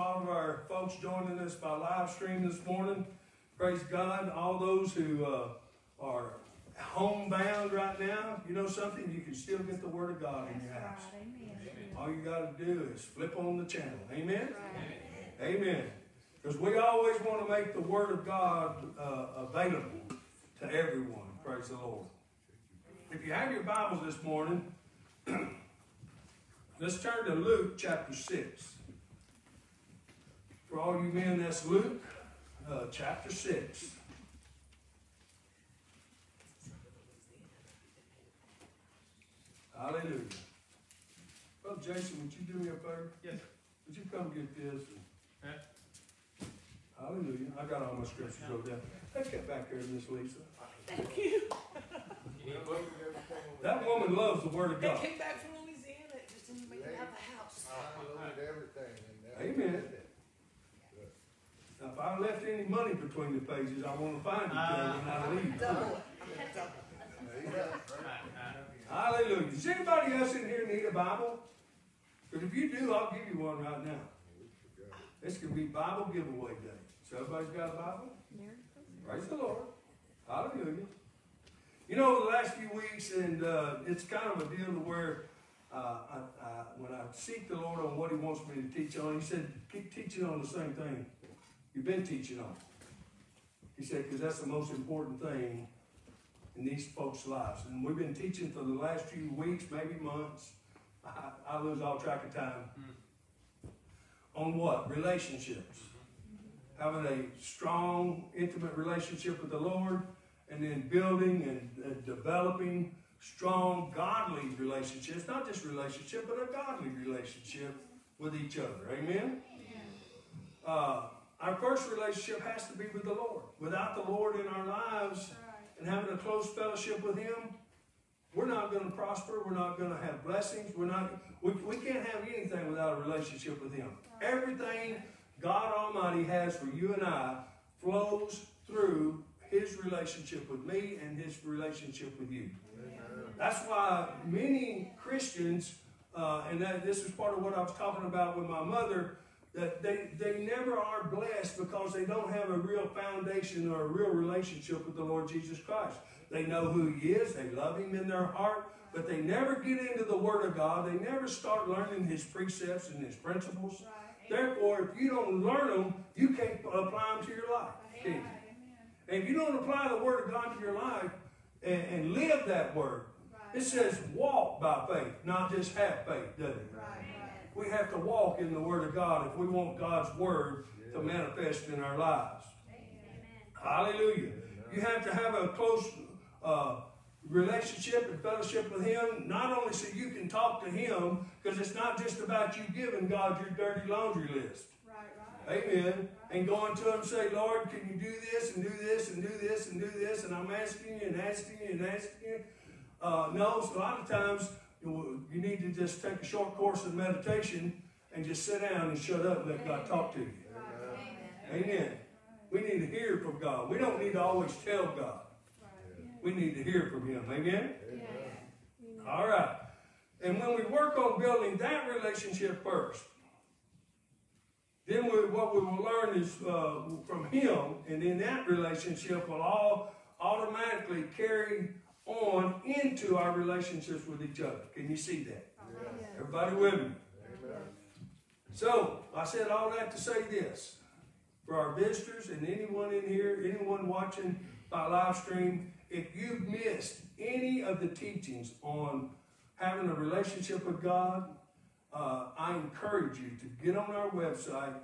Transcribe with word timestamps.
all 0.00 0.22
of 0.22 0.28
our 0.30 0.62
folks 0.66 0.94
joining 0.96 1.38
us 1.40 1.54
by 1.56 1.76
live 1.76 2.08
stream 2.08 2.48
this 2.48 2.64
morning. 2.64 3.06
Praise 3.58 3.82
God. 3.90 4.30
All 4.30 4.58
those 4.58 4.94
who 4.94 5.26
uh, 5.26 5.48
are 6.00 6.32
homebound 6.78 7.72
right 7.72 8.00
now, 8.00 8.40
you 8.48 8.54
know 8.54 8.66
something? 8.66 9.12
You 9.14 9.20
can 9.20 9.34
still 9.34 9.58
get 9.58 9.82
the 9.82 9.88
Word 9.88 10.12
of 10.12 10.22
God 10.22 10.48
in 10.54 10.64
your 10.64 10.72
house. 10.72 11.02
All 11.98 12.08
you 12.08 12.22
got 12.22 12.56
to 12.56 12.64
do 12.64 12.88
is 12.94 13.02
flip 13.04 13.34
on 13.36 13.58
the 13.58 13.66
channel. 13.66 13.98
Amen? 14.10 14.54
Amen. 15.42 15.84
Because 16.40 16.58
we 16.58 16.78
always 16.78 17.20
want 17.20 17.46
to 17.46 17.52
make 17.52 17.74
the 17.74 17.82
Word 17.82 18.10
of 18.10 18.24
God 18.24 18.76
uh, 18.98 19.26
available 19.48 20.16
to 20.60 20.72
everyone. 20.72 21.28
Praise 21.44 21.68
the 21.68 21.74
Lord. 21.74 22.06
If 23.10 23.26
you 23.26 23.34
have 23.34 23.52
your 23.52 23.64
Bibles 23.64 24.06
this 24.06 24.22
morning, 24.22 24.72
let's 26.80 27.02
turn 27.02 27.26
to 27.26 27.34
Luke 27.34 27.76
chapter 27.76 28.14
6. 28.14 28.79
For 30.70 30.78
all 30.80 30.94
you 30.94 31.10
men, 31.12 31.38
that's 31.42 31.66
Luke 31.66 32.02
uh, 32.70 32.84
chapter 32.92 33.30
6. 33.32 33.90
Hallelujah. 39.76 40.28
Brother 41.62 41.80
Jason, 41.82 42.20
would 42.22 42.32
you 42.34 42.44
do 42.52 42.58
me 42.64 42.68
a 42.70 42.72
favor? 42.74 43.08
Yes. 43.24 43.40
Would 43.86 43.96
you 43.96 44.02
come 44.12 44.30
get 44.34 44.54
this? 44.54 44.74
and- 44.74 45.00
Okay. 45.42 45.56
Hallelujah. 46.98 47.52
I 47.58 47.64
got 47.64 47.82
all 47.82 47.94
my 47.94 48.04
scriptures 48.04 48.36
wrote 48.50 48.66
down. 48.68 48.80
Take 49.14 49.30
that 49.30 49.48
back 49.48 49.70
there, 49.70 49.80
Miss 49.80 50.08
Lisa. 50.10 50.40
Thank 50.86 51.16
you. 51.16 51.42
That 53.62 53.86
woman 53.86 54.14
loves 54.14 54.42
the 54.42 54.48
Word 54.50 54.72
of 54.72 54.80
God. 54.82 54.98
They 55.02 55.08
came 55.08 55.18
back 55.18 55.38
from 55.40 55.64
Louisiana, 55.64 56.14
it 56.14 56.28
just 56.32 56.46
didn't 56.46 56.68
make 56.70 56.80
it 56.80 56.96
out 57.00 57.08
of 57.08 57.14
the 57.14 57.36
house. 57.36 57.66
I 57.70 58.00
Unloaded 58.00 58.48
everything 58.48 59.04
and 59.08 59.18
that. 59.24 59.62
Amen. 59.64 59.84
I 62.00 62.18
left 62.18 62.42
any 62.48 62.68
money 62.68 62.94
between 62.94 63.34
the 63.34 63.40
pages, 63.40 63.84
I 63.84 63.94
want 63.94 64.16
to 64.16 64.24
find 64.24 64.46
it 64.46 64.54
there 64.54 64.94
when 64.94 65.08
I 65.08 65.30
leave. 65.34 65.60
Double 65.60 65.80
it. 65.80 66.02
I'm 66.20 66.28
gonna 66.32 66.54
double 66.54 66.78
it. 66.78 67.52
There 67.52 67.66
you. 67.66 67.80
Hallelujah. 68.88 69.50
Does 69.50 69.66
anybody 69.66 70.14
else 70.14 70.34
in 70.34 70.46
here 70.46 70.66
need 70.66 70.84
a 70.86 70.92
Bible? 70.92 71.38
Because 72.30 72.48
if 72.48 72.54
you 72.54 72.70
do, 72.70 72.94
I'll 72.94 73.12
give 73.12 73.22
you 73.32 73.44
one 73.44 73.62
right 73.62 73.84
now. 73.86 74.00
This 75.22 75.38
could 75.38 75.54
be 75.54 75.64
Bible 75.64 76.10
giveaway 76.12 76.52
day. 76.52 76.70
So 77.08 77.18
everybody's 77.18 77.50
got 77.50 77.74
a 77.74 77.76
Bible? 77.76 78.12
Praise 79.06 79.26
the 79.26 79.36
Lord. 79.36 79.62
Hallelujah. 80.28 80.86
You 81.88 81.96
know, 81.96 82.24
the 82.24 82.30
last 82.30 82.54
few 82.54 82.70
weeks, 82.74 83.12
and 83.12 83.44
uh, 83.44 83.74
it's 83.86 84.04
kind 84.04 84.30
of 84.32 84.40
a 84.40 84.56
deal 84.56 84.66
to 84.66 84.80
where 84.80 85.26
uh, 85.72 85.98
I, 86.10 86.16
I, 86.42 86.48
when 86.78 86.92
I 86.92 87.02
seek 87.12 87.48
the 87.48 87.56
Lord 87.56 87.80
on 87.80 87.96
what 87.98 88.10
He 88.10 88.16
wants 88.16 88.40
me 88.48 88.62
to 88.62 88.68
teach 88.68 88.98
on, 88.98 89.20
He 89.20 89.26
said, 89.26 89.52
keep 89.70 89.94
teaching 89.94 90.24
on 90.24 90.40
the 90.40 90.46
same 90.46 90.72
thing 90.72 91.06
you've 91.74 91.84
been 91.84 92.04
teaching 92.04 92.38
on. 92.38 92.54
He 93.76 93.84
said, 93.84 94.04
because 94.04 94.20
that's 94.20 94.40
the 94.40 94.48
most 94.48 94.72
important 94.72 95.22
thing 95.22 95.66
in 96.56 96.64
these 96.66 96.88
folks' 96.88 97.26
lives. 97.26 97.62
And 97.68 97.84
we've 97.84 97.96
been 97.96 98.14
teaching 98.14 98.50
for 98.50 98.60
the 98.60 98.74
last 98.74 99.06
few 99.06 99.32
weeks, 99.34 99.64
maybe 99.70 99.94
months. 100.00 100.50
I, 101.04 101.30
I 101.48 101.62
lose 101.62 101.80
all 101.80 101.98
track 101.98 102.24
of 102.24 102.34
time. 102.34 102.64
On 104.34 104.58
what? 104.58 104.90
Relationships. 104.94 105.78
Having 106.78 107.06
a 107.06 107.42
strong, 107.42 108.24
intimate 108.36 108.76
relationship 108.76 109.40
with 109.40 109.50
the 109.50 109.58
Lord, 109.58 110.02
and 110.50 110.62
then 110.62 110.88
building 110.88 111.70
and 111.84 112.04
developing 112.04 112.94
strong, 113.20 113.92
godly 113.94 114.54
relationships. 114.58 115.26
Not 115.28 115.46
just 115.46 115.64
relationship, 115.64 116.26
but 116.28 116.36
a 116.42 116.52
godly 116.52 116.90
relationship 116.90 117.74
with 118.18 118.34
each 118.34 118.58
other. 118.58 118.90
Amen? 118.92 119.42
Uh, 120.66 121.02
our 121.40 121.54
first 121.56 121.90
relationship 121.90 122.42
has 122.42 122.68
to 122.68 122.76
be 122.76 122.84
with 122.92 123.04
the 123.04 123.14
Lord. 123.14 123.42
Without 123.58 123.94
the 123.96 124.10
Lord 124.10 124.38
in 124.38 124.46
our 124.48 124.66
lives 124.66 125.30
and 125.78 125.88
having 125.88 126.12
a 126.14 126.18
close 126.18 126.48
fellowship 126.50 127.02
with 127.02 127.16
Him, 127.16 127.54
we're 128.34 128.46
not 128.46 128.70
going 128.70 128.84
to 128.84 128.90
prosper. 128.90 129.42
We're 129.44 129.54
not 129.54 129.78
going 129.78 129.90
to 129.90 129.96
have 129.98 130.24
blessings. 130.24 130.72
We're 130.76 130.86
not. 130.86 131.10
We, 131.42 131.52
we 131.52 131.76
can't 131.76 132.06
have 132.06 132.22
anything 132.28 132.68
without 132.68 132.98
a 132.98 133.00
relationship 133.00 133.62
with 133.62 133.72
Him. 133.72 133.90
Everything 134.20 135.02
God 135.40 135.72
Almighty 135.74 136.24
has 136.24 136.56
for 136.56 136.68
you 136.76 136.92
and 136.94 137.02
I 137.02 137.38
flows 137.82 138.40
through 138.66 139.24
His 139.40 139.82
relationship 139.82 140.50
with 140.50 140.64
me 140.64 140.98
and 141.02 141.18
His 141.18 141.42
relationship 141.44 142.18
with 142.20 142.30
you. 142.30 142.50
That's 143.38 143.66
why 143.66 144.10
many 144.26 144.92
Christians, 145.02 145.74
uh, 146.14 146.42
and 146.50 146.60
that, 146.60 146.84
this 146.84 146.98
is 147.04 147.10
part 147.12 147.36
of 147.36 147.42
what 147.42 147.56
I 147.56 147.62
was 147.62 147.72
talking 147.72 148.04
about 148.04 148.38
with 148.38 148.48
my 148.48 148.62
mother, 148.62 149.16
that 149.54 149.82
they, 149.82 150.10
they 150.18 150.44
never 150.44 150.78
are 150.78 151.04
blessed 151.04 151.58
because 151.58 151.92
they 151.92 152.04
don't 152.04 152.32
have 152.32 152.50
a 152.50 152.56
real 152.56 152.86
foundation 152.88 153.70
or 153.70 153.82
a 153.82 153.88
real 153.88 154.10
relationship 154.10 154.86
with 154.86 154.96
the 154.96 155.04
Lord 155.04 155.28
Jesus 155.28 155.58
Christ. 155.60 155.96
They 156.30 156.46
know 156.46 156.70
who 156.70 156.88
He 156.88 157.12
is, 157.12 157.34
they 157.34 157.50
love 157.50 157.78
Him 157.78 157.94
in 157.96 158.08
their 158.08 158.26
heart, 158.26 158.72
but 158.94 159.08
they 159.08 159.18
never 159.18 159.56
get 159.56 159.78
into 159.78 160.04
the 160.04 160.16
Word 160.16 160.44
of 160.44 160.56
God. 160.56 160.88
They 160.88 161.04
never 161.04 161.26
start 161.26 161.68
learning 161.68 162.06
His 162.06 162.24
precepts 162.24 162.88
and 162.90 163.04
His 163.04 163.16
principles. 163.16 163.82
Therefore, 164.28 164.90
if 164.92 165.00
you 165.00 165.10
don't 165.10 165.44
learn 165.44 165.70
them, 165.70 165.94
you 166.14 166.28
can't 166.30 166.60
apply 166.60 167.16
them 167.16 167.26
to 167.26 167.32
your 167.32 167.52
life. 167.52 167.74
And 169.08 169.22
if 169.24 169.28
you 169.28 169.34
don't 169.34 169.56
apply 169.56 169.88
the 169.88 170.04
Word 170.04 170.26
of 170.26 170.30
God 170.30 170.54
to 170.54 170.60
your 170.60 170.74
life 170.74 171.10
and, 171.64 171.82
and 171.82 172.12
live 172.12 172.46
that 172.46 172.76
Word, 172.76 173.06
it 173.52 173.62
says 173.62 173.98
walk 174.14 174.60
by 174.60 174.86
faith, 174.88 175.12
not 175.24 175.50
just 175.52 175.74
have 175.76 176.06
faith, 176.06 176.38
doesn't 176.38 176.54
it? 176.54 176.72
We 177.54 177.68
have 177.68 177.90
to 177.92 177.98
walk 177.98 178.40
in 178.40 178.54
the 178.54 178.60
Word 178.60 178.84
of 178.84 178.94
God 178.94 179.26
if 179.26 179.36
we 179.36 179.46
want 179.46 179.78
God's 179.78 180.16
Word 180.18 180.66
to 180.92 181.02
manifest 181.02 181.68
in 181.68 181.82
our 181.82 181.98
lives. 181.98 182.44
Hallelujah. 183.62 184.30
You 184.74 184.80
have 184.80 185.04
to 185.04 185.14
have 185.14 185.34
a 185.34 185.48
close 185.48 185.84
uh, 186.44 186.76
relationship 187.28 188.08
and 188.10 188.20
fellowship 188.20 188.72
with 188.72 188.86
Him, 188.86 189.24
not 189.26 189.56
only 189.56 189.72
so 189.74 189.88
you 189.94 190.10
can 190.10 190.28
talk 190.28 190.64
to 190.64 190.70
Him, 190.70 191.26
because 191.42 191.58
it's 191.58 191.74
not 191.74 192.02
just 192.02 192.20
about 192.20 192.56
you 192.56 192.62
giving 192.74 193.08
God 193.08 193.40
your 193.40 193.50
dirty 193.50 193.90
laundry 193.90 194.28
list. 194.34 194.64
Amen. 195.48 196.08
And 196.30 196.46
going 196.46 196.76
to 196.76 196.82
him 196.92 197.00
and 197.00 197.08
say, 197.08 197.28
Lord, 197.30 197.70
can 197.70 197.80
you 197.88 198.00
do 198.00 198.14
this 198.32 198.54
and 198.54 198.62
do 198.62 198.72
this 198.80 199.10
and 199.10 199.22
do 199.22 199.32
this 199.40 199.68
and 199.68 199.80
do 199.80 199.90
this? 199.90 200.22
And 200.24 200.34
I'm 200.34 200.50
asking 200.52 201.00
you 201.00 201.08
and 201.08 201.20
asking 201.20 201.58
you 201.60 201.70
and 201.72 201.86
asking 201.86 202.20
you. 202.24 202.40
Uh, 203.02 203.30
no, 203.34 203.60
so 203.60 203.76
a 203.76 203.78
lot 203.78 203.98
of 203.98 204.08
times 204.08 204.48
you, 204.82 205.24
you 205.32 205.40
need 205.40 205.60
to 205.62 205.68
just 205.68 206.02
take 206.02 206.20
a 206.20 206.24
short 206.24 206.56
course 206.56 206.84
of 206.84 206.94
meditation 206.94 207.82
and 208.12 208.24
just 208.24 208.44
sit 208.44 208.60
down 208.60 208.90
and 208.90 208.98
shut 208.98 209.26
up 209.26 209.42
and 209.42 209.50
let 209.50 209.66
God 209.66 209.86
talk 209.86 210.14
to 210.14 210.20
you. 210.20 210.32
Amen. 211.52 211.92
We 212.50 212.60
need 212.62 212.80
to 212.80 212.86
hear 212.86 213.18
from 213.18 213.38
God. 213.40 213.70
We 213.70 213.78
don't 213.78 214.00
need 214.00 214.12
to 214.12 214.22
always 214.22 214.52
tell 214.64 214.86
God. 214.86 215.20
We 216.22 216.32
need 216.32 216.54
to 216.54 216.62
hear 216.62 216.88
from 216.90 217.08
Him. 217.08 217.24
Amen. 217.30 217.74
All 219.08 219.26
right. 219.26 219.56
And 220.22 220.38
when 220.38 220.56
we 220.56 220.62
work 220.64 220.98
on 220.98 221.20
building 221.20 221.56
that 221.58 221.88
relationship 221.88 222.62
first, 222.62 223.02
then 224.86 225.04
we, 225.04 225.26
what 225.30 225.54
we 225.54 225.60
will 225.60 225.84
learn 225.84 226.20
is 226.20 226.36
uh, 226.46 226.82
from 227.06 227.30
Him, 227.30 227.76
and 227.88 228.02
then 228.02 228.18
that 228.18 228.48
relationship 228.48 229.28
will 229.28 229.40
all 229.40 229.94
automatically 230.20 231.04
carry 231.16 231.70
on 232.10 232.60
into 232.64 233.16
our 233.16 233.32
relationships 233.32 234.06
with 234.06 234.22
each 234.22 234.40
other. 234.40 234.62
Can 234.74 234.90
you 234.90 234.96
see 234.96 235.24
that? 235.24 235.46
Everybody 236.18 236.56
with 236.56 236.74
me? 236.74 236.90
So, 238.52 239.04
I 239.14 239.24
said 239.24 239.48
all 239.48 239.70
that 239.70 239.90
to 239.92 240.00
say 240.00 240.22
this. 240.28 240.76
For 241.46 241.56
our 241.56 241.74
visitors 241.74 242.28
and 242.28 242.46
anyone 242.46 242.92
in 242.92 243.06
here, 243.06 243.40
anyone 243.44 243.88
watching 243.88 244.38
by 244.70 244.86
live 244.86 245.16
stream, 245.16 245.72
if 245.88 246.14
you've 246.14 246.48
missed 246.48 246.96
any 247.18 247.62
of 247.62 247.80
the 247.80 247.88
teachings 247.88 248.52
on 248.62 249.10
having 249.54 249.88
a 249.88 249.94
relationship 249.94 250.64
with 250.66 250.82
God, 250.82 251.30
uh, 251.92 252.26
I 252.38 252.54
encourage 252.54 253.18
you 253.18 253.30
to 253.40 253.64
get 253.64 253.76
on 253.76 253.94
our 253.94 254.10
website, 254.10 254.74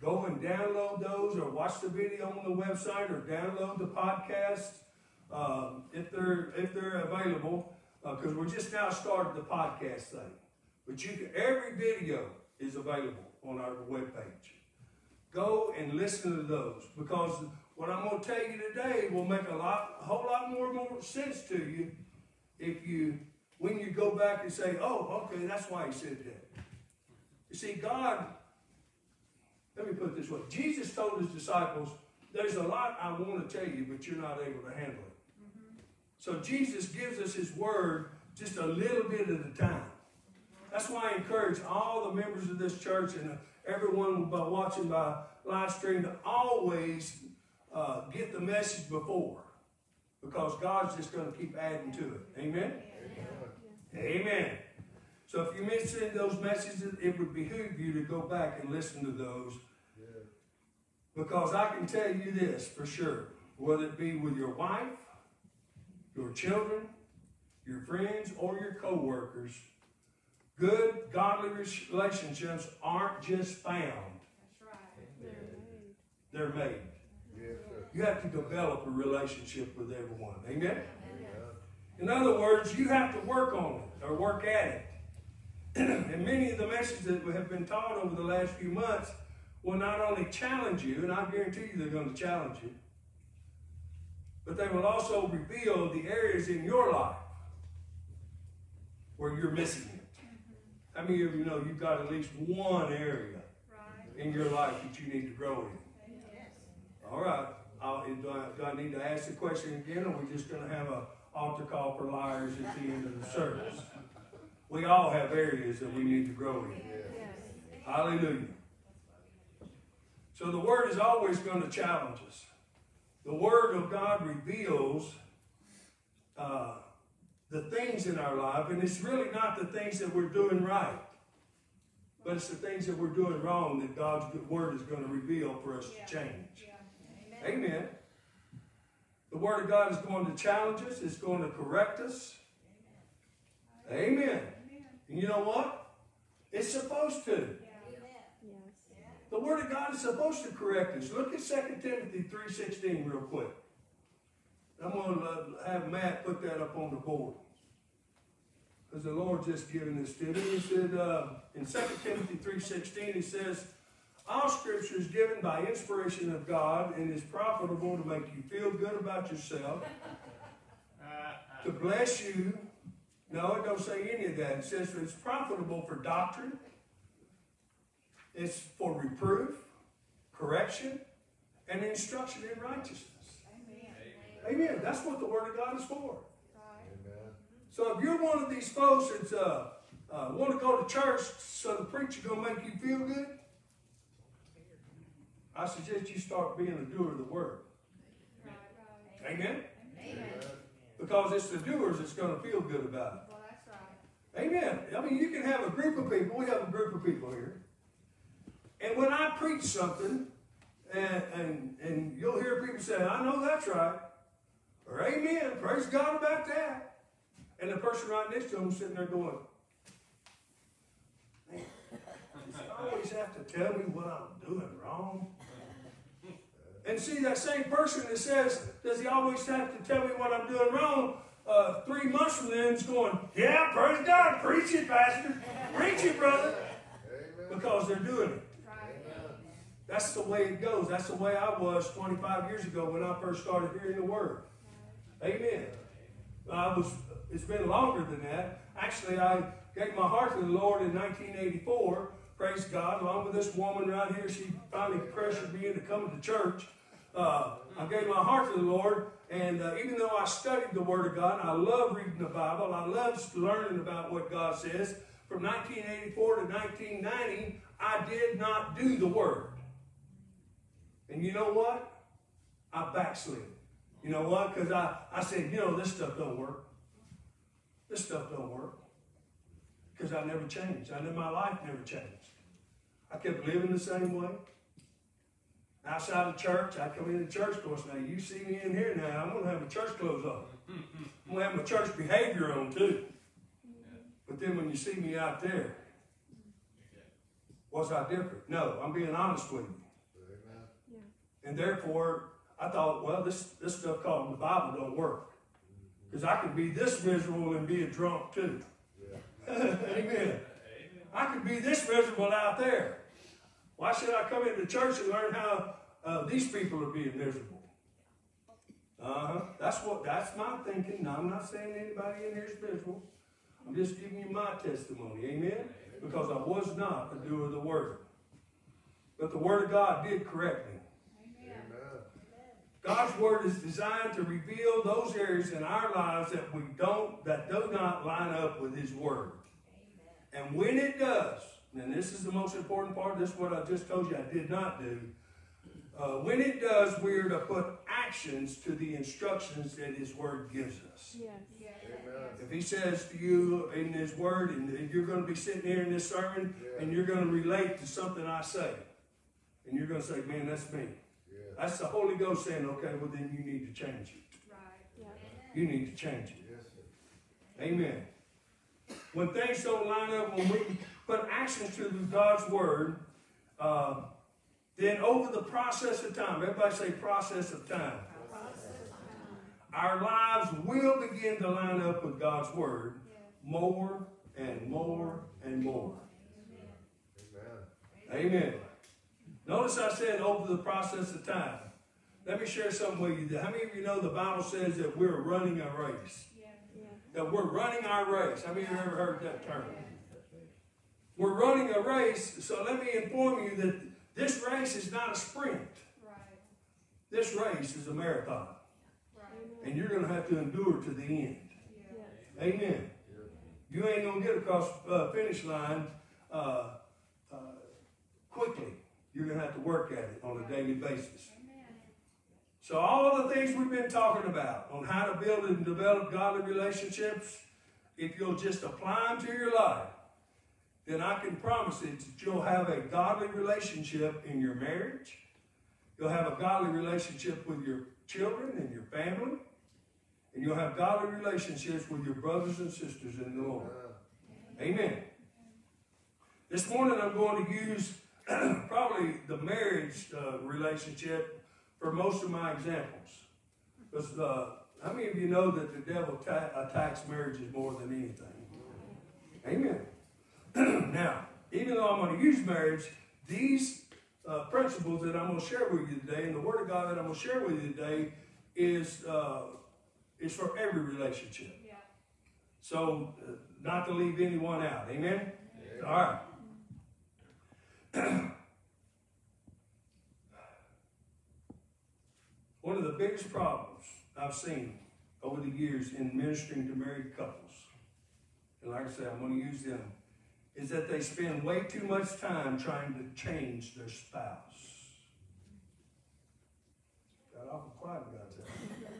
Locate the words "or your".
68.36-68.74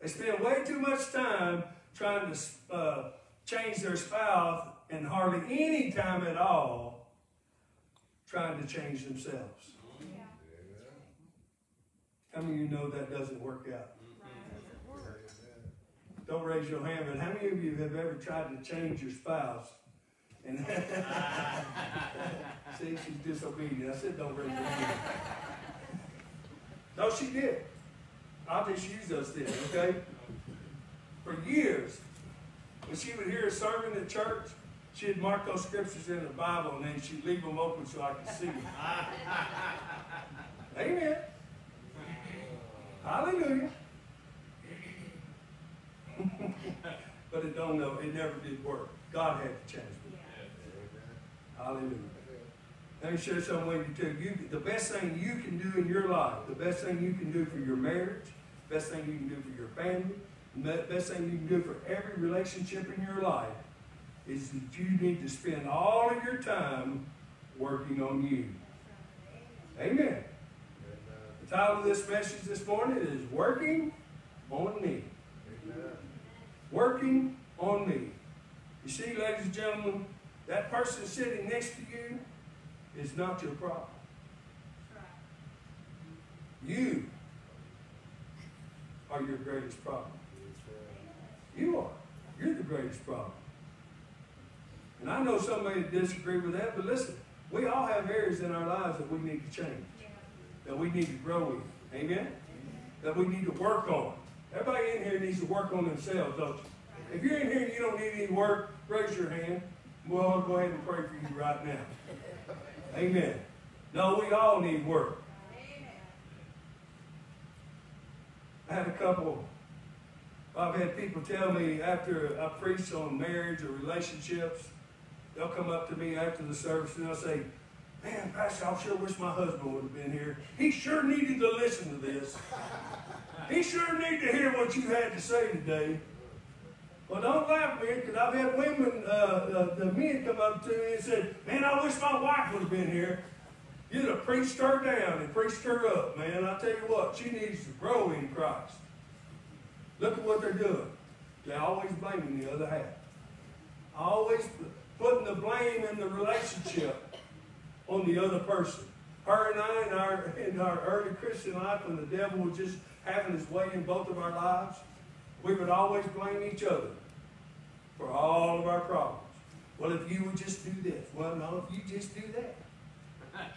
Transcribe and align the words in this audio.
They 0.00 0.08
spend 0.10 0.40
way 0.40 0.62
too 0.66 0.80
much 0.80 1.12
time 1.12 1.64
trying 1.94 2.30
to 2.30 2.38
uh, 2.70 3.12
change 3.46 3.78
their 3.78 3.96
spouse 3.96 4.68
and 4.90 5.06
hardly 5.06 5.40
any 5.50 5.92
time 5.92 6.26
at 6.26 6.36
all 6.36 6.93
trying 8.34 8.60
to 8.60 8.66
change 8.66 9.04
themselves. 9.04 9.70
How 12.34 12.42
many 12.42 12.54
of 12.54 12.60
you 12.62 12.68
know 12.68 12.90
that 12.90 13.12
doesn't 13.16 13.40
work 13.40 13.68
out? 13.72 13.92
Don't 16.26 16.42
raise 16.42 16.68
your 16.68 16.84
hand, 16.84 17.04
but 17.08 17.20
how 17.20 17.32
many 17.32 17.48
of 17.50 17.62
you 17.62 17.76
have 17.76 17.94
ever 17.94 18.14
tried 18.14 18.48
to 18.48 18.68
change 18.68 19.00
your 19.02 19.12
spouse? 19.12 19.68
And 20.44 20.58
see, 22.78 22.96
she's 23.04 23.34
disobedient. 23.34 23.94
I 23.94 23.96
said, 23.96 24.16
don't 24.18 24.34
raise 24.34 24.48
your 24.48 24.56
hand. 24.56 25.00
No, 26.96 27.10
she 27.10 27.26
did. 27.26 27.64
I'll 28.48 28.66
just 28.66 28.90
use 28.90 29.12
us 29.12 29.30
then, 29.30 29.46
okay? 29.70 29.94
For 31.22 31.36
years, 31.48 32.00
when 32.86 32.96
she 32.96 33.12
would 33.12 33.28
hear 33.28 33.46
a 33.46 33.50
sermon 33.50 33.96
at 33.96 34.08
church, 34.08 34.48
she'd 34.94 35.20
mark 35.20 35.44
those 35.46 35.64
scriptures 35.64 36.08
in 36.08 36.22
the 36.22 36.30
Bible 36.30 36.76
and 36.76 36.84
then 36.84 37.00
she'd 37.00 37.24
leave 37.24 37.42
them 37.42 37.58
open 37.58 37.84
so 37.86 38.00
I 38.00 38.12
could 38.12 38.32
see 38.32 38.46
them. 38.46 38.58
Amen. 40.78 41.16
Hallelujah. 43.04 43.70
but 47.30 47.44
it 47.44 47.56
don't 47.56 47.78
know, 47.78 47.98
it 47.98 48.14
never 48.14 48.34
did 48.44 48.64
work. 48.64 48.88
God 49.12 49.42
had 49.42 49.66
to 49.66 49.74
change 49.74 49.86
me. 50.10 50.16
Hallelujah. 51.58 51.90
Let 53.02 53.12
me 53.12 53.18
share 53.18 53.42
something 53.42 53.66
with 53.66 53.88
you 53.88 53.94
too. 53.94 54.16
You, 54.18 54.38
the 54.50 54.60
best 54.60 54.92
thing 54.92 55.20
you 55.22 55.42
can 55.42 55.58
do 55.58 55.78
in 55.78 55.88
your 55.88 56.08
life, 56.08 56.38
the 56.48 56.54
best 56.54 56.84
thing 56.84 57.02
you 57.02 57.12
can 57.12 57.32
do 57.32 57.44
for 57.44 57.58
your 57.58 57.76
marriage, 57.76 58.32
the 58.68 58.76
best 58.76 58.90
thing 58.90 59.00
you 59.00 59.18
can 59.18 59.28
do 59.28 59.42
for 59.42 59.60
your 59.60 59.68
family, 59.68 60.16
the 60.56 60.84
best 60.88 61.12
thing 61.12 61.24
you 61.24 61.38
can 61.38 61.46
do 61.46 61.62
for 61.62 61.76
every 61.92 62.22
relationship 62.22 62.90
in 62.96 63.04
your 63.04 63.20
life 63.20 63.52
is 64.28 64.50
that 64.50 64.78
you 64.78 64.90
need 65.00 65.22
to 65.22 65.28
spend 65.28 65.68
all 65.68 66.10
of 66.10 66.22
your 66.24 66.38
time 66.38 67.06
working 67.58 68.02
on 68.02 68.26
you. 68.26 68.46
Amen. 69.78 70.24
The 71.42 71.56
title 71.56 71.78
of 71.78 71.84
this 71.84 72.08
message 72.08 72.42
this 72.42 72.66
morning 72.66 72.98
is 72.98 73.30
Working 73.30 73.92
on 74.50 74.80
Me. 74.80 75.04
Working 76.70 77.36
on 77.58 77.88
me. 77.88 78.10
You 78.84 78.90
see, 78.90 79.14
ladies 79.14 79.44
and 79.44 79.52
gentlemen, 79.52 80.06
that 80.46 80.70
person 80.70 81.06
sitting 81.06 81.48
next 81.48 81.76
to 81.76 81.82
you 81.82 82.18
is 82.98 83.16
not 83.16 83.42
your 83.42 83.52
problem. 83.52 83.88
You 86.66 87.04
are 89.10 89.22
your 89.22 89.36
greatest 89.36 89.82
problem. 89.84 90.12
You 91.56 91.78
are. 91.78 91.90
You're 92.40 92.54
the 92.54 92.62
greatest 92.62 93.04
problem. 93.06 93.32
And 95.04 95.12
I 95.12 95.22
know 95.22 95.38
somebody 95.38 95.82
disagree 95.82 96.38
with 96.38 96.54
that, 96.54 96.76
but 96.76 96.86
listen, 96.86 97.14
we 97.50 97.66
all 97.66 97.86
have 97.86 98.08
areas 98.08 98.40
in 98.40 98.54
our 98.54 98.66
lives 98.66 98.96
that 98.96 99.12
we 99.12 99.18
need 99.18 99.42
to 99.50 99.54
change, 99.54 99.84
that 100.64 100.78
we 100.78 100.90
need 100.92 101.04
to 101.04 101.12
grow 101.22 101.60
in. 101.92 101.98
Amen? 101.98 102.28
That 103.02 103.14
we 103.14 103.26
need 103.26 103.44
to 103.44 103.50
work 103.50 103.86
on. 103.90 104.14
Everybody 104.54 104.96
in 104.96 105.04
here 105.04 105.20
needs 105.20 105.40
to 105.40 105.44
work 105.44 105.74
on 105.74 105.84
themselves, 105.84 106.38
don't 106.38 106.56
you? 106.56 106.62
If 107.12 107.22
you're 107.22 107.36
in 107.36 107.48
here 107.48 107.64
and 107.64 107.72
you 107.74 107.80
don't 107.80 108.00
need 108.00 108.12
any 108.14 108.26
work, 108.28 108.74
raise 108.88 109.14
your 109.14 109.28
hand. 109.28 109.60
Well, 110.08 110.26
I'll 110.26 110.40
go 110.40 110.56
ahead 110.56 110.70
and 110.70 110.86
pray 110.86 111.02
for 111.02 111.14
you 111.14 111.38
right 111.38 111.66
now. 111.66 111.80
Amen. 112.96 113.38
No, 113.92 114.18
we 114.26 114.34
all 114.34 114.62
need 114.62 114.86
work. 114.86 115.22
I 118.70 118.74
had 118.74 118.86
a 118.86 118.92
couple, 118.92 119.44
I've 120.56 120.74
had 120.76 120.96
people 120.96 121.20
tell 121.20 121.52
me 121.52 121.82
after 121.82 122.40
I 122.40 122.48
preach 122.58 122.90
on 122.94 123.18
marriage 123.18 123.60
or 123.60 123.70
relationships, 123.72 124.68
they'll 125.34 125.48
come 125.48 125.70
up 125.70 125.88
to 125.88 125.96
me 125.96 126.16
after 126.16 126.42
the 126.42 126.54
service 126.54 126.96
and 126.96 127.06
they'll 127.06 127.14
say, 127.14 127.42
Man, 128.02 128.32
Pastor, 128.34 128.66
I 128.66 128.82
sure 128.82 128.96
wish 128.96 129.18
my 129.18 129.30
husband 129.30 129.72
would 129.72 129.84
have 129.84 129.94
been 129.94 130.12
here. 130.12 130.36
He 130.58 130.70
sure 130.70 131.02
needed 131.02 131.40
to 131.40 131.50
listen 131.52 131.98
to 131.98 132.06
this. 132.06 132.36
He 133.48 133.62
sure 133.62 133.98
needed 133.98 134.20
to 134.20 134.32
hear 134.32 134.52
what 134.52 134.76
you 134.76 134.82
had 134.88 135.12
to 135.12 135.20
say 135.20 135.52
today. 135.52 135.98
Well, 137.08 137.22
don't 137.22 137.48
laugh, 137.48 137.82
man, 137.82 138.00
because 138.00 138.16
I've 138.16 138.34
had 138.34 138.58
women, 138.58 139.04
uh, 139.06 139.10
uh, 139.10 139.74
the 139.74 139.86
men 139.86 140.24
come 140.24 140.40
up 140.40 140.64
to 140.64 140.70
me 140.70 140.94
and 140.94 141.04
said, 141.04 141.34
Man, 141.46 141.64
I 141.64 141.82
wish 141.82 141.98
my 142.00 142.20
wife 142.20 142.52
would 142.52 142.62
have 142.62 142.70
been 142.70 142.90
here. 142.90 143.24
You'd 143.90 144.06
have 144.06 144.24
preached 144.24 144.58
her 144.58 144.82
down 144.82 145.22
and 145.22 145.32
preached 145.32 145.62
her 145.62 145.86
up, 145.86 146.18
man. 146.18 146.44
I 146.44 146.58
tell 146.58 146.70
you 146.70 146.76
what, 146.88 147.16
she 147.16 147.30
needs 147.30 147.64
to 147.64 147.70
grow 147.80 148.10
in 148.10 148.28
Christ. 148.28 148.74
Look 150.00 150.18
at 150.18 150.24
what 150.24 150.40
they're 150.40 150.52
doing. 150.52 150.90
They're 151.46 151.60
always 151.60 151.92
blaming 152.00 152.40
the 152.40 152.52
other 152.52 152.66
half. 152.66 152.86
Always 153.96 154.48
putting 155.04 155.24
the 155.26 155.34
blame 155.34 155.84
in 155.84 156.00
the 156.00 156.08
relationship 156.08 157.14
on 157.88 158.06
the 158.06 158.18
other 158.18 158.38
person. 158.38 158.84
Her 159.26 159.52
and 159.52 159.60
I, 159.60 159.86
in 159.86 159.92
our, 159.92 160.32
in 160.38 160.60
our 160.60 160.80
early 160.80 161.14
Christian 161.16 161.54
life, 161.54 161.86
when 161.86 161.96
the 161.96 162.16
devil 162.16 162.38
was 162.38 162.56
just 162.56 162.78
having 163.04 163.36
his 163.36 163.50
way 163.50 163.68
in 163.74 163.82
both 163.82 164.08
of 164.08 164.18
our 164.18 164.30
lives, 164.30 164.78
we 165.42 165.54
would 165.54 165.68
always 165.68 166.06
blame 166.16 166.42
each 166.50 166.64
other 166.64 166.88
for 167.98 168.10
all 168.10 168.60
of 168.60 168.66
our 168.66 168.80
problems. 168.80 169.20
Well, 169.78 169.92
if 169.92 170.10
you 170.10 170.24
would 170.24 170.38
just 170.38 170.64
do 170.64 170.72
this. 170.82 171.06
Well, 171.14 171.36
no, 171.36 171.66
if 171.68 171.74
you 171.76 171.98
just 171.98 172.14
do 172.14 172.22
that. 172.36 172.56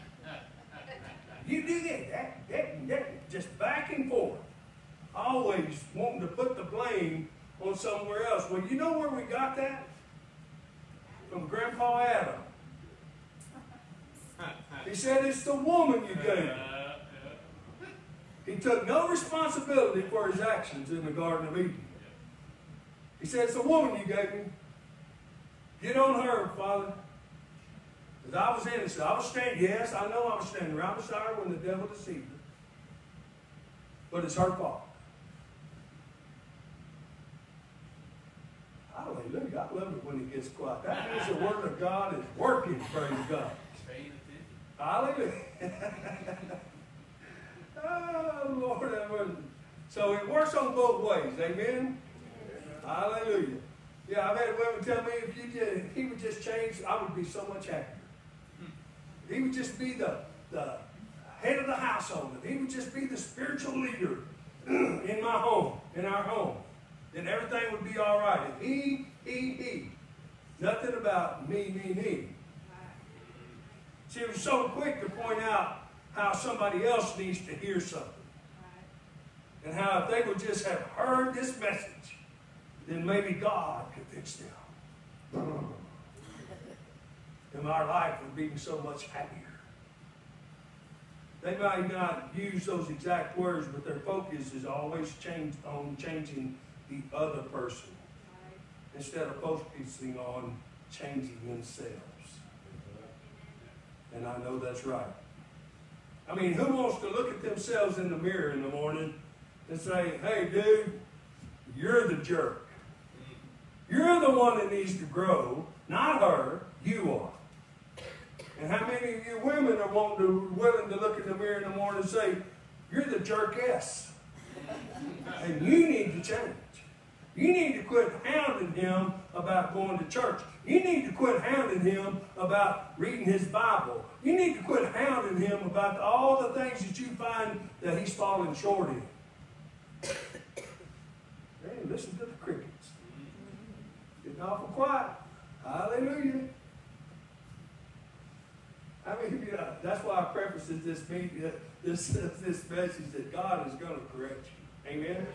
You 1.47 1.65
do 1.65 1.81
that, 1.83 2.11
that, 2.11 2.49
that, 2.49 2.87
that, 2.89 3.29
just 3.29 3.57
back 3.57 3.93
and 3.95 4.09
forth. 4.09 4.37
Always 5.15 5.81
wanting 5.95 6.19
to 6.19 6.27
put 6.27 6.57
the 6.57 6.63
blame 6.65 7.29
on 7.61 7.73
somewhere 7.73 8.27
else. 8.27 8.51
Well, 8.51 8.61
you 8.69 8.75
know 8.75 8.99
where 8.99 9.07
we 9.07 9.21
got 9.21 9.55
that? 9.55 9.86
From 11.29 11.47
Grandpa 11.47 11.99
Adam. 11.99 12.41
He 14.87 14.95
said, 14.95 15.25
It's 15.25 15.43
the 15.43 15.55
woman 15.55 16.05
you 16.07 16.15
gave. 16.15 16.51
He 18.45 18.55
took 18.55 18.87
no 18.87 19.09
responsibility 19.09 20.01
for 20.03 20.31
his 20.31 20.39
actions 20.39 20.89
in 20.91 21.03
the 21.03 21.11
Garden 21.11 21.47
of 21.49 21.57
Eden. 21.57 21.83
He 23.19 23.25
said, 23.25 23.45
It's 23.45 23.55
the 23.55 23.61
woman 23.61 23.99
you 23.99 24.05
gave 24.05 24.33
me. 24.33 24.41
Get 25.81 25.97
on 25.97 26.23
her, 26.23 26.49
Father. 26.55 26.93
Because 28.23 28.37
I 28.37 28.57
was 28.57 28.67
innocent. 28.67 29.05
I 29.05 29.13
was 29.15 29.29
standing, 29.29 29.63
yes, 29.63 29.93
I 29.93 30.07
know 30.07 30.23
I 30.23 30.35
was 30.37 30.49
standing 30.49 30.75
right 30.75 30.95
beside 30.95 31.21
her 31.21 31.35
when 31.35 31.49
the 31.49 31.57
devil 31.57 31.87
deceived 31.87 32.29
her. 32.29 32.39
But 34.11 34.23
it's 34.23 34.35
her 34.35 34.51
fault. 34.51 34.86
I 39.57 39.73
love 39.73 39.93
it 39.93 40.03
when 40.03 40.19
it 40.21 40.33
gets 40.33 40.49
quiet. 40.49 40.83
That 40.83 41.11
means 41.11 41.27
the 41.27 41.45
Word 41.45 41.65
of 41.65 41.79
God 41.79 42.17
is 42.17 42.25
working, 42.37 42.79
praise 42.93 43.11
God. 43.29 43.51
Hallelujah. 44.77 45.33
oh, 47.83 48.57
Lord 48.59 48.91
mercy. 49.09 49.31
So 49.89 50.13
it 50.13 50.29
works 50.29 50.53
on 50.53 50.75
both 50.75 51.03
ways. 51.03 51.33
Amen. 51.39 51.97
Hallelujah. 52.85 53.57
Yeah, 54.07 54.31
I've 54.31 54.37
had 54.37 54.55
women 54.57 54.83
tell 54.83 55.03
me 55.03 55.11
if 55.27 55.35
you 55.35 55.47
did, 55.59 55.77
if 55.77 55.95
he 55.95 56.05
would 56.05 56.19
just 56.19 56.43
change, 56.43 56.75
I 56.87 57.01
would 57.01 57.15
be 57.15 57.23
so 57.23 57.45
much 57.51 57.65
happier. 57.67 57.97
He 59.29 59.41
would 59.41 59.53
just 59.53 59.77
be 59.77 59.93
the, 59.93 60.19
the 60.51 60.77
head 61.41 61.59
of 61.59 61.67
the 61.67 61.75
household. 61.75 62.37
If 62.41 62.49
he 62.49 62.57
would 62.57 62.69
just 62.69 62.93
be 62.93 63.05
the 63.05 63.17
spiritual 63.17 63.77
leader 63.79 64.19
in 64.67 65.19
my 65.21 65.31
home, 65.31 65.79
in 65.95 66.05
our 66.05 66.23
home, 66.23 66.57
then 67.13 67.27
everything 67.27 67.71
would 67.71 67.83
be 67.83 67.97
all 67.99 68.19
right. 68.19 68.39
If 68.61 68.65
he, 68.65 69.06
he. 69.33 69.89
Nothing 70.59 70.95
about 70.95 71.47
me, 71.47 71.69
me, 71.69 71.93
me. 71.93 72.27
She 74.09 74.25
was 74.25 74.41
so 74.41 74.69
quick 74.69 75.01
to 75.01 75.09
point 75.09 75.41
out 75.41 75.79
how 76.13 76.33
somebody 76.33 76.85
else 76.85 77.17
needs 77.17 77.39
to 77.45 77.55
hear 77.55 77.79
something. 77.79 78.13
And 79.65 79.73
how 79.73 80.03
if 80.03 80.09
they 80.09 80.27
would 80.27 80.39
just 80.39 80.65
have 80.65 80.79
heard 80.79 81.35
this 81.35 81.59
message, 81.59 82.17
then 82.87 83.05
maybe 83.05 83.33
God 83.33 83.85
could 83.93 84.07
fix 84.07 84.37
them. 84.37 85.73
And 87.53 87.67
our 87.67 87.87
life 87.87 88.13
would 88.21 88.35
be 88.35 88.55
so 88.55 88.77
much 88.83 89.07
happier. 89.07 89.41
They 91.41 91.57
might 91.57 91.91
not 91.91 92.29
use 92.35 92.67
those 92.67 92.87
exact 92.91 93.35
words, 93.35 93.65
but 93.67 93.83
their 93.83 93.99
focus 94.01 94.53
is 94.53 94.63
always 94.63 95.11
changed 95.19 95.57
on 95.65 95.97
changing 95.99 96.55
the 96.87 97.01
other 97.15 97.41
person 97.41 97.96
instead 98.97 99.27
of 99.27 99.35
focusing 99.41 100.17
on 100.17 100.57
changing 100.91 101.39
themselves. 101.47 101.93
And 104.13 104.27
I 104.27 104.37
know 104.39 104.57
that's 104.57 104.85
right. 104.85 105.05
I 106.29 106.35
mean, 106.35 106.53
who 106.53 106.75
wants 106.75 106.99
to 107.01 107.09
look 107.09 107.29
at 107.29 107.41
themselves 107.41 107.99
in 107.99 108.09
the 108.09 108.17
mirror 108.17 108.51
in 108.51 108.63
the 108.63 108.69
morning 108.69 109.13
and 109.69 109.79
say, 109.79 110.19
hey, 110.21 110.49
dude, 110.51 110.99
you're 111.75 112.07
the 112.07 112.15
jerk. 112.23 112.67
You're 113.89 114.19
the 114.19 114.31
one 114.31 114.57
that 114.57 114.71
needs 114.71 114.97
to 114.97 115.05
grow, 115.05 115.65
not 115.87 116.21
her, 116.21 116.63
you 116.83 117.13
are. 117.13 118.05
And 118.59 118.69
how 118.69 118.87
many 118.87 119.13
of 119.13 119.25
you 119.25 119.39
women 119.43 119.79
are 119.79 119.87
wanting 119.87 120.25
to, 120.25 120.53
willing 120.57 120.89
to 120.89 120.99
look 120.99 121.19
in 121.19 121.29
the 121.29 121.35
mirror 121.35 121.61
in 121.61 121.69
the 121.69 121.75
morning 121.77 122.01
and 122.01 122.09
say, 122.09 122.35
you're 122.91 123.05
the 123.05 123.19
jerkess. 123.19 124.11
and 125.43 125.61
you 125.61 125.87
need 125.87 126.23
to 126.23 126.33
change. 126.33 126.55
You 127.37 127.53
need 127.53 127.73
to 127.73 127.83
quit 127.83 128.11
hounding 128.23 128.73
him 128.73 129.13
about 129.35 129.71
going 129.75 129.99
to 129.99 130.05
church. 130.05 130.41
You 130.65 130.83
need 130.83 131.05
to 131.05 131.11
quit 131.11 131.39
hounding 131.39 131.81
him 131.81 132.19
about 132.35 132.93
reading 132.97 133.25
his 133.25 133.45
Bible. 133.45 134.03
You 134.23 134.35
need 134.35 134.55
to 134.55 134.63
quit 134.63 134.91
hounding 134.91 135.39
him 135.39 135.63
about 135.63 135.99
all 135.99 136.41
the 136.41 136.59
things 136.59 136.79
that 136.79 136.99
you 136.99 137.05
find 137.09 137.69
that 137.81 137.99
he's 137.99 138.15
falling 138.15 138.55
short 138.55 138.89
in. 138.89 139.03
Hey, 140.01 140.15
listen 141.87 142.17
to 142.17 142.25
the 142.25 142.33
crickets. 142.41 142.89
Getting 144.23 144.41
awful 144.41 144.69
quiet. 144.69 145.11
Hallelujah. 145.63 146.49
I 149.05 149.15
mean, 149.21 149.47
that's 149.83 150.03
why 150.03 150.21
I 150.21 150.23
preface 150.25 150.69
this 150.69 151.01
this 151.83 152.07
this 152.07 152.69
message 152.69 153.11
that 153.13 153.31
God 153.31 153.67
is 153.67 153.75
going 153.75 153.93
to 153.93 154.05
correct 154.07 154.45
you. 154.45 154.66
Amen. 154.87 155.05
Amen. 155.09 155.27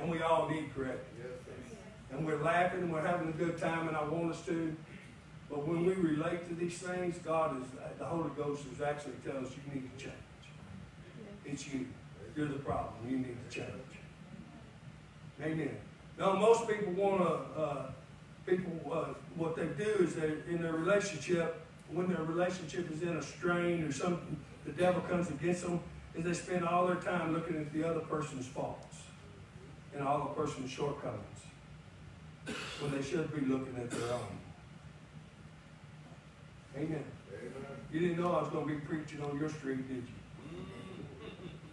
And 0.00 0.10
we 0.10 0.20
all 0.22 0.48
need 0.48 0.74
correcting. 0.74 1.08
And 2.10 2.26
we're 2.26 2.42
laughing 2.42 2.80
and 2.80 2.92
we're 2.92 3.06
having 3.06 3.28
a 3.28 3.32
good 3.32 3.56
time, 3.56 3.88
and 3.88 3.96
I 3.96 4.04
want 4.04 4.32
us 4.32 4.44
to. 4.46 4.76
But 5.48 5.66
when 5.66 5.86
we 5.86 5.94
relate 5.94 6.46
to 6.48 6.54
these 6.54 6.78
things, 6.78 7.16
God 7.18 7.60
is 7.60 7.68
the 7.98 8.04
Holy 8.04 8.30
Ghost 8.36 8.64
is 8.72 8.82
actually 8.82 9.14
telling 9.24 9.46
us 9.46 9.52
you 9.52 9.74
need 9.74 9.98
to 9.98 10.04
change. 10.04 10.16
It's 11.44 11.72
you. 11.72 11.86
You're 12.36 12.48
the 12.48 12.58
problem. 12.58 12.94
You 13.08 13.18
need 13.18 13.36
to 13.50 13.54
change. 13.54 13.68
Amen. 15.42 15.76
Now, 16.18 16.34
most 16.34 16.68
people 16.68 16.92
want 16.92 17.22
to. 17.22 17.60
Uh, 17.60 17.86
people, 18.46 18.92
uh, 18.92 19.14
what 19.36 19.56
they 19.56 19.66
do 19.66 19.90
is 20.00 20.14
they 20.14 20.34
in 20.48 20.60
their 20.62 20.72
relationship 20.72 21.62
when 21.92 22.08
their 22.08 22.22
relationship 22.24 22.90
is 22.90 23.02
in 23.02 23.16
a 23.16 23.22
strain 23.22 23.82
or 23.82 23.92
something, 23.92 24.36
the 24.64 24.72
devil 24.72 25.00
comes 25.02 25.28
against 25.28 25.62
them, 25.62 25.80
is 26.14 26.24
they 26.24 26.34
spend 26.34 26.64
all 26.66 26.86
their 26.86 26.96
time 26.96 27.32
looking 27.32 27.56
at 27.56 27.72
the 27.72 27.88
other 27.88 28.00
person's 28.00 28.46
faults 28.46 28.96
and 29.94 30.02
all 30.02 30.18
the 30.18 30.42
person's 30.42 30.70
shortcomings 30.70 31.20
when 32.80 32.92
they 32.92 33.02
should 33.02 33.32
be 33.34 33.40
looking 33.46 33.76
at 33.76 33.90
their 33.90 34.12
own. 34.12 34.38
Amen. 36.76 37.04
Amen. 37.32 37.66
You 37.92 38.00
didn't 38.00 38.20
know 38.20 38.32
I 38.32 38.42
was 38.42 38.50
going 38.50 38.66
to 38.66 38.74
be 38.74 38.80
preaching 38.80 39.22
on 39.22 39.38
your 39.38 39.48
street, 39.48 39.86
did 39.88 39.96
you? 39.96 40.64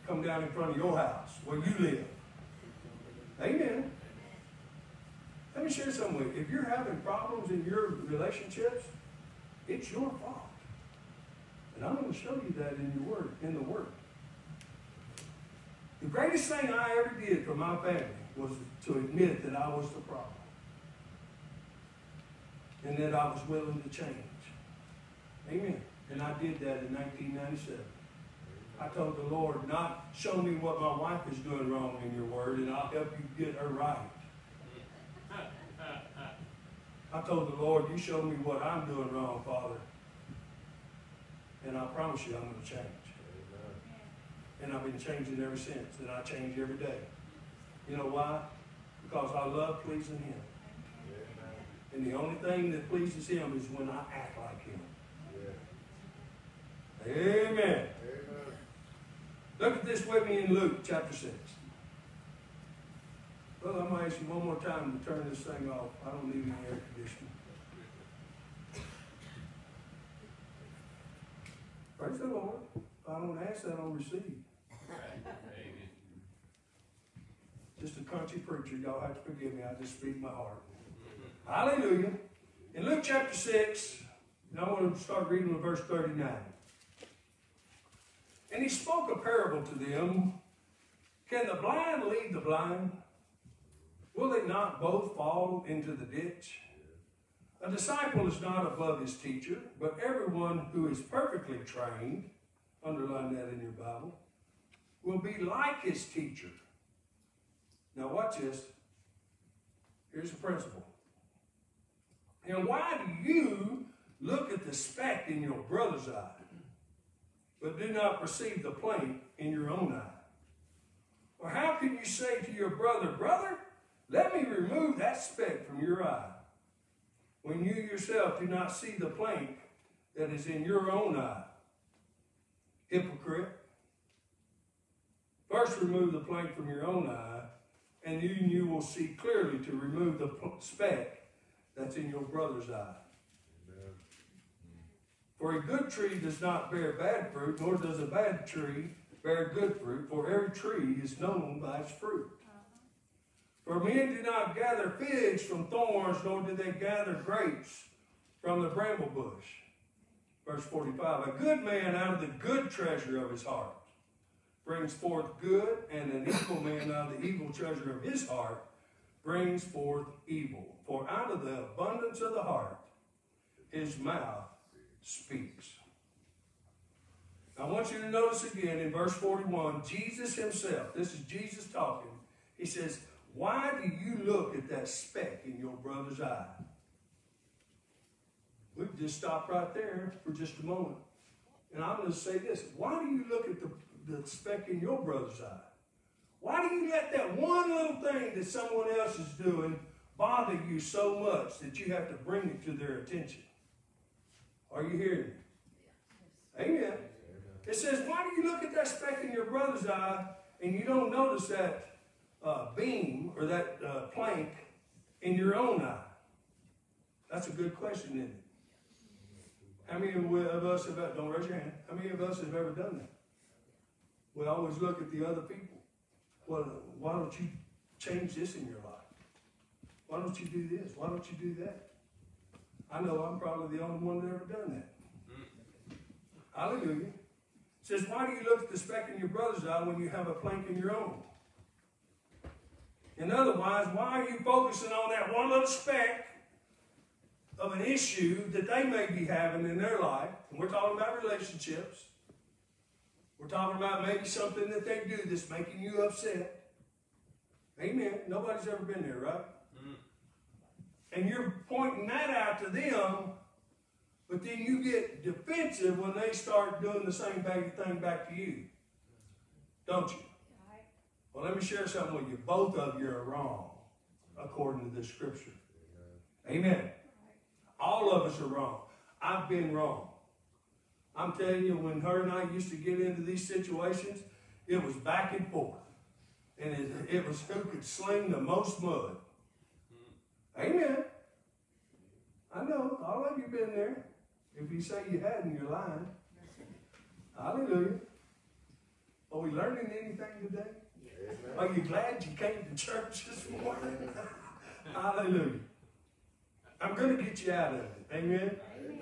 Come 0.08 0.22
down 0.22 0.44
in 0.44 0.50
front 0.50 0.72
of 0.72 0.78
your 0.78 0.98
house 0.98 1.32
where 1.46 1.58
you 1.58 1.74
live. 1.80 2.06
Amen. 3.42 3.92
Let 5.56 5.66
me 5.66 5.72
share 5.72 5.92
something 5.92 6.18
with 6.18 6.36
you. 6.36 6.42
If 6.42 6.50
you're 6.50 6.64
having 6.64 6.98
problems 6.98 7.52
in 7.52 7.66
your 7.66 7.92
relationships, 8.08 8.86
it's 9.68 9.92
your 9.92 10.12
fault. 10.24 10.50
And 11.76 11.86
I'm 11.86 11.96
going 11.96 12.12
to 12.12 12.18
show 12.18 12.34
you 12.34 12.54
that 12.58 12.74
in 12.74 12.92
your 12.96 13.16
word, 13.16 13.32
in 13.42 13.54
the 13.54 13.62
word. 13.62 13.88
The 16.02 16.08
greatest 16.08 16.46
thing 16.46 16.70
I 16.72 16.98
ever 16.98 17.14
did 17.20 17.46
for 17.46 17.56
my 17.56 17.76
family 17.78 18.06
was 18.38 18.52
to 18.86 18.94
admit 18.94 19.44
that 19.44 19.56
I 19.60 19.68
was 19.68 19.90
the 19.90 20.00
problem. 20.02 20.26
And 22.86 22.98
that 22.98 23.14
I 23.14 23.26
was 23.34 23.42
willing 23.48 23.82
to 23.82 23.90
change. 23.90 24.16
Amen. 25.52 25.82
And 26.12 26.22
I 26.22 26.34
did 26.40 26.60
that 26.62 26.84
in 26.84 26.96
1997. 26.96 27.80
I 28.80 28.88
told 28.88 29.18
the 29.18 29.36
Lord, 29.36 29.68
not 29.68 30.06
show 30.16 30.42
me 30.42 30.56
what 30.56 30.80
my 30.80 30.98
wife 30.98 31.22
is 31.32 31.38
doing 31.40 31.70
wrong 31.70 31.98
in 32.06 32.16
your 32.16 32.26
word, 32.26 32.60
and 32.60 32.70
I'll 32.74 32.88
help 32.88 33.12
you 33.18 33.46
get 33.46 33.56
her 33.56 33.68
right. 33.68 33.98
I 37.12 37.22
told 37.22 37.52
the 37.52 37.62
Lord, 37.62 37.90
you 37.92 37.98
show 37.98 38.22
me 38.22 38.36
what 38.38 38.62
I'm 38.62 38.86
doing 38.88 39.12
wrong, 39.12 39.42
Father. 39.46 39.76
And 41.68 41.78
I 41.78 41.86
promise 41.88 42.26
you 42.28 42.36
I'm 42.36 42.44
going 42.44 42.62
to 42.64 42.70
change. 42.70 42.99
And 44.70 44.78
I've 44.78 44.84
been 44.84 45.00
changing 45.00 45.44
ever 45.44 45.58
since. 45.58 46.00
And 46.00 46.12
I 46.12 46.22
change 46.22 46.60
every 46.60 46.78
day. 46.78 47.00
You 47.90 47.98
know 47.98 48.06
why? 48.06 48.42
Because 49.04 49.32
I 49.36 49.48
love 49.48 49.84
pleasing 49.84 50.20
Him. 50.20 50.40
And 51.92 52.06
the 52.06 52.16
only 52.16 52.36
thing 52.36 52.72
that 52.74 52.88
pleases 52.88 53.28
Him 53.28 53.58
is 53.58 53.68
when 53.76 53.90
I 53.90 54.02
act 54.14 54.38
like 54.38 54.64
Him. 54.64 54.80
Amen. 57.08 57.58
Amen. 57.58 57.88
Look 59.58 59.78
at 59.78 59.86
this 59.86 60.06
with 60.06 60.28
me 60.28 60.44
in 60.44 60.54
Luke 60.54 60.84
chapter 60.84 61.16
6. 61.16 61.34
Well, 63.64 63.74
I'm 63.74 63.90
gonna 63.90 64.06
ask 64.06 64.22
you 64.22 64.28
one 64.28 64.46
more 64.46 64.56
time 64.58 65.00
to 65.00 65.06
turn 65.10 65.28
this 65.32 65.40
thing 65.40 65.72
off. 65.72 65.90
I 66.06 66.12
don't 66.12 66.28
need 66.28 66.44
any 66.44 66.54
air 66.70 66.80
conditioning. 66.94 67.32
Praise 71.98 72.20
the 72.20 72.28
Lord. 72.28 72.60
If 72.76 73.10
I 73.10 73.20
don't 73.20 73.40
ask, 73.52 73.64
that, 73.64 73.74
I 73.74 73.78
don't 73.78 73.98
receive. 73.98 74.44
Just 77.80 77.96
a 77.96 77.99
country 78.12 78.40
preacher, 78.40 78.76
y'all 78.78 79.02
have 79.02 79.24
to 79.24 79.32
forgive 79.32 79.54
me, 79.54 79.62
I 79.64 79.80
just 79.82 80.00
speak 80.00 80.20
my 80.22 80.30
heart. 80.30 80.62
Hallelujah. 81.48 82.12
In 82.74 82.86
Luke 82.86 83.02
chapter 83.04 83.36
6, 83.36 84.04
and 84.52 84.60
I 84.60 84.72
want 84.72 84.96
to 84.96 85.02
start 85.02 85.30
reading 85.30 85.54
with 85.54 85.62
verse 85.62 85.82
39. 85.82 86.28
And 88.52 88.64
he 88.64 88.70
spoke 88.70 89.12
a 89.12 89.20
parable 89.20 89.62
to 89.62 89.76
them. 89.78 90.34
Can 91.30 91.48
the 91.48 91.56
blind 91.56 92.04
lead 92.06 92.34
the 92.34 92.40
blind? 92.40 92.92
Will 94.16 94.30
they 94.30 94.48
not 94.48 94.82
both 94.82 95.16
fall 95.16 95.64
into 95.68 95.92
the 95.92 96.06
ditch? 96.06 96.60
A 97.62 97.70
disciple 97.70 98.28
is 98.28 98.42
not 98.42 98.66
above 98.66 99.02
his 99.02 99.16
teacher, 99.16 99.58
but 99.80 99.98
everyone 100.04 100.68
who 100.74 100.88
is 100.88 101.00
perfectly 101.00 101.60
trained, 101.66 102.30
underline 102.84 103.36
that 103.36 103.50
in 103.50 103.62
your 103.62 103.72
Bible, 103.72 104.18
will 105.04 105.20
be 105.20 105.38
like 105.40 105.82
his 105.84 106.06
teacher. 106.06 106.50
Now, 107.96 108.14
watch 108.14 108.38
this. 108.38 108.62
Here's 110.12 110.32
the 110.32 110.38
principle. 110.38 110.86
And 112.46 112.66
why 112.66 112.98
do 112.98 113.32
you 113.32 113.86
look 114.22 114.52
at 114.52 114.66
the 114.66 114.74
speck 114.74 115.26
in 115.28 115.42
your 115.42 115.62
brother's 115.70 116.08
eye, 116.08 116.32
but 117.62 117.80
do 117.80 117.90
not 117.90 118.22
perceive 118.22 118.64
the 118.64 118.72
plank 118.72 119.22
in 119.38 119.52
your 119.52 119.70
own 119.70 119.94
eye? 119.94 120.20
Or 121.40 121.50
how 121.50 121.76
can 121.76 121.98
you 121.98 122.06
say 122.06 122.42
to 122.42 122.52
your 122.52 122.72
brother, 122.72 123.08
Brother, 123.08 123.58
let 124.10 124.36
me 124.36 124.44
remove 124.44 124.98
that 124.98 125.22
speck 125.22 125.68
from 125.68 125.82
your 125.82 126.04
eye, 126.04 126.32
when 127.44 127.64
you 127.64 127.74
yourself 127.74 128.40
do 128.40 128.48
not 128.48 128.76
see 128.76 128.96
the 128.98 129.08
plank 129.08 129.58
that 130.16 130.32
is 130.32 130.48
in 130.48 130.64
your 130.64 130.92
own 130.92 131.18
eye? 131.18 131.44
Hypocrite. 132.88 133.50
First 135.50 135.80
remove 135.80 136.12
the 136.12 136.20
plank 136.20 136.56
from 136.56 136.68
your 136.68 136.86
own 136.86 137.10
eye, 137.10 137.29
and 138.10 138.52
you 138.52 138.66
will 138.68 138.82
see 138.82 139.16
clearly 139.20 139.60
to 139.60 139.72
remove 139.72 140.20
the 140.20 140.32
speck 140.60 141.28
that's 141.78 141.96
in 141.96 142.10
your 142.10 142.22
brother's 142.22 142.70
eye. 142.70 142.96
Amen. 143.70 143.94
For 145.40 145.58
a 145.58 145.62
good 145.62 145.90
tree 145.90 146.20
does 146.20 146.42
not 146.42 146.72
bear 146.72 146.94
bad 146.94 147.32
fruit, 147.32 147.62
nor 147.62 147.78
does 147.78 148.00
a 148.00 148.06
bad 148.06 148.48
tree 148.48 148.90
bear 149.24 149.52
good 149.54 149.80
fruit, 149.80 150.08
for 150.10 150.30
every 150.30 150.52
tree 150.52 150.96
is 151.04 151.20
known 151.20 151.60
by 151.62 151.80
its 151.80 151.92
fruit. 151.92 152.30
For 153.66 153.80
men 153.84 154.16
do 154.16 154.24
not 154.24 154.56
gather 154.56 154.90
figs 154.90 155.44
from 155.44 155.68
thorns, 155.68 156.18
nor 156.26 156.42
do 156.42 156.56
they 156.56 156.72
gather 156.72 157.14
grapes 157.14 157.84
from 158.42 158.64
the 158.64 158.70
bramble 158.70 159.12
bush. 159.14 159.46
Verse 160.48 160.64
45 160.64 161.28
A 161.28 161.32
good 161.32 161.62
man 161.62 161.96
out 161.96 162.16
of 162.16 162.22
the 162.22 162.28
good 162.28 162.72
treasure 162.72 163.24
of 163.24 163.30
his 163.30 163.44
heart 163.44 163.76
brings 164.70 164.94
forth 164.94 165.26
good, 165.42 165.80
and 165.92 166.14
an 166.14 166.28
evil 166.28 166.62
man 166.62 166.92
out 166.92 167.12
of 167.12 167.20
the 167.20 167.28
evil 167.28 167.52
treasure 167.52 167.98
of 167.98 168.04
his 168.04 168.30
heart 168.30 168.64
brings 169.24 169.64
forth 169.64 170.06
evil. 170.28 170.76
For 170.86 171.10
out 171.10 171.32
of 171.32 171.44
the 171.44 171.62
abundance 171.62 172.22
of 172.22 172.36
the 172.36 172.44
heart, 172.44 172.78
his 173.72 173.98
mouth 173.98 174.46
speaks. 175.02 175.72
I 177.58 177.66
want 177.66 177.92
you 177.92 177.98
to 177.98 178.12
notice 178.12 178.44
again 178.54 178.78
in 178.78 178.92
verse 178.92 179.14
41, 179.14 179.82
Jesus 179.88 180.36
himself, 180.36 180.94
this 180.94 181.16
is 181.16 181.22
Jesus 181.22 181.66
talking, 181.66 182.12
he 182.56 182.68
says, 182.68 183.00
Why 183.34 183.72
do 183.82 183.88
you 183.88 184.24
look 184.24 184.56
at 184.56 184.70
that 184.70 184.88
speck 184.88 185.42
in 185.46 185.58
your 185.60 185.78
brother's 185.78 186.22
eye? 186.22 186.46
We 188.76 188.86
can 188.86 189.00
just 189.00 189.18
stop 189.18 189.50
right 189.50 189.74
there 189.74 190.14
for 190.24 190.32
just 190.32 190.60
a 190.60 190.66
moment. 190.66 190.98
And 191.74 191.84
I'm 191.84 191.98
going 191.98 192.12
to 192.12 192.18
say 192.18 192.38
this 192.38 192.64
why 192.78 193.00
do 193.00 193.10
you 193.10 193.26
look 193.30 193.48
at 193.48 193.60
the, 193.60 193.70
the 194.10 194.28
speck 194.28 194.68
in 194.70 194.80
your 194.80 195.02
brother's 195.02 195.42
eye? 195.42 195.60
Why 196.42 196.68
do 196.68 196.76
you 196.76 196.90
let 196.90 197.12
that 197.14 197.38
one 197.38 197.70
little 197.70 198.02
thing 198.02 198.34
that 198.36 198.46
someone 198.46 198.88
else 198.98 199.20
is 199.20 199.28
doing 199.34 199.80
bother 200.18 200.60
you 200.70 200.80
so 200.80 201.20
much 201.20 201.60
that 201.60 201.80
you 201.80 201.94
have 201.94 202.10
to 202.10 202.16
bring 202.16 202.44
it 202.44 202.64
to 202.66 202.72
their 202.72 203.00
attention? 203.00 203.44
Are 204.72 204.84
you 204.84 204.98
hearing 204.98 205.28
me? 205.28 205.34
Amen. 206.60 206.94
It 207.66 207.76
says, 207.76 208.08
why 208.08 208.24
do 208.24 208.42
you 208.42 208.52
look 208.52 208.64
at 208.64 208.74
that 208.74 208.88
speck 208.88 209.20
in 209.24 209.32
your 209.32 209.46
brother's 209.46 209.86
eye 209.86 210.26
and 210.62 210.74
you 210.74 210.84
don't 210.84 211.12
notice 211.12 211.48
that 211.48 211.98
uh, 212.44 212.68
beam 212.76 213.32
or 213.38 213.46
that 213.46 213.78
uh, 213.86 214.00
plank 214.08 214.50
in 215.22 215.36
your 215.36 215.56
own 215.56 215.82
eye? 215.82 216.04
That's 217.32 217.48
a 217.48 217.52
good 217.52 217.76
question, 217.76 218.12
isn't 218.12 218.22
it? 218.24 218.36
How 219.86 220.00
many 220.00 220.14
of 220.14 220.66
us 220.66 220.86
have, 220.86 221.16
don't 221.16 221.30
raise 221.30 221.48
your 221.48 221.60
hand, 221.60 221.72
how 221.90 221.96
many 221.96 222.10
of 222.10 222.22
us 222.22 222.40
have 222.40 222.54
ever 222.54 222.72
done 222.72 223.00
that? 223.00 223.10
We 224.40 224.48
always 224.48 224.78
look 224.78 225.02
at 225.02 225.12
the 225.12 225.26
other 225.26 225.42
people. 225.42 225.80
Well, 226.48 226.64
why 226.98 227.12
don't 227.12 227.38
you 227.38 227.50
change 228.00 228.36
this 228.36 228.56
in 228.56 228.68
your 228.68 228.78
life? 228.78 229.04
Why 230.08 230.20
don't 230.20 230.40
you 230.40 230.46
do 230.46 230.78
this? 230.78 230.94
Why 230.96 231.08
don't 231.08 231.26
you 231.30 231.38
do 231.38 231.62
that? 231.66 231.90
I 232.90 233.02
know 233.02 233.22
I'm 233.22 233.38
probably 233.38 233.78
the 233.78 233.84
only 233.84 234.00
one 234.00 234.22
that 234.22 234.34
ever 234.34 234.46
done 234.46 234.76
that. 234.76 234.94
Hmm. 235.28 235.94
Hallelujah. 236.56 237.08
It 237.08 237.14
says, 237.84 238.06
why 238.08 238.28
do 238.28 238.32
you 238.32 238.44
look 238.50 238.64
at 238.64 238.72
the 238.72 238.80
speck 238.80 239.12
in 239.14 239.20
your 239.20 239.28
brother's 239.28 239.66
eye 239.66 239.84
when 239.84 240.00
you 240.00 240.08
have 240.08 240.30
a 240.30 240.34
plank 240.34 240.70
in 240.70 240.78
your 240.78 240.96
own? 240.96 241.16
And 243.18 243.34
otherwise, 243.34 243.88
why 243.94 244.22
are 244.22 244.30
you 244.30 244.40
focusing 244.40 244.94
on 244.94 245.10
that 245.10 245.36
one 245.36 245.50
little 245.50 245.68
speck 245.68 246.28
of 247.60 247.74
an 247.74 247.82
issue 247.82 248.50
that 248.52 248.70
they 248.70 248.86
may 248.86 249.08
be 249.08 249.26
having 249.26 249.66
in 249.66 249.78
their 249.78 250.00
life? 250.00 250.30
And 250.50 250.62
we're 250.62 250.70
talking 250.70 250.96
about 250.96 251.22
relationships. 251.22 252.06
We're 253.40 253.48
talking 253.48 253.78
about 253.78 254.06
maybe 254.06 254.26
something 254.26 254.70
that 254.70 254.86
they 254.86 255.04
do 255.08 255.18
that's 255.26 255.50
making 255.50 255.80
you 255.80 256.04
upset. 256.04 256.72
Amen. 257.82 258.20
Nobody's 258.28 258.68
ever 258.68 258.84
been 258.84 259.02
there, 259.02 259.20
right? 259.20 259.46
Mm. 259.78 259.96
And 261.14 261.30
you're 261.30 261.64
pointing 261.70 262.08
that 262.08 262.30
out 262.30 262.62
to 262.64 262.70
them, 262.70 263.32
but 264.30 264.44
then 264.44 264.60
you 264.60 264.84
get 264.84 265.24
defensive 265.24 265.98
when 265.98 266.14
they 266.16 266.34
start 266.34 266.82
doing 266.82 267.06
the 267.06 267.14
same 267.14 267.44
thing 267.44 268.00
back 268.00 268.28
to 268.28 268.36
you. 268.36 268.66
Don't 269.88 270.12
you? 270.12 270.18
Right. 270.70 270.84
Well, 271.34 271.46
let 271.46 271.56
me 271.56 271.64
share 271.64 271.88
something 271.88 272.16
with 272.16 272.30
you. 272.30 272.38
Both 272.46 272.76
of 272.76 273.00
you 273.00 273.08
are 273.08 273.24
wrong, 273.24 273.70
according 274.38 274.92
to 274.92 274.96
the 274.98 275.04
scripture. 275.04 275.52
Amen. 276.50 276.92
All 277.80 278.12
of 278.12 278.30
us 278.30 278.42
are 278.42 278.48
wrong. 278.48 278.82
I've 279.22 279.48
been 279.48 279.74
wrong. 279.74 280.09
I'm 281.20 281.34
telling 281.34 281.66
you, 281.66 281.76
when 281.76 282.00
her 282.00 282.24
and 282.24 282.32
I 282.32 282.50
used 282.54 282.70
to 282.70 282.78
get 282.78 283.02
into 283.02 283.24
these 283.24 283.46
situations, 283.46 284.20
it 284.68 284.82
was 284.82 284.96
back 284.96 285.38
and 285.38 285.46
forth. 285.52 285.76
And 286.58 286.74
it, 286.74 286.92
it 287.10 287.28
was 287.28 287.42
who 287.42 287.60
could 287.60 287.84
sling 287.84 288.32
the 288.32 288.40
most 288.40 288.82
mud. 288.82 289.18
Amen. 290.58 291.04
I 292.56 292.64
know, 292.64 293.02
all 293.06 293.28
of 293.30 293.38
you 293.38 293.48
been 293.48 293.76
there. 293.76 294.06
If 294.56 294.72
you 294.72 294.82
say 294.82 295.04
you 295.12 295.20
hadn't, 295.20 295.60
you're 295.60 295.70
lying. 295.70 296.08
Hallelujah. 297.38 298.00
Are 299.32 299.40
we 299.40 299.52
learning 299.52 299.92
anything 300.02 300.50
today? 300.50 300.70
Amen. 301.22 301.58
Are 301.58 301.74
you 301.74 301.82
glad 301.82 302.26
you 302.26 302.32
came 302.38 302.66
to 302.66 302.76
church 302.76 303.26
this 303.26 303.46
morning? 303.50 304.10
Hallelujah. 304.94 305.60
I'm 306.80 306.96
going 306.96 307.18
to 307.18 307.24
get 307.24 307.46
you 307.46 307.52
out 307.52 307.74
of 307.74 307.80
it. 307.82 307.92
Amen. 308.14 308.56
Amen. 308.78 309.00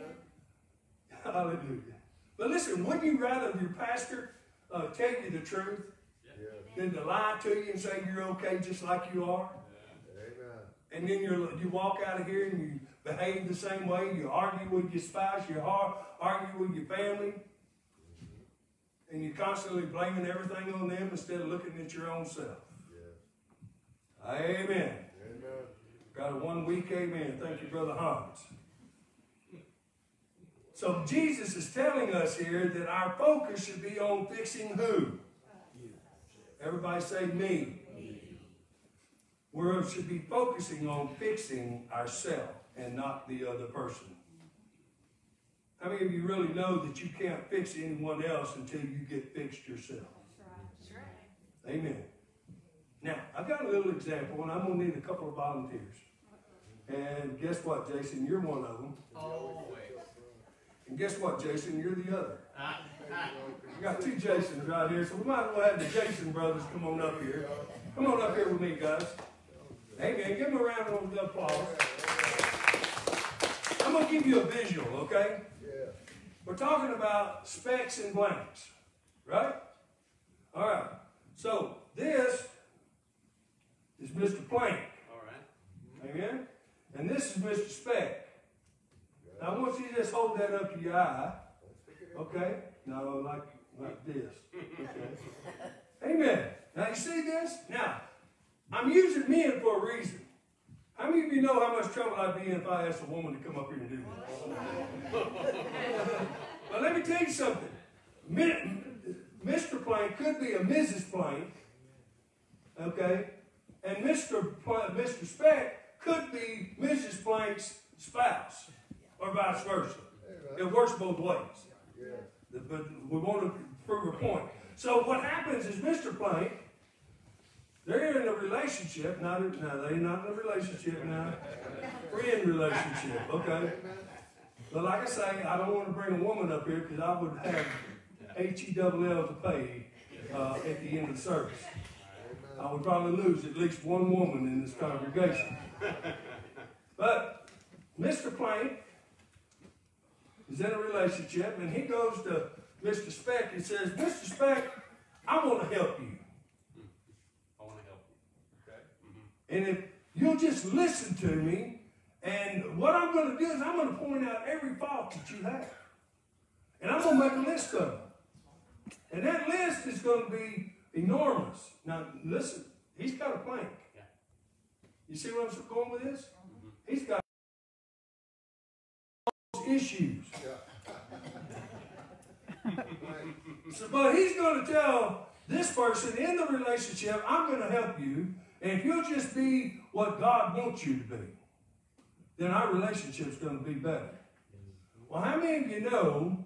Hallelujah. 1.24 1.97
But 2.38 2.50
listen, 2.50 2.86
wouldn't 2.86 3.04
you 3.06 3.18
rather 3.18 3.58
your 3.60 3.72
pastor 3.72 4.32
uh, 4.72 4.88
tell 4.88 5.10
you 5.10 5.32
the 5.32 5.40
truth 5.40 5.82
Yes. 6.26 6.36
than 6.76 6.94
to 6.94 7.04
lie 7.04 7.38
to 7.42 7.50
you 7.50 7.72
and 7.72 7.80
say 7.80 8.04
you're 8.06 8.24
okay 8.24 8.60
just 8.62 8.84
like 8.84 9.10
you 9.14 9.24
are? 9.26 9.50
Amen. 10.16 10.60
And 10.92 11.10
then 11.10 11.20
you 11.24 11.60
you 11.62 11.70
walk 11.70 11.98
out 12.06 12.22
of 12.22 12.28
here 12.28 12.48
and 12.50 12.60
you 12.62 12.80
behave 13.04 13.48
the 13.48 13.56
same 13.56 13.88
way. 13.88 14.14
You 14.16 14.30
argue 14.30 14.70
with 14.70 14.94
your 14.94 15.02
spouse, 15.02 15.44
you 15.50 15.60
argue 15.62 16.60
with 16.60 16.76
your 16.76 16.86
family, 16.86 17.34
and 19.12 19.24
you're 19.24 19.36
constantly 19.36 19.84
blaming 19.84 20.28
everything 20.28 20.74
on 20.74 20.88
them 20.88 21.10
instead 21.12 21.42
of 21.42 21.48
looking 21.48 21.74
at 21.84 21.94
your 21.94 22.12
own 22.12 22.26
self. 22.26 22.58
Yes. 22.92 23.18
Amen. 24.26 24.68
Amen. 24.70 24.96
Got 26.16 26.34
a 26.34 26.36
one 26.36 26.66
week 26.66 26.92
amen. 26.92 27.40
Thank 27.42 27.62
you, 27.62 27.68
Brother 27.68 27.94
Hans. 27.94 28.40
So 30.78 31.04
Jesus 31.08 31.56
is 31.56 31.74
telling 31.74 32.14
us 32.14 32.38
here 32.38 32.72
that 32.76 32.88
our 32.88 33.16
focus 33.18 33.66
should 33.66 33.82
be 33.82 34.00
on 34.00 34.28
fixing 34.28 34.78
who? 34.78 35.14
Everybody 36.62 37.02
say 37.02 37.26
me. 37.26 37.82
We 39.52 39.90
should 39.92 40.08
be 40.08 40.20
focusing 40.20 40.88
on 40.88 41.16
fixing 41.16 41.88
ourselves 41.92 42.54
and 42.76 42.96
not 42.96 43.28
the 43.28 43.48
other 43.48 43.66
person. 43.66 44.06
How 45.82 45.90
many 45.90 46.06
of 46.06 46.14
you 46.14 46.22
really 46.22 46.54
know 46.54 46.86
that 46.86 47.02
you 47.02 47.10
can't 47.10 47.50
fix 47.50 47.76
anyone 47.76 48.24
else 48.24 48.56
until 48.56 48.82
you 48.82 49.00
get 49.10 49.34
fixed 49.34 49.68
yourself? 49.68 50.02
That's 50.80 50.92
right. 50.92 51.74
Amen. 51.74 52.04
Now, 53.02 53.16
I've 53.36 53.48
got 53.48 53.66
a 53.66 53.68
little 53.68 53.90
example, 53.90 54.44
and 54.44 54.52
I'm 54.52 54.68
gonna 54.68 54.84
need 54.84 54.96
a 54.96 55.02
couple 55.02 55.28
of 55.28 55.36
volunteers. 55.38 55.96
And 56.88 57.42
guess 57.42 57.66
what, 57.66 57.92
Jason? 57.92 58.28
You're 58.28 58.42
one 58.42 58.64
of 58.64 58.78
them. 58.78 58.94
Always. 59.16 59.97
And 60.90 60.98
guess 60.98 61.18
what, 61.20 61.42
Jason? 61.42 61.80
You're 61.80 61.96
the 61.96 62.18
other. 62.18 62.38
We 63.78 63.84
got 63.84 64.02
two 64.02 64.18
Jasons 64.18 64.68
right 64.68 64.90
here, 64.90 65.06
so 65.06 65.16
we 65.16 65.24
might 65.26 65.50
as 65.50 65.56
well 65.56 65.70
have 65.70 65.80
the 65.80 66.00
Jason 66.02 66.32
brothers 66.32 66.64
come 66.74 66.86
on 66.88 67.02
up 67.02 67.22
here. 67.22 67.48
Come 67.96 68.08
on 68.08 68.22
up 68.22 68.36
here 68.36 68.50
with 68.50 68.62
me, 68.62 68.76
guys. 68.76 69.06
Hey, 70.00 70.18
man, 70.18 70.38
give 70.38 70.48
them 70.48 70.58
a 70.58 70.64
round 70.64 70.88
of 70.88 71.18
applause. 71.24 71.68
I'm 73.86 73.94
gonna 73.94 74.12
give 74.12 74.26
you 74.26 74.42
a 74.42 74.44
visual, 74.46 74.88
okay? 75.02 75.42
Yeah. 75.64 75.92
We're 76.46 76.56
talking 76.56 76.94
about 76.94 77.48
specks 77.48 78.00
and 78.00 78.14
blanks, 78.14 78.68
right? 79.26 79.56
All 80.54 80.68
right. 80.68 80.90
So 81.36 81.78
this 81.96 82.48
is 84.00 84.10
Mr. 84.12 84.48
Plank, 84.50 84.80
All 85.12 85.22
right. 85.26 86.12
amen? 86.16 86.48
And 86.96 87.10
this 87.10 87.36
is 87.36 87.44
Mr. 87.44 87.70
Speck. 87.70 88.27
Now 89.42 89.56
I 89.56 89.60
want 89.60 89.80
you 89.80 89.90
to 89.90 89.96
just 89.96 90.14
hold 90.14 90.40
that 90.40 90.54
up 90.54 90.74
to 90.74 90.80
your 90.82 90.96
eye, 90.96 91.34
okay? 92.20 92.56
No, 92.86 93.22
like 93.26 93.44
like 93.80 94.06
this. 94.06 94.34
Okay. 94.56 96.12
Amen. 96.12 96.50
Now 96.76 96.90
you 96.90 96.96
see 96.96 97.22
this? 97.22 97.58
Now, 97.70 98.02
I'm 98.72 98.92
using 98.92 99.30
men 99.30 99.60
for 99.62 99.78
a 99.88 99.96
reason. 99.96 100.22
How 100.96 101.10
many 101.12 101.28
of 101.28 101.34
you 101.34 101.42
know 101.44 101.60
how 101.60 101.80
much 101.80 101.92
trouble 101.94 102.16
I'd 102.18 102.44
be 102.44 102.50
in 102.50 102.58
if 102.58 102.68
I 102.68 102.88
asked 102.88 103.04
a 103.04 103.06
woman 103.06 103.34
to 103.38 103.40
come 103.48 103.58
up 103.58 103.72
here 103.72 103.80
and 103.80 103.90
do 103.90 103.98
this? 103.98 104.06
but 106.72 106.82
let 106.82 106.96
me 106.96 107.04
tell 107.04 107.22
you 107.22 107.32
something. 107.32 107.70
Mr. 109.48 109.84
Plank 109.84 110.18
could 110.18 110.40
be 110.40 110.54
a 110.54 110.60
Mrs. 110.60 111.12
Plank, 111.12 111.54
okay? 112.82 113.30
And 113.84 113.98
Mr. 113.98 114.56
Pl- 114.64 114.92
Mr. 114.96 115.26
Speck 115.26 116.00
could 116.02 116.32
be 116.32 116.76
Mrs. 116.82 117.24
Plank's 117.24 117.80
spouse, 117.98 118.70
or 119.20 119.32
vice 119.34 119.64
versa. 119.64 119.98
It 120.58 120.72
works 120.72 120.94
both 120.94 121.20
ways. 121.20 121.40
Yeah. 122.00 122.08
But 122.70 122.86
we 123.10 123.20
want 123.20 123.42
to 123.44 123.52
prove 123.86 124.14
a 124.14 124.18
point. 124.18 124.46
So 124.76 125.04
what 125.04 125.24
happens 125.24 125.66
is 125.66 125.76
Mr. 125.78 126.18
Plank, 126.18 126.52
they're 127.86 128.22
in 128.22 128.28
a 128.28 128.34
relationship, 128.34 129.22
not 129.22 129.42
a, 129.42 129.44
no, 129.44 129.88
they're 129.88 129.98
not 129.98 130.26
in 130.26 130.34
a 130.34 130.36
relationship 130.36 131.04
now. 131.06 131.34
Friend 132.12 132.48
relationship, 132.48 133.22
okay? 133.34 133.74
But 134.72 134.84
like 134.84 135.04
I 135.04 135.06
say, 135.06 135.44
I 135.44 135.58
don't 135.58 135.74
want 135.74 135.88
to 135.88 135.94
bring 135.94 136.20
a 136.20 136.24
woman 136.24 136.52
up 136.52 136.68
here 136.68 136.80
because 136.80 137.00
I 137.00 137.22
would 137.22 137.38
have 137.40 137.66
H 138.36 138.66
E 138.68 138.72
double 138.74 139.06
L 139.06 139.28
to 139.28 139.34
pay 139.34 139.88
uh, 140.34 140.56
at 140.56 140.82
the 140.82 141.00
end 141.00 141.10
of 141.10 141.16
the 141.16 141.22
service. 141.22 141.64
I 142.60 142.72
would 142.72 142.84
probably 142.84 143.24
lose 143.24 143.46
at 143.46 143.56
least 143.56 143.84
one 143.86 144.12
woman 144.12 144.48
in 144.48 144.66
this 144.66 144.74
congregation. 144.74 145.58
But 146.98 147.48
Mr. 148.00 148.36
Plank 148.36 148.84
is 150.52 150.60
in 150.60 150.72
a 150.72 150.78
relationship, 150.78 151.58
and 151.60 151.72
he 151.74 151.84
goes 151.84 152.22
to 152.24 152.50
Mr. 152.84 153.12
Speck 153.12 153.54
and 153.54 153.66
says, 153.66 153.90
Mr. 153.92 154.26
Speck, 154.26 154.64
I 155.28 155.46
want 155.46 155.70
to 155.70 155.76
help 155.76 156.00
you. 156.00 156.18
I 157.60 157.64
want 157.64 157.80
to 157.80 157.86
help 157.86 158.06
you. 158.10 158.72
Okay. 158.72 158.82
Mm-hmm. 159.06 159.56
And 159.56 159.68
if 159.68 159.86
you'll 160.14 160.38
just 160.38 160.66
listen 160.66 161.16
to 161.16 161.36
me, 161.36 161.82
and 162.24 162.78
what 162.78 162.96
I'm 162.96 163.14
going 163.14 163.38
to 163.38 163.38
do 163.38 163.52
is 163.52 163.62
I'm 163.62 163.76
going 163.76 163.90
to 163.90 163.96
point 163.96 164.28
out 164.28 164.48
every 164.48 164.76
fault 164.76 165.12
that 165.12 165.30
you 165.32 165.44
have. 165.44 165.74
And 166.82 166.92
I'm 166.92 167.02
going 167.02 167.18
to 167.18 167.24
make 167.38 167.48
a 167.48 167.50
list 167.52 167.74
of 167.74 167.80
them. 167.80 168.00
And 169.12 169.26
that 169.26 169.48
list 169.48 169.88
is 169.88 170.00
going 170.00 170.26
to 170.26 170.32
be 170.32 170.74
enormous. 170.94 171.58
Now, 171.86 172.06
listen, 172.24 172.66
he's 172.98 173.14
got 173.14 173.36
a 173.36 173.38
plank. 173.40 173.68
Yeah. 173.96 174.02
You 175.10 175.16
see 175.16 175.32
where 175.32 175.48
I'm 175.48 175.56
going 175.70 175.92
with 175.92 176.04
this? 176.04 176.22
Mm-hmm. 176.22 176.70
He's 176.86 177.04
got 177.04 177.24
issues. 179.68 180.26
So, 183.74 183.88
but 183.90 184.16
he's 184.16 184.36
going 184.36 184.66
to 184.66 184.72
tell 184.72 185.28
this 185.48 185.74
person 185.74 186.18
in 186.18 186.36
the 186.36 186.46
relationship, 186.46 187.24
I'm 187.28 187.48
going 187.48 187.62
to 187.62 187.70
help 187.70 188.00
you, 188.00 188.34
and 188.62 188.72
if 188.72 188.86
you'll 188.86 189.04
just 189.04 189.36
be 189.36 189.82
what 189.92 190.20
God 190.20 190.58
wants 190.58 190.86
you 190.86 190.98
to 190.98 191.04
be, 191.04 191.28
then 192.38 192.52
our 192.52 192.74
relationship's 192.74 193.38
going 193.38 193.58
to 193.58 193.64
be 193.64 193.74
better. 193.74 194.10
Well, 195.10 195.22
how 195.22 195.38
many 195.38 195.66
of 195.66 195.72
you 195.72 195.82
know 195.82 196.38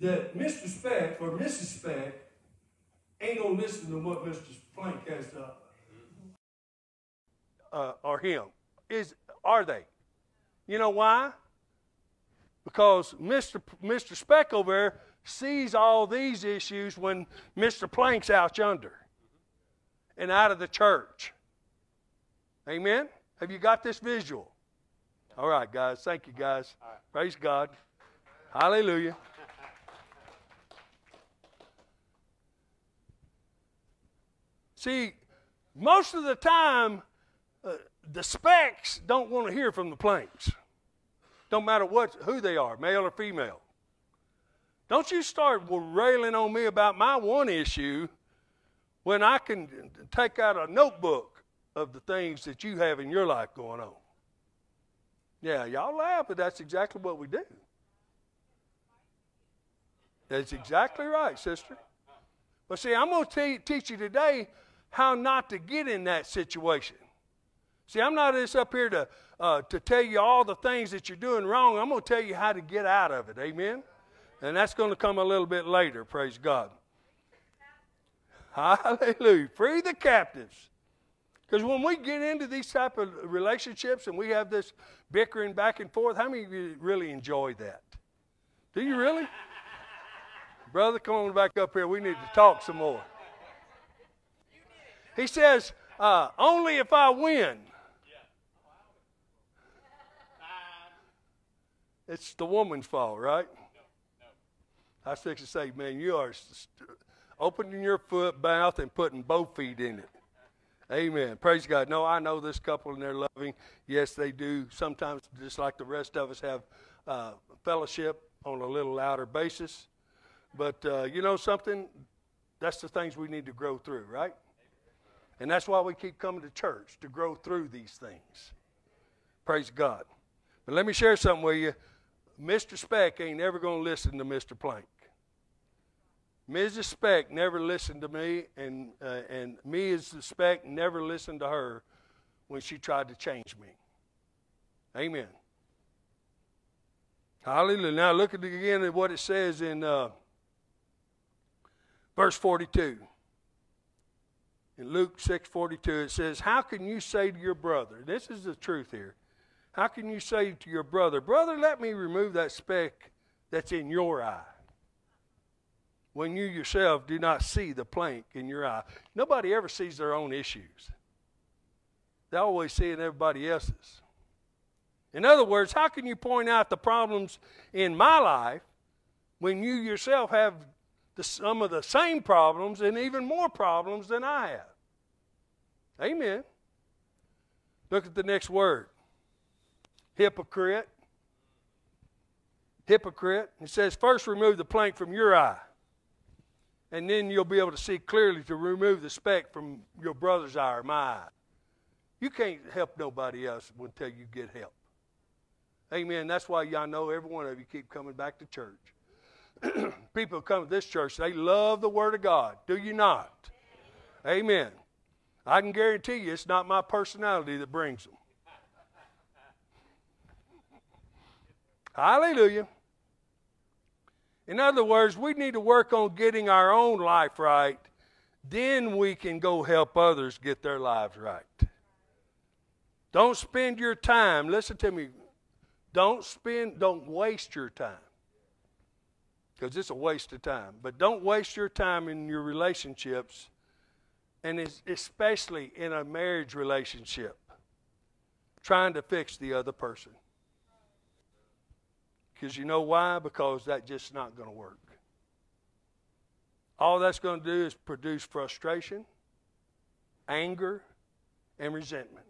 that 0.00 0.36
Mr. 0.36 0.68
Speck 0.68 1.20
or 1.20 1.30
Mrs. 1.30 1.78
Speck 1.78 2.14
ain't 3.20 3.38
going 3.38 3.56
to 3.56 3.62
listen 3.62 3.90
to 3.90 3.98
what 3.98 4.24
Mr. 4.24 4.54
Plank 4.76 5.08
has 5.08 5.30
to 5.30 5.50
uh, 7.72 7.92
or 8.02 8.18
him? 8.18 8.44
Is 8.88 9.14
are 9.44 9.64
they? 9.64 9.86
You 10.66 10.78
know 10.78 10.90
why? 10.90 11.32
Because 12.66 13.14
Mr. 13.14 13.62
P- 13.64 13.86
Mr. 13.86 14.16
Speck 14.16 14.52
over 14.52 14.72
there 14.72 15.00
sees 15.22 15.72
all 15.72 16.04
these 16.04 16.42
issues 16.42 16.98
when 16.98 17.24
Mr. 17.56 17.90
Plank's 17.90 18.28
out 18.28 18.58
yonder 18.58 18.92
and 20.18 20.32
out 20.32 20.50
of 20.50 20.58
the 20.58 20.66
church. 20.66 21.32
Amen? 22.68 23.08
Have 23.38 23.52
you 23.52 23.58
got 23.58 23.84
this 23.84 24.00
visual? 24.00 24.50
All 25.38 25.48
right, 25.48 25.70
guys. 25.70 26.02
Thank 26.02 26.26
you, 26.26 26.32
guys. 26.36 26.74
Praise 27.12 27.36
God. 27.36 27.70
Hallelujah. 28.52 29.16
See, 34.74 35.12
most 35.72 36.14
of 36.14 36.24
the 36.24 36.34
time, 36.34 37.02
uh, 37.62 37.74
the 38.12 38.24
specks 38.24 39.00
don't 39.06 39.30
want 39.30 39.46
to 39.46 39.52
hear 39.52 39.70
from 39.70 39.90
the 39.90 39.96
planks. 39.96 40.50
Don't 41.50 41.64
matter 41.64 41.86
what, 41.86 42.14
who 42.22 42.40
they 42.40 42.56
are, 42.56 42.76
male 42.76 43.02
or 43.02 43.10
female. 43.10 43.60
Don't 44.88 45.10
you 45.10 45.22
start 45.22 45.62
railing 45.68 46.34
on 46.34 46.52
me 46.52 46.66
about 46.66 46.96
my 46.96 47.16
one 47.16 47.48
issue 47.48 48.08
when 49.02 49.22
I 49.22 49.38
can 49.38 49.90
take 50.10 50.38
out 50.38 50.56
a 50.56 50.72
notebook 50.72 51.42
of 51.74 51.92
the 51.92 52.00
things 52.00 52.44
that 52.44 52.64
you 52.64 52.76
have 52.78 53.00
in 53.00 53.10
your 53.10 53.26
life 53.26 53.50
going 53.54 53.80
on. 53.80 53.92
Yeah, 55.42 55.64
y'all 55.66 55.96
laugh, 55.96 56.26
but 56.28 56.36
that's 56.36 56.60
exactly 56.60 57.00
what 57.00 57.18
we 57.18 57.26
do. 57.26 57.44
That's 60.28 60.52
exactly 60.52 61.06
right, 61.06 61.38
sister. 61.38 61.76
But 62.68 62.78
see, 62.78 62.94
I'm 62.94 63.10
going 63.10 63.26
to 63.26 63.58
teach 63.58 63.90
you 63.90 63.96
today 63.96 64.48
how 64.90 65.14
not 65.14 65.50
to 65.50 65.58
get 65.58 65.86
in 65.86 66.04
that 66.04 66.26
situation. 66.26 66.96
See, 67.86 68.00
I'm 68.00 68.14
not 68.14 68.34
just 68.34 68.56
up 68.56 68.72
here 68.72 68.88
to, 68.90 69.08
uh, 69.38 69.62
to 69.62 69.78
tell 69.78 70.02
you 70.02 70.18
all 70.18 70.44
the 70.44 70.56
things 70.56 70.90
that 70.90 71.08
you're 71.08 71.16
doing 71.16 71.44
wrong. 71.44 71.78
I'm 71.78 71.88
going 71.88 72.00
to 72.00 72.06
tell 72.14 72.22
you 72.22 72.34
how 72.34 72.52
to 72.52 72.60
get 72.60 72.84
out 72.86 73.12
of 73.12 73.28
it. 73.28 73.38
Amen? 73.38 73.82
And 74.42 74.56
that's 74.56 74.74
going 74.74 74.90
to 74.90 74.96
come 74.96 75.18
a 75.18 75.24
little 75.24 75.46
bit 75.46 75.66
later, 75.66 76.04
praise 76.04 76.38
God. 76.38 76.70
Hallelujah. 78.52 79.48
Free 79.54 79.80
the 79.82 79.94
captives. 79.94 80.70
Because 81.46 81.62
when 81.62 81.82
we 81.82 81.96
get 81.96 82.22
into 82.22 82.46
these 82.46 82.72
type 82.72 82.98
of 82.98 83.10
relationships 83.22 84.08
and 84.08 84.18
we 84.18 84.30
have 84.30 84.50
this 84.50 84.72
bickering 85.12 85.52
back 85.52 85.78
and 85.78 85.92
forth, 85.92 86.16
how 86.16 86.28
many 86.28 86.44
of 86.44 86.52
you 86.52 86.74
really 86.80 87.10
enjoy 87.10 87.54
that? 87.54 87.82
Do 88.74 88.82
you 88.82 88.96
really? 88.96 89.28
Brother, 90.72 90.98
come 90.98 91.14
on 91.14 91.34
back 91.34 91.56
up 91.56 91.72
here. 91.72 91.86
We 91.86 92.00
need 92.00 92.16
to 92.16 92.30
talk 92.34 92.62
some 92.62 92.76
more. 92.76 93.00
He 95.14 95.26
says, 95.26 95.72
uh, 96.00 96.30
only 96.38 96.78
if 96.78 96.92
I 96.92 97.10
win. 97.10 97.58
It's 102.08 102.34
the 102.34 102.46
woman's 102.46 102.86
fault, 102.86 103.18
right? 103.18 103.46
I 105.04 105.10
was 105.10 105.20
fixing 105.20 105.46
to 105.46 105.50
say, 105.50 105.72
man, 105.76 106.00
you 106.00 106.16
are 106.16 106.32
st- 106.32 106.90
opening 107.38 107.82
your 107.82 107.98
foot 107.98 108.40
mouth 108.42 108.78
and 108.78 108.92
putting 108.92 109.22
both 109.22 109.54
feet 109.54 109.80
in 109.80 109.98
it. 109.98 110.08
Amen. 110.90 111.36
Praise 111.36 111.66
God. 111.66 111.88
No, 111.88 112.04
I 112.04 112.20
know 112.20 112.38
this 112.38 112.60
couple 112.60 112.92
and 112.92 113.02
they're 113.02 113.14
loving. 113.14 113.54
Yes, 113.88 114.12
they 114.12 114.30
do. 114.30 114.66
Sometimes, 114.70 115.22
just 115.40 115.58
like 115.58 115.76
the 115.76 115.84
rest 115.84 116.16
of 116.16 116.30
us, 116.30 116.40
have 116.40 116.62
uh, 117.08 117.32
fellowship 117.64 118.22
on 118.44 118.60
a 118.60 118.66
little 118.66 118.94
louder 118.94 119.26
basis. 119.26 119.88
But 120.56 120.84
uh, 120.84 121.02
you 121.04 121.22
know 121.22 121.36
something? 121.36 121.86
That's 122.60 122.80
the 122.80 122.88
things 122.88 123.16
we 123.16 123.28
need 123.28 123.46
to 123.46 123.52
grow 123.52 123.78
through, 123.78 124.04
right? 124.10 124.34
And 125.40 125.50
that's 125.50 125.68
why 125.68 125.80
we 125.80 125.94
keep 125.94 126.18
coming 126.18 126.40
to 126.42 126.50
church, 126.50 126.98
to 127.00 127.08
grow 127.08 127.34
through 127.34 127.68
these 127.68 127.98
things. 128.00 128.52
Praise 129.44 129.70
God. 129.70 130.04
But 130.64 130.74
let 130.74 130.86
me 130.86 130.92
share 130.92 131.16
something 131.16 131.44
with 131.44 131.56
you. 131.56 131.74
Mr. 132.42 132.76
Speck 132.76 133.20
ain't 133.20 133.40
ever 133.40 133.58
going 133.58 133.82
to 133.82 133.90
listen 133.90 134.18
to 134.18 134.24
Mr. 134.24 134.58
Plank. 134.58 134.86
Mrs. 136.50 136.84
Speck 136.84 137.30
never 137.30 137.60
listened 137.60 138.02
to 138.02 138.08
me, 138.08 138.44
and, 138.56 138.90
uh, 139.02 139.22
and 139.28 139.56
me 139.64 139.92
as 139.92 140.10
the 140.10 140.22
Speck 140.22 140.64
never 140.64 141.02
listened 141.02 141.40
to 141.40 141.48
her 141.48 141.82
when 142.48 142.60
she 142.60 142.78
tried 142.78 143.08
to 143.08 143.14
change 143.16 143.56
me. 143.60 143.68
Amen. 144.96 145.26
Hallelujah. 147.40 147.92
Now 147.92 148.12
look 148.12 148.34
at 148.34 148.42
again 148.42 148.82
at 148.82 148.92
what 148.92 149.10
it 149.10 149.18
says 149.18 149.60
in 149.60 149.84
uh, 149.84 150.08
verse 152.16 152.36
42. 152.36 152.98
In 154.78 154.90
Luke 154.90 155.18
6:42 155.18 156.04
it 156.04 156.10
says, 156.10 156.40
"How 156.40 156.60
can 156.60 156.84
you 156.84 157.00
say 157.00 157.30
to 157.30 157.38
your 157.38 157.54
brother, 157.54 158.02
this 158.04 158.30
is 158.30 158.44
the 158.44 158.56
truth 158.56 158.90
here. 158.90 159.14
How 159.76 159.88
can 159.88 160.08
you 160.08 160.20
say 160.20 160.52
to 160.52 160.70
your 160.70 160.82
brother, 160.82 161.20
brother, 161.20 161.58
let 161.58 161.82
me 161.82 161.92
remove 161.92 162.32
that 162.32 162.50
speck 162.50 163.10
that's 163.50 163.72
in 163.72 163.90
your 163.90 164.22
eye?" 164.22 164.40
When 166.14 166.34
you 166.34 166.46
yourself 166.46 167.06
do 167.06 167.18
not 167.18 167.42
see 167.42 167.74
the 167.74 167.84
plank 167.84 168.24
in 168.32 168.48
your 168.48 168.66
eye. 168.66 168.84
Nobody 169.14 169.52
ever 169.52 169.68
sees 169.68 169.98
their 169.98 170.14
own 170.14 170.32
issues. 170.32 170.90
They 172.30 172.38
always 172.38 172.72
see 172.72 172.90
in 172.90 173.00
everybody 173.00 173.50
else's. 173.50 174.00
In 175.12 175.26
other 175.26 175.44
words, 175.44 175.74
how 175.74 175.88
can 175.88 176.06
you 176.06 176.16
point 176.16 176.48
out 176.48 176.70
the 176.70 176.78
problems 176.78 177.38
in 177.74 177.94
my 177.94 178.18
life 178.18 178.62
when 179.40 179.62
you 179.62 179.74
yourself 179.74 180.30
have 180.30 180.54
the, 181.16 181.22
some 181.22 181.60
of 181.60 181.70
the 181.70 181.82
same 181.82 182.22
problems 182.22 182.80
and 182.80 182.96
even 182.96 183.26
more 183.26 183.50
problems 183.50 184.08
than 184.08 184.24
I 184.24 184.48
have? 184.48 184.74
Amen. 186.00 186.44
Look 187.90 188.06
at 188.06 188.14
the 188.14 188.22
next 188.22 188.48
word 188.48 188.88
hypocrite. 190.16 190.88
Hypocrite. 192.86 193.50
It 193.60 193.70
says, 193.70 193.94
first 193.94 194.26
remove 194.26 194.56
the 194.56 194.64
plank 194.64 194.96
from 194.96 195.12
your 195.12 195.36
eye, 195.36 195.58
and 196.92 197.08
then 197.08 197.30
you'll 197.30 197.44
be 197.44 197.58
able 197.58 197.72
to 197.72 197.76
see 197.76 197.98
clearly 197.98 198.42
to 198.44 198.56
remove 198.56 199.02
the 199.02 199.10
speck 199.10 199.52
from 199.52 199.80
your 200.00 200.14
brother's 200.14 200.56
eye 200.56 200.74
or 200.74 200.82
my 200.82 200.94
eye. 200.94 201.28
You 202.20 202.30
can't 202.30 202.60
help 202.72 202.98
nobody 202.98 203.46
else 203.46 203.70
until 203.78 204.08
you 204.08 204.26
get 204.32 204.50
help. 204.54 204.72
Amen. 205.92 206.26
That's 206.26 206.48
why 206.48 206.64
y'all 206.64 206.86
know 206.86 207.10
every 207.10 207.30
one 207.30 207.46
of 207.46 207.58
you 207.58 207.64
keep 207.70 207.88
coming 207.88 208.14
back 208.14 208.38
to 208.38 208.46
church. 208.46 208.74
People 210.14 210.40
come 210.40 210.64
to 210.64 210.70
this 210.70 210.84
church, 210.84 211.16
they 211.16 211.32
love 211.32 211.80
the 211.80 211.88
Word 211.88 212.14
of 212.14 212.22
God. 212.22 212.56
Do 212.66 212.76
you 212.76 212.92
not? 212.92 213.50
Amen. 214.26 214.70
I 215.46 215.60
can 215.60 215.72
guarantee 215.72 216.16
you 216.16 216.32
it's 216.32 216.48
not 216.48 216.66
my 216.66 216.82
personality 216.82 217.56
that 217.58 217.70
brings 217.70 218.04
them. 218.04 218.14
Hallelujah. 221.96 222.68
In 224.46 224.60
other 224.60 224.84
words, 224.84 225.16
we 225.16 225.32
need 225.32 225.54
to 225.54 225.60
work 225.60 225.94
on 225.94 226.14
getting 226.14 226.50
our 226.50 226.70
own 226.70 227.00
life 227.00 227.38
right. 227.38 227.78
Then 228.48 228.98
we 228.98 229.14
can 229.14 229.38
go 229.38 229.62
help 229.62 229.96
others 229.96 230.38
get 230.38 230.62
their 230.62 230.78
lives 230.78 231.16
right. 231.16 231.42
Don't 233.12 233.34
spend 233.34 233.78
your 233.78 233.94
time, 233.94 234.48
listen 234.48 234.76
to 234.76 234.92
me, 234.92 235.08
don't 235.94 236.22
spend, 236.22 236.78
don't 236.78 237.08
waste 237.08 237.54
your 237.54 237.70
time. 237.70 237.96
Because 239.54 239.74
it's 239.74 239.88
a 239.88 239.94
waste 239.94 240.34
of 240.34 240.42
time. 240.42 240.74
But 240.82 240.98
don't 240.98 241.24
waste 241.24 241.56
your 241.56 241.70
time 241.70 242.08
in 242.10 242.28
your 242.28 242.42
relationships, 242.42 243.48
and 244.44 244.68
especially 244.86 245.72
in 245.74 245.94
a 245.94 246.04
marriage 246.04 246.54
relationship, 246.54 247.38
trying 248.62 248.92
to 248.92 249.00
fix 249.00 249.38
the 249.38 249.54
other 249.54 249.72
person. 249.72 250.12
Because 252.38 252.56
you 252.56 252.64
know 252.64 252.82
why? 252.82 253.18
Because 253.18 253.64
that's 253.64 253.88
just 253.88 254.12
not 254.12 254.36
going 254.36 254.48
to 254.48 254.54
work. 254.54 254.78
All 256.78 256.98
that's 256.98 257.18
going 257.18 257.40
to 257.40 257.46
do 257.46 257.64
is 257.64 257.74
produce 257.74 258.22
frustration, 258.22 259.06
anger, 260.28 260.82
and 261.58 261.72
resentment. 261.72 262.26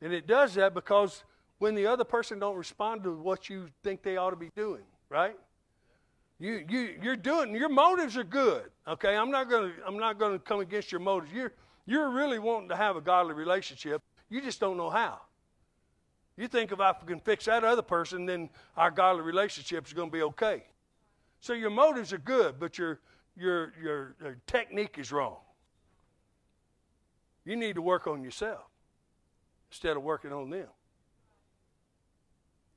And 0.00 0.12
it 0.12 0.26
does 0.26 0.54
that 0.54 0.74
because 0.74 1.24
when 1.58 1.74
the 1.74 1.86
other 1.86 2.04
person 2.04 2.38
don't 2.38 2.56
respond 2.56 3.02
to 3.04 3.16
what 3.16 3.48
you 3.48 3.68
think 3.82 4.02
they 4.02 4.16
ought 4.16 4.30
to 4.30 4.36
be 4.36 4.50
doing, 4.54 4.82
right? 5.08 5.36
You 6.38 6.64
you 6.68 6.96
you're 7.02 7.16
doing 7.16 7.54
your 7.54 7.70
motives 7.70 8.16
are 8.16 8.24
good. 8.24 8.70
Okay, 8.86 9.16
I'm 9.16 9.30
not 9.30 9.48
gonna 9.48 9.72
I'm 9.86 9.98
not 9.98 10.18
gonna 10.18 10.38
come 10.38 10.60
against 10.60 10.92
your 10.92 11.00
motives. 11.00 11.32
You're 11.32 11.52
you're 11.86 12.10
really 12.10 12.38
wanting 12.38 12.68
to 12.68 12.76
have 12.76 12.96
a 12.96 13.00
godly 13.00 13.32
relationship. 13.32 14.02
You 14.28 14.42
just 14.42 14.60
don't 14.60 14.76
know 14.76 14.90
how. 14.90 15.20
You 16.36 16.48
think 16.48 16.70
if 16.70 16.80
I 16.80 16.92
can 16.92 17.20
fix 17.20 17.46
that 17.46 17.64
other 17.64 17.82
person, 17.82 18.26
then 18.26 18.50
our 18.76 18.90
godly 18.90 19.22
relationship 19.22 19.86
is 19.86 19.92
going 19.92 20.10
to 20.10 20.12
be 20.12 20.22
okay. 20.22 20.64
So 21.40 21.52
your 21.52 21.70
motives 21.70 22.12
are 22.12 22.18
good, 22.18 22.58
but 22.58 22.78
your 22.78 23.00
your 23.36 23.72
your, 23.82 24.16
your 24.20 24.38
technique 24.46 24.96
is 24.98 25.12
wrong. 25.12 25.36
You 27.44 27.56
need 27.56 27.76
to 27.76 27.82
work 27.82 28.06
on 28.06 28.22
yourself 28.22 28.64
instead 29.70 29.96
of 29.96 30.02
working 30.02 30.32
on 30.32 30.50
them. 30.50 30.66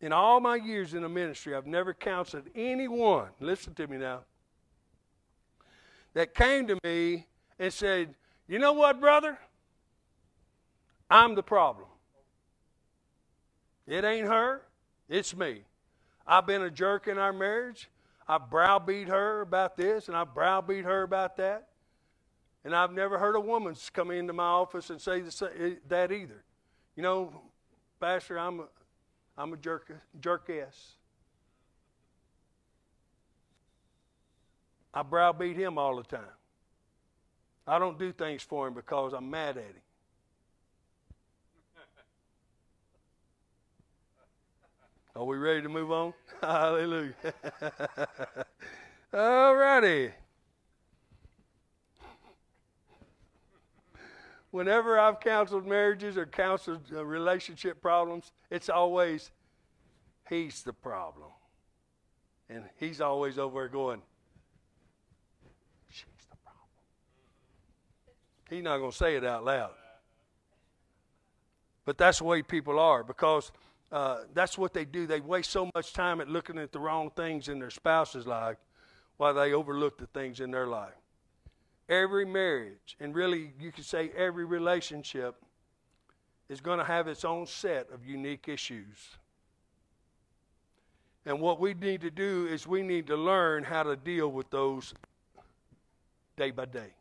In 0.02 0.14
all 0.14 0.40
my 0.40 0.56
years 0.56 0.94
in 0.94 1.02
the 1.02 1.10
ministry, 1.10 1.56
I've 1.56 1.68
never 1.68 1.94
counseled 1.94 2.44
anyone, 2.56 3.30
listen 3.40 3.74
to 3.76 3.88
me 3.88 3.98
now, 3.98 4.22
that 6.14 6.34
came 6.34 6.68
to 6.68 6.78
me 6.84 7.26
and 7.58 7.74
said, 7.74 8.16
You 8.48 8.60
know 8.60 8.74
what, 8.74 9.02
brother? 9.02 9.38
I'm 11.10 11.36
the 11.36 11.44
problem. 11.44 11.88
It 13.90 14.06
ain't 14.06 14.28
her, 14.28 14.62
it's 15.10 15.36
me. 15.36 15.64
I've 16.28 16.46
been 16.46 16.62
a 16.62 16.70
jerk 16.70 17.08
in 17.08 17.18
our 17.18 17.34
marriage. 17.34 17.90
I 18.28 18.38
browbeat 18.38 19.08
her 19.08 19.42
about 19.42 19.76
this 19.76 20.08
and 20.08 20.16
I 20.16 20.26
browbeat 20.26 20.86
her 20.86 21.02
about 21.02 21.38
that. 21.38 21.70
And 22.64 22.76
I've 22.76 22.92
never 22.92 23.18
heard 23.18 23.36
a 23.36 23.40
woman 23.40 23.76
come 23.92 24.12
into 24.12 24.32
my 24.32 24.44
office 24.44 24.92
and 24.92 25.02
say 25.02 25.24
eh, 25.60 25.72
that 25.88 26.12
either. 26.12 26.44
You 26.96 27.02
know, 27.02 27.42
Pastor, 28.00 28.38
I'm 28.38 28.60
a, 28.60 28.66
I'm 29.36 29.54
a 29.54 29.58
jerk, 29.58 29.92
jerkess. 30.20 30.98
I 34.94 35.02
browbeat 35.02 35.58
him 35.58 35.80
all 35.80 35.96
the 35.96 36.04
time. 36.04 36.22
I 37.66 37.80
don't 37.80 37.98
do 37.98 38.12
things 38.12 38.44
for 38.44 38.68
him 38.68 38.76
because 38.76 39.14
I'm 39.14 39.32
mad 39.32 39.58
at 39.58 39.64
him. 39.64 39.82
Are 45.20 45.26
we 45.26 45.38
ready 45.38 45.62
to 45.62 45.70
move 45.70 45.92
on? 45.92 46.14
Hallelujah. 46.42 47.14
All 49.14 49.54
righty. 49.54 50.12
whenever 54.52 55.00
I've 55.00 55.20
counseled 55.20 55.68
marriages 55.68 56.18
or 56.18 56.26
counseled 56.26 56.82
uh, 56.94 57.06
relationship 57.06 57.82
problems, 57.82 58.32
it's 58.50 58.70
always 58.70 59.32
he's 60.30 60.64
the 60.64 60.74
problem. 60.74 61.30
And 62.50 62.64
he's 62.78 63.00
always 63.00 63.38
over 63.38 63.60
there 63.60 63.68
going, 63.68 64.02
she's 65.90 66.06
the 66.30 66.38
problem. 66.38 66.70
He's 68.50 68.64
not 68.64 68.78
going 68.78 68.92
to 68.92 68.98
say 68.98 69.16
it 69.18 69.24
out 69.24 69.46
loud. 69.46 69.72
But 71.86 71.98
that's 71.98 72.20
the 72.20 72.24
way 72.24 72.42
people 72.42 72.80
are 72.80 73.04
because 73.04 73.52
uh, 73.92 74.20
that's 74.34 74.58
what 74.58 74.74
they 74.74 74.86
do. 74.86 75.08
They 75.08 75.20
waste 75.20 75.50
so 75.50 75.70
much 75.76 75.94
time 75.94 76.22
at 76.22 76.30
looking 76.30 76.58
at 76.58 76.72
the 76.72 76.80
wrong 76.80 77.10
things 77.16 77.48
in 77.48 77.60
their 77.60 77.70
spouse's 77.70 78.28
life 78.28 78.58
while 79.18 79.34
they 79.34 79.54
overlook 79.54 79.98
the 79.98 80.08
things 80.08 80.40
in 80.40 80.52
their 80.52 80.68
life 80.68 80.94
every 81.90 82.26
marriage, 82.26 82.96
and 83.00 83.16
really 83.16 83.52
you 83.60 83.72
could 83.72 83.86
say 83.86 84.12
every 84.16 84.46
relationship, 84.46 85.36
is 86.48 86.62
going 86.62 86.80
to 86.80 86.86
have 86.86 87.08
its 87.08 87.26
own 87.26 87.46
set 87.46 87.90
of 87.92 88.06
unique 88.06 88.48
issues. 88.48 89.18
And 91.26 91.40
what 91.40 91.60
we 91.60 91.74
need 91.74 92.02
to 92.02 92.10
do 92.10 92.48
is 92.50 92.66
we 92.66 92.82
need 92.82 93.08
to 93.08 93.16
learn 93.16 93.64
how 93.64 93.84
to 93.84 93.96
deal 93.96 94.32
with 94.32 94.50
those 94.50 94.94
day 96.38 96.50
by 96.50 96.66
day. 96.66 96.94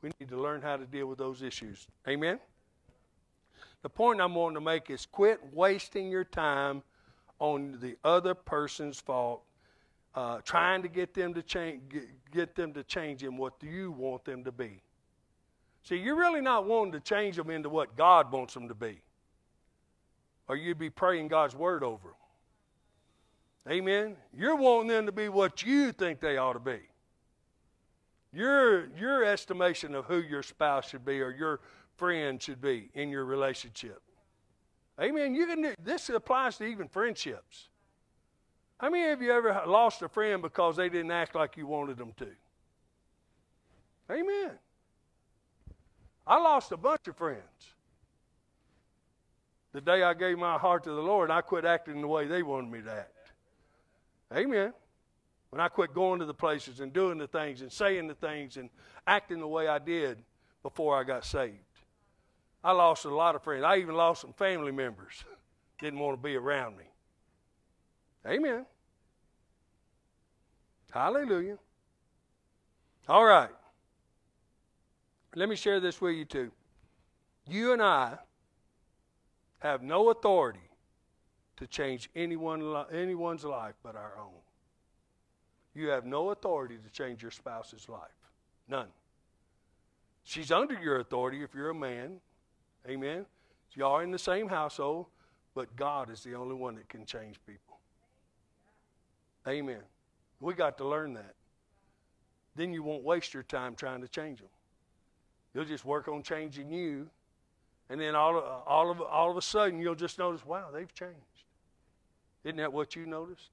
We 0.00 0.10
need 0.20 0.28
to 0.30 0.40
learn 0.40 0.62
how 0.62 0.76
to 0.76 0.86
deal 0.86 1.06
with 1.06 1.18
those 1.18 1.42
issues. 1.42 1.86
Amen? 2.08 2.38
The 3.84 3.90
point 3.90 4.18
I'm 4.18 4.34
wanting 4.34 4.54
to 4.54 4.62
make 4.62 4.88
is 4.88 5.04
quit 5.04 5.40
wasting 5.52 6.08
your 6.08 6.24
time 6.24 6.82
on 7.38 7.76
the 7.82 7.98
other 8.02 8.32
person's 8.32 8.98
fault 8.98 9.42
uh, 10.14 10.38
trying 10.42 10.80
to 10.80 10.88
get 10.88 11.12
them 11.12 11.34
to 11.34 11.42
change, 11.42 11.82
get, 11.90 12.04
get 12.32 12.54
them 12.54 12.72
to 12.72 12.82
change 12.82 13.22
in 13.22 13.36
what 13.36 13.52
you 13.62 13.90
want 13.92 14.24
them 14.24 14.42
to 14.44 14.50
be. 14.50 14.80
See, 15.82 15.96
you're 15.96 16.16
really 16.16 16.40
not 16.40 16.64
wanting 16.64 16.92
to 16.92 17.00
change 17.00 17.36
them 17.36 17.50
into 17.50 17.68
what 17.68 17.94
God 17.94 18.32
wants 18.32 18.54
them 18.54 18.68
to 18.68 18.74
be, 18.74 19.02
or 20.48 20.56
you'd 20.56 20.78
be 20.78 20.88
praying 20.88 21.28
God's 21.28 21.54
word 21.54 21.82
over 21.82 22.08
them. 22.08 23.70
Amen. 23.70 24.16
You're 24.32 24.56
wanting 24.56 24.88
them 24.88 25.04
to 25.04 25.12
be 25.12 25.28
what 25.28 25.62
you 25.62 25.92
think 25.92 26.20
they 26.20 26.38
ought 26.38 26.54
to 26.54 26.58
be. 26.58 26.80
Your 28.32 28.86
your 28.96 29.24
estimation 29.26 29.94
of 29.94 30.06
who 30.06 30.22
your 30.22 30.42
spouse 30.42 30.88
should 30.88 31.04
be 31.04 31.20
or 31.20 31.30
your 31.30 31.60
friend 31.96 32.42
should 32.42 32.60
be 32.60 32.90
in 32.94 33.10
your 33.10 33.24
relationship. 33.24 34.00
Amen. 35.00 35.34
You 35.34 35.46
can. 35.46 35.62
do, 35.62 35.74
This 35.82 36.08
applies 36.10 36.56
to 36.58 36.64
even 36.64 36.88
friendships. 36.88 37.68
How 38.78 38.90
many 38.90 39.10
of 39.12 39.22
you 39.22 39.32
ever 39.32 39.62
lost 39.66 40.02
a 40.02 40.08
friend 40.08 40.42
because 40.42 40.76
they 40.76 40.88
didn't 40.88 41.10
act 41.10 41.34
like 41.34 41.56
you 41.56 41.66
wanted 41.66 41.96
them 41.96 42.12
to? 42.18 42.28
Amen. 44.10 44.50
I 46.26 46.38
lost 46.38 46.72
a 46.72 46.76
bunch 46.76 47.06
of 47.08 47.16
friends. 47.16 47.40
The 49.72 49.80
day 49.80 50.02
I 50.02 50.14
gave 50.14 50.38
my 50.38 50.56
heart 50.56 50.84
to 50.84 50.90
the 50.90 51.02
Lord, 51.02 51.30
I 51.30 51.40
quit 51.40 51.64
acting 51.64 52.00
the 52.00 52.06
way 52.06 52.26
they 52.26 52.42
wanted 52.42 52.70
me 52.70 52.80
to 52.82 52.92
act. 52.92 53.32
Amen. 54.34 54.72
When 55.50 55.60
I 55.60 55.68
quit 55.68 55.94
going 55.94 56.20
to 56.20 56.26
the 56.26 56.34
places 56.34 56.80
and 56.80 56.92
doing 56.92 57.18
the 57.18 57.26
things 57.26 57.60
and 57.60 57.72
saying 57.72 58.06
the 58.08 58.14
things 58.14 58.56
and 58.56 58.70
acting 59.06 59.40
the 59.40 59.48
way 59.48 59.68
I 59.68 59.78
did 59.78 60.18
before 60.62 60.98
I 60.98 61.04
got 61.04 61.24
saved. 61.24 61.58
I 62.64 62.72
lost 62.72 63.04
a 63.04 63.14
lot 63.14 63.34
of 63.34 63.42
friends. 63.42 63.62
I 63.62 63.76
even 63.76 63.94
lost 63.94 64.22
some 64.22 64.32
family 64.32 64.72
members. 64.72 65.22
Didn't 65.78 66.00
want 66.00 66.18
to 66.18 66.22
be 66.22 66.34
around 66.34 66.78
me. 66.78 66.84
Amen. 68.26 68.64
Hallelujah. 70.90 71.58
All 73.06 73.24
right. 73.24 73.50
Let 75.34 75.48
me 75.50 75.56
share 75.56 75.78
this 75.78 76.00
with 76.00 76.14
you 76.14 76.24
too. 76.24 76.50
You 77.46 77.74
and 77.74 77.82
I 77.82 78.16
have 79.58 79.82
no 79.82 80.10
authority 80.10 80.70
to 81.56 81.66
change 81.66 82.08
anyone, 82.16 82.84
anyone's 82.90 83.44
life 83.44 83.74
but 83.82 83.94
our 83.94 84.14
own. 84.18 84.40
You 85.74 85.88
have 85.88 86.06
no 86.06 86.30
authority 86.30 86.78
to 86.82 86.90
change 86.90 87.20
your 87.20 87.30
spouse's 87.30 87.88
life. 87.88 88.00
None. 88.68 88.88
She's 90.22 90.50
under 90.50 90.80
your 90.80 91.00
authority 91.00 91.42
if 91.42 91.54
you're 91.54 91.70
a 91.70 91.74
man. 91.74 92.20
Amen. 92.88 93.26
You 93.74 93.86
are 93.86 94.02
in 94.02 94.10
the 94.10 94.18
same 94.18 94.48
household, 94.48 95.06
but 95.54 95.74
God 95.76 96.10
is 96.10 96.22
the 96.22 96.34
only 96.34 96.54
one 96.54 96.76
that 96.76 96.88
can 96.88 97.04
change 97.04 97.40
people. 97.46 97.78
Amen. 99.48 99.80
We 100.40 100.54
got 100.54 100.78
to 100.78 100.86
learn 100.86 101.14
that. 101.14 101.34
Then 102.56 102.72
you 102.72 102.82
won't 102.82 103.02
waste 103.02 103.34
your 103.34 103.42
time 103.42 103.74
trying 103.74 104.00
to 104.02 104.08
change 104.08 104.38
them. 104.38 104.48
You'll 105.54 105.64
just 105.64 105.84
work 105.84 106.08
on 106.08 106.22
changing 106.22 106.70
you, 106.70 107.08
and 107.88 108.00
then 108.00 108.14
all 108.14 108.36
all 108.66 108.90
of, 108.90 109.00
all 109.00 109.30
of 109.30 109.36
a 109.36 109.42
sudden 109.42 109.80
you'll 109.80 109.94
just 109.94 110.18
notice, 110.18 110.44
wow, 110.44 110.68
they've 110.72 110.92
changed. 110.94 111.14
Isn't 112.44 112.56
that 112.56 112.72
what 112.72 112.96
you 112.96 113.06
noticed? 113.06 113.50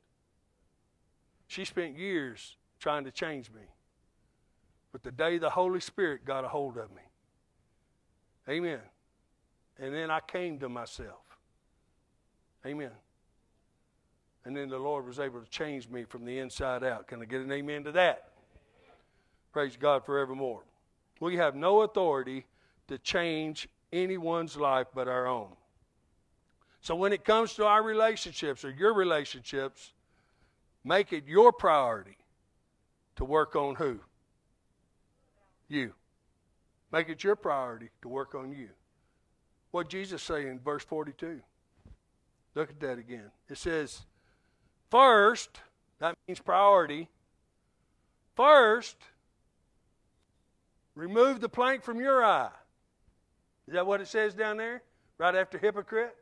She 1.47 1.65
spent 1.65 1.97
years 1.97 2.55
trying 2.79 3.03
to 3.05 3.11
change 3.11 3.51
me. 3.51 3.61
But 4.91 5.03
the 5.03 5.11
day 5.11 5.37
the 5.37 5.49
Holy 5.49 5.79
Spirit 5.79 6.25
got 6.25 6.43
a 6.43 6.47
hold 6.47 6.77
of 6.77 6.89
me, 6.91 7.03
amen. 8.49 8.79
And 9.81 9.93
then 9.93 10.11
I 10.11 10.19
came 10.19 10.59
to 10.59 10.69
myself. 10.69 11.25
Amen. 12.65 12.91
And 14.45 14.55
then 14.55 14.69
the 14.69 14.77
Lord 14.77 15.07
was 15.07 15.19
able 15.19 15.41
to 15.41 15.49
change 15.49 15.89
me 15.89 16.03
from 16.03 16.23
the 16.23 16.37
inside 16.37 16.83
out. 16.83 17.07
Can 17.07 17.21
I 17.21 17.25
get 17.25 17.41
an 17.41 17.51
amen 17.51 17.83
to 17.85 17.91
that? 17.93 18.29
Praise 19.51 19.75
God 19.75 20.05
forevermore. 20.05 20.61
We 21.19 21.35
have 21.37 21.55
no 21.55 21.81
authority 21.81 22.45
to 22.87 22.99
change 22.99 23.67
anyone's 23.91 24.55
life 24.55 24.87
but 24.93 25.07
our 25.07 25.27
own. 25.27 25.49
So 26.81 26.95
when 26.95 27.11
it 27.11 27.25
comes 27.25 27.55
to 27.55 27.65
our 27.65 27.83
relationships 27.83 28.63
or 28.63 28.71
your 28.71 28.93
relationships, 28.93 29.93
make 30.83 31.11
it 31.11 31.27
your 31.27 31.51
priority 31.51 32.17
to 33.15 33.25
work 33.25 33.55
on 33.55 33.75
who? 33.75 33.99
You. 35.67 35.93
Make 36.91 37.09
it 37.09 37.23
your 37.23 37.35
priority 37.35 37.89
to 38.01 38.07
work 38.07 38.35
on 38.35 38.51
you. 38.51 38.69
What 39.71 39.89
Jesus 39.89 40.21
say 40.21 40.47
in 40.47 40.59
verse 40.59 40.83
42? 40.83 41.41
Look 42.55 42.69
at 42.69 42.79
that 42.81 42.99
again. 42.99 43.31
It 43.49 43.57
says, 43.57 44.01
first, 44.89 45.61
that 45.99 46.15
means 46.27 46.39
priority. 46.39 47.07
First, 48.35 48.97
remove 50.95 51.39
the 51.39 51.49
plank 51.49 51.83
from 51.83 51.99
your 51.99 52.23
eye. 52.23 52.51
Is 53.67 53.73
that 53.73 53.87
what 53.87 54.01
it 54.01 54.07
says 54.07 54.33
down 54.33 54.57
there? 54.57 54.83
Right 55.17 55.35
after 55.35 55.57
hypocrite? 55.57 56.15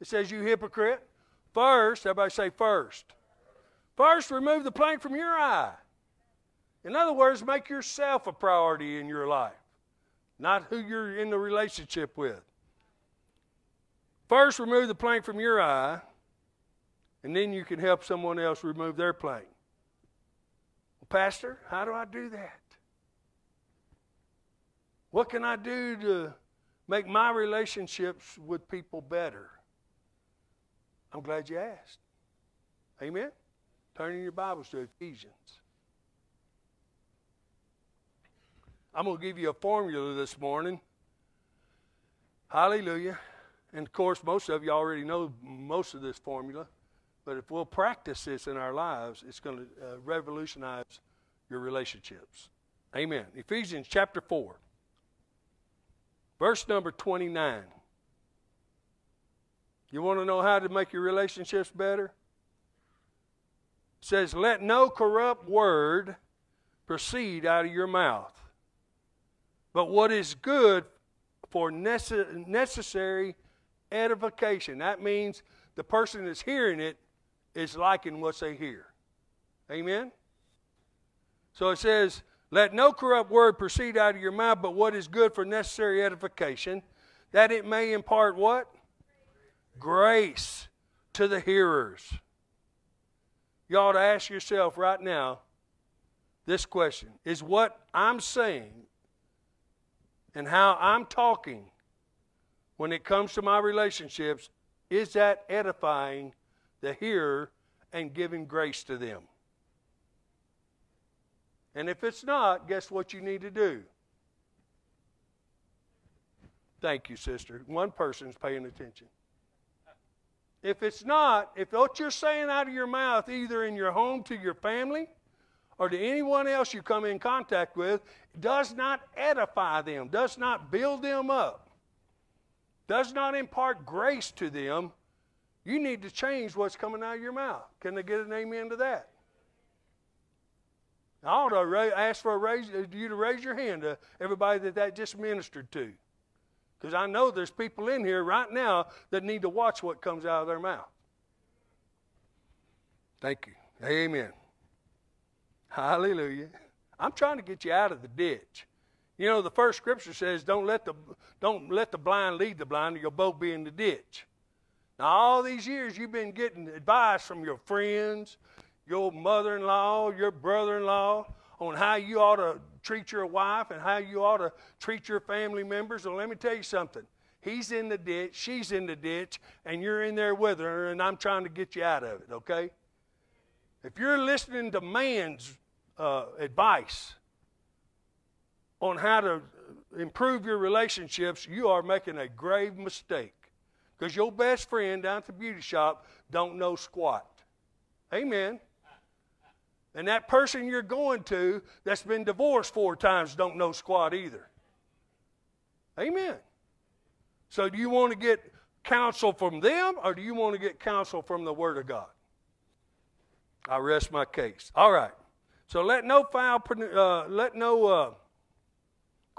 It 0.00 0.06
says, 0.06 0.30
You 0.30 0.42
hypocrite. 0.42 1.02
First, 1.52 2.06
everybody 2.06 2.30
say 2.30 2.50
first. 2.50 3.06
First, 3.96 4.30
remove 4.30 4.64
the 4.64 4.72
plank 4.72 5.00
from 5.00 5.14
your 5.14 5.30
eye. 5.30 5.72
In 6.84 6.96
other 6.96 7.12
words, 7.12 7.44
make 7.44 7.68
yourself 7.68 8.26
a 8.26 8.32
priority 8.32 8.98
in 8.98 9.08
your 9.08 9.26
life, 9.26 9.52
not 10.38 10.64
who 10.70 10.78
you're 10.78 11.16
in 11.18 11.30
the 11.30 11.38
relationship 11.38 12.16
with. 12.16 12.42
First, 14.32 14.58
remove 14.60 14.88
the 14.88 14.94
plank 14.94 15.26
from 15.26 15.38
your 15.38 15.60
eye, 15.60 16.00
and 17.22 17.36
then 17.36 17.52
you 17.52 17.66
can 17.66 17.78
help 17.78 18.02
someone 18.02 18.38
else 18.38 18.64
remove 18.64 18.96
their 18.96 19.12
plank. 19.12 19.44
Well, 20.98 21.08
Pastor, 21.10 21.58
how 21.68 21.84
do 21.84 21.92
I 21.92 22.06
do 22.06 22.30
that? 22.30 22.58
What 25.10 25.28
can 25.28 25.44
I 25.44 25.56
do 25.56 25.96
to 25.96 26.32
make 26.88 27.06
my 27.06 27.30
relationships 27.30 28.38
with 28.38 28.66
people 28.70 29.02
better? 29.02 29.50
I'm 31.12 31.20
glad 31.20 31.50
you 31.50 31.58
asked. 31.58 31.98
Amen? 33.02 33.32
Turning 33.94 34.22
your 34.22 34.32
Bibles 34.32 34.70
to 34.70 34.78
Ephesians. 34.78 35.60
I'm 38.94 39.04
going 39.04 39.18
to 39.18 39.22
give 39.22 39.36
you 39.36 39.50
a 39.50 39.52
formula 39.52 40.14
this 40.14 40.40
morning. 40.40 40.80
Hallelujah. 42.48 43.18
And 43.72 43.86
of 43.86 43.92
course, 43.92 44.22
most 44.22 44.48
of 44.48 44.62
you 44.62 44.70
already 44.70 45.04
know 45.04 45.32
most 45.42 45.94
of 45.94 46.02
this 46.02 46.18
formula. 46.18 46.66
But 47.24 47.36
if 47.36 47.50
we'll 47.50 47.64
practice 47.64 48.24
this 48.24 48.46
in 48.46 48.56
our 48.56 48.72
lives, 48.72 49.24
it's 49.26 49.40
going 49.40 49.58
to 49.58 49.62
uh, 49.62 49.98
revolutionize 50.04 51.00
your 51.48 51.60
relationships. 51.60 52.48
Amen. 52.96 53.24
Ephesians 53.34 53.86
chapter 53.88 54.20
4, 54.20 54.56
verse 56.38 56.68
number 56.68 56.90
29. 56.90 57.62
You 59.90 60.02
want 60.02 60.20
to 60.20 60.24
know 60.24 60.42
how 60.42 60.58
to 60.58 60.68
make 60.68 60.92
your 60.92 61.02
relationships 61.02 61.70
better? 61.70 62.06
It 62.06 62.10
says, 64.00 64.34
Let 64.34 64.62
no 64.62 64.88
corrupt 64.88 65.48
word 65.48 66.16
proceed 66.86 67.46
out 67.46 67.66
of 67.66 67.72
your 67.72 67.86
mouth, 67.86 68.34
but 69.72 69.90
what 69.90 70.10
is 70.10 70.34
good 70.34 70.84
for 71.50 71.70
necess- 71.70 72.46
necessary 72.46 73.36
edification. 73.92 74.78
That 74.78 75.02
means 75.02 75.42
the 75.74 75.84
person 75.84 76.24
that's 76.24 76.42
hearing 76.42 76.80
it 76.80 76.96
is 77.54 77.76
liking 77.76 78.20
what 78.20 78.38
they 78.40 78.54
hear. 78.54 78.86
Amen? 79.70 80.12
So 81.52 81.70
it 81.70 81.78
says, 81.78 82.22
Let 82.50 82.74
no 82.74 82.92
corrupt 82.92 83.30
word 83.30 83.58
proceed 83.58 83.96
out 83.96 84.14
of 84.14 84.20
your 84.20 84.32
mouth, 84.32 84.58
but 84.62 84.74
what 84.74 84.94
is 84.94 85.08
good 85.08 85.34
for 85.34 85.44
necessary 85.44 86.04
edification, 86.04 86.82
that 87.32 87.52
it 87.52 87.66
may 87.66 87.92
impart 87.92 88.36
what? 88.36 88.68
Grace 89.78 90.68
to 91.14 91.28
the 91.28 91.40
hearers. 91.40 92.12
You 93.68 93.78
ought 93.78 93.92
to 93.92 94.00
ask 94.00 94.28
yourself 94.28 94.76
right 94.76 95.00
now 95.00 95.40
this 96.46 96.66
question 96.66 97.10
Is 97.24 97.42
what 97.42 97.78
I'm 97.94 98.20
saying 98.20 98.86
and 100.34 100.48
how 100.48 100.76
I'm 100.80 101.06
talking 101.06 101.66
when 102.76 102.92
it 102.92 103.04
comes 103.04 103.32
to 103.34 103.42
my 103.42 103.58
relationships, 103.58 104.50
is 104.90 105.12
that 105.12 105.44
edifying 105.48 106.32
the 106.80 106.94
hearer 106.94 107.50
and 107.92 108.12
giving 108.12 108.46
grace 108.46 108.82
to 108.84 108.96
them? 108.96 109.22
And 111.74 111.88
if 111.88 112.04
it's 112.04 112.24
not, 112.24 112.68
guess 112.68 112.90
what 112.90 113.12
you 113.12 113.20
need 113.20 113.40
to 113.42 113.50
do? 113.50 113.82
Thank 116.80 117.08
you, 117.08 117.16
sister. 117.16 117.62
One 117.66 117.90
person's 117.92 118.34
paying 118.34 118.66
attention. 118.66 119.06
If 120.62 120.82
it's 120.82 121.04
not, 121.04 121.50
if 121.56 121.72
what 121.72 121.98
you're 121.98 122.10
saying 122.10 122.48
out 122.48 122.68
of 122.68 122.74
your 122.74 122.86
mouth, 122.86 123.28
either 123.28 123.64
in 123.64 123.74
your 123.74 123.92
home 123.92 124.22
to 124.24 124.36
your 124.36 124.54
family 124.54 125.08
or 125.78 125.88
to 125.88 125.98
anyone 125.98 126.46
else 126.46 126.72
you 126.72 126.82
come 126.82 127.04
in 127.04 127.18
contact 127.18 127.76
with, 127.76 128.00
does 128.38 128.74
not 128.74 129.00
edify 129.16 129.82
them, 129.82 130.08
does 130.08 130.38
not 130.38 130.70
build 130.70 131.02
them 131.02 131.30
up, 131.30 131.68
does 132.92 133.14
not 133.14 133.34
impart 133.34 133.86
grace 133.86 134.30
to 134.32 134.50
them, 134.50 134.92
you 135.64 135.80
need 135.80 136.02
to 136.02 136.10
change 136.10 136.54
what's 136.54 136.76
coming 136.76 137.02
out 137.02 137.16
of 137.16 137.22
your 137.22 137.32
mouth. 137.32 137.64
Can 137.80 137.94
they 137.94 138.02
get 138.02 138.20
an 138.20 138.30
amen 138.34 138.68
to 138.68 138.76
that? 138.76 139.08
I 141.24 141.30
ought 141.30 141.48
to 141.48 141.98
ask 141.98 142.20
for 142.20 142.34
a 142.34 142.36
raise, 142.36 142.68
uh, 142.68 142.84
you 142.92 143.08
to 143.08 143.14
raise 143.14 143.42
your 143.42 143.54
hand 143.54 143.80
to 143.80 143.96
everybody 144.20 144.58
that 144.58 144.74
that 144.74 144.94
just 144.94 145.16
ministered 145.16 145.72
to. 145.72 145.90
Because 146.78 146.92
I 146.92 147.06
know 147.06 147.30
there's 147.30 147.50
people 147.50 147.88
in 147.88 148.04
here 148.04 148.24
right 148.24 148.52
now 148.52 148.88
that 149.10 149.24
need 149.24 149.40
to 149.40 149.48
watch 149.48 149.82
what 149.82 150.02
comes 150.02 150.26
out 150.26 150.42
of 150.42 150.46
their 150.46 150.60
mouth. 150.60 150.90
Thank 153.22 153.46
you. 153.46 153.86
Amen. 153.88 154.32
Hallelujah. 155.68 156.48
I'm 157.00 157.12
trying 157.12 157.38
to 157.38 157.42
get 157.42 157.64
you 157.64 157.72
out 157.72 157.90
of 157.90 158.02
the 158.02 158.08
ditch. 158.08 158.66
You 159.22 159.28
know, 159.28 159.40
the 159.40 159.52
first 159.52 159.78
scripture 159.78 160.12
says, 160.12 160.42
"Don't 160.42 160.66
let 160.66 160.84
the 160.84 160.94
don't 161.38 161.70
let 161.70 161.92
the 161.92 161.96
blind 161.96 162.38
lead 162.38 162.58
the 162.58 162.66
blind, 162.66 162.96
or 162.96 162.98
you'll 162.98 163.12
both 163.12 163.38
be 163.38 163.52
in 163.52 163.62
the 163.62 163.70
ditch." 163.70 164.26
Now, 164.98 165.06
all 165.06 165.44
these 165.44 165.64
years 165.64 165.96
you've 165.96 166.10
been 166.10 166.32
getting 166.32 166.66
advice 166.66 167.24
from 167.24 167.44
your 167.44 167.56
friends, 167.56 168.36
your 168.84 169.12
mother-in-law, 169.12 170.10
your 170.10 170.32
brother-in-law 170.32 171.32
on 171.60 171.74
how 171.76 171.94
you 171.94 172.18
ought 172.18 172.34
to 172.34 172.60
treat 172.82 173.12
your 173.12 173.24
wife 173.26 173.70
and 173.70 173.80
how 173.80 173.98
you 173.98 174.24
ought 174.24 174.38
to 174.38 174.52
treat 174.80 175.08
your 175.08 175.20
family 175.20 175.62
members. 175.62 176.04
Well, 176.04 176.16
let 176.16 176.28
me 176.28 176.34
tell 176.34 176.56
you 176.56 176.64
something. 176.64 177.06
He's 177.42 177.70
in 177.70 177.88
the 177.88 177.98
ditch, 177.98 178.34
she's 178.34 178.72
in 178.72 178.86
the 178.86 178.96
ditch, 178.96 179.40
and 179.64 179.80
you're 179.80 180.02
in 180.02 180.16
there 180.16 180.34
with 180.34 180.58
her, 180.58 180.90
and 180.90 181.00
I'm 181.00 181.16
trying 181.16 181.44
to 181.44 181.48
get 181.48 181.76
you 181.76 181.84
out 181.84 182.02
of 182.02 182.22
it, 182.22 182.32
okay? 182.32 182.70
If 183.84 184.00
you're 184.00 184.18
listening 184.18 184.72
to 184.72 184.80
man's 184.80 185.56
uh, 185.96 186.24
advice 186.40 187.14
on 188.82 188.98
how 188.98 189.20
to 189.20 189.40
improve 189.96 190.44
your 190.44 190.58
relationships, 190.58 191.46
you 191.48 191.68
are 191.68 191.82
making 191.82 192.18
a 192.18 192.28
grave 192.28 192.76
mistake. 192.76 193.32
Because 193.96 194.14
your 194.14 194.32
best 194.32 194.68
friend 194.68 195.04
down 195.04 195.18
at 195.18 195.26
the 195.26 195.32
beauty 195.32 195.60
shop 195.60 196.04
don't 196.30 196.58
know 196.58 196.74
squat. 196.74 197.24
Amen. 198.12 198.58
And 199.94 200.08
that 200.08 200.26
person 200.26 200.66
you're 200.66 200.82
going 200.82 201.22
to 201.24 201.62
that's 201.84 202.02
been 202.02 202.24
divorced 202.24 202.74
four 202.74 202.96
times 202.96 203.36
don't 203.36 203.56
know 203.56 203.70
squat 203.70 204.14
either. 204.14 204.48
Amen. 205.98 206.34
So 207.50 207.68
do 207.68 207.78
you 207.78 207.88
want 207.88 208.12
to 208.12 208.18
get 208.18 208.40
counsel 208.82 209.32
from 209.32 209.60
them 209.60 209.94
or 210.02 210.12
do 210.12 210.22
you 210.22 210.34
want 210.34 210.54
to 210.54 210.58
get 210.58 210.80
counsel 210.80 211.22
from 211.22 211.44
the 211.44 211.52
Word 211.52 211.78
of 211.78 211.86
God? 211.86 212.06
I 213.68 213.76
rest 213.76 214.10
my 214.10 214.24
case. 214.24 214.72
All 214.74 214.90
right. 214.90 215.12
So 215.68 215.82
let 215.82 216.04
no 216.04 216.24
foul, 216.24 216.60
uh, 216.70 217.28
let 217.28 217.54
no 217.54 217.86
uh, 217.86 218.10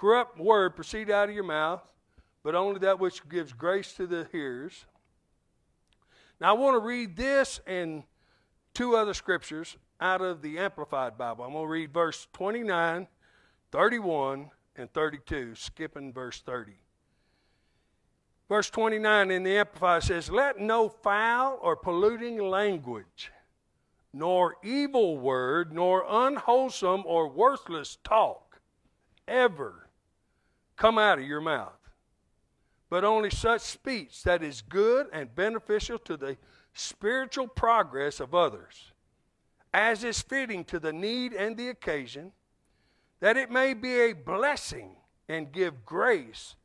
corrupt 0.04 0.38
word 0.38 0.76
proceed 0.76 1.10
out 1.10 1.30
of 1.30 1.36
your 1.36 1.46
mouth, 1.46 1.82
but 2.44 2.56
only 2.56 2.78
that 2.78 3.00
which 3.00 3.28
gives 3.30 3.54
grace 3.54 3.94
to 3.94 4.06
the 4.06 4.28
hearers. 4.34 4.86
Now 6.42 6.50
I 6.50 6.60
want 6.60 6.76
to 6.76 6.86
read 6.86 7.16
this 7.16 7.62
and 7.66 8.04
two 8.74 8.98
other 8.98 9.14
scriptures 9.14 9.78
out 10.02 10.20
of 10.20 10.42
the 10.42 10.60
Amplified 10.60 11.18
Bible. 11.18 11.46
I'm 11.46 11.54
going 11.54 11.64
to 11.64 11.72
read 11.72 11.94
verse 11.94 12.28
29, 12.34 13.08
31, 13.72 14.52
and 14.76 14.92
32, 14.92 15.56
skipping 15.56 16.12
verse 16.12 16.42
30. 16.42 16.74
Verse 18.50 18.70
29 18.70 19.32
in 19.32 19.44
the 19.44 19.58
Amplified 19.58 20.04
says, 20.04 20.30
Let 20.30 20.60
no 20.60 20.90
foul 20.90 21.58
or 21.62 21.78
polluting 21.78 22.40
language, 22.40 23.32
nor 24.12 24.58
evil 24.66 25.18
word, 25.18 25.72
nor 25.72 26.04
unwholesome 26.06 27.04
or 27.06 27.30
worthless 27.30 27.98
talk 28.04 28.60
ever 29.30 29.83
come 30.76 30.98
out 30.98 31.20
of 31.20 31.26
your 31.26 31.42
mouth, 31.42 31.80
but 32.90 33.04
only 33.04 33.30
such 33.30 33.62
speech 33.62 34.24
that 34.24 34.44
is 34.44 34.62
good 34.62 35.08
and 35.14 35.36
beneficial 35.36 35.98
to 36.00 36.18
the 36.18 36.38
spiritual 36.74 37.48
progress 37.48 38.20
of 38.20 38.34
others, 38.34 38.92
as 39.74 40.04
is 40.04 40.22
fitting 40.22 40.64
to 40.66 40.80
the 40.80 40.94
need 40.94 41.34
and 41.34 41.58
the 41.58 41.70
occasion, 41.70 42.32
that 43.20 43.38
it 43.38 43.50
may 43.50 43.74
be 43.74 44.00
a 44.02 44.14
blessing 44.14 44.96
and 45.30 45.52
give 45.52 45.86
grace, 45.86 46.56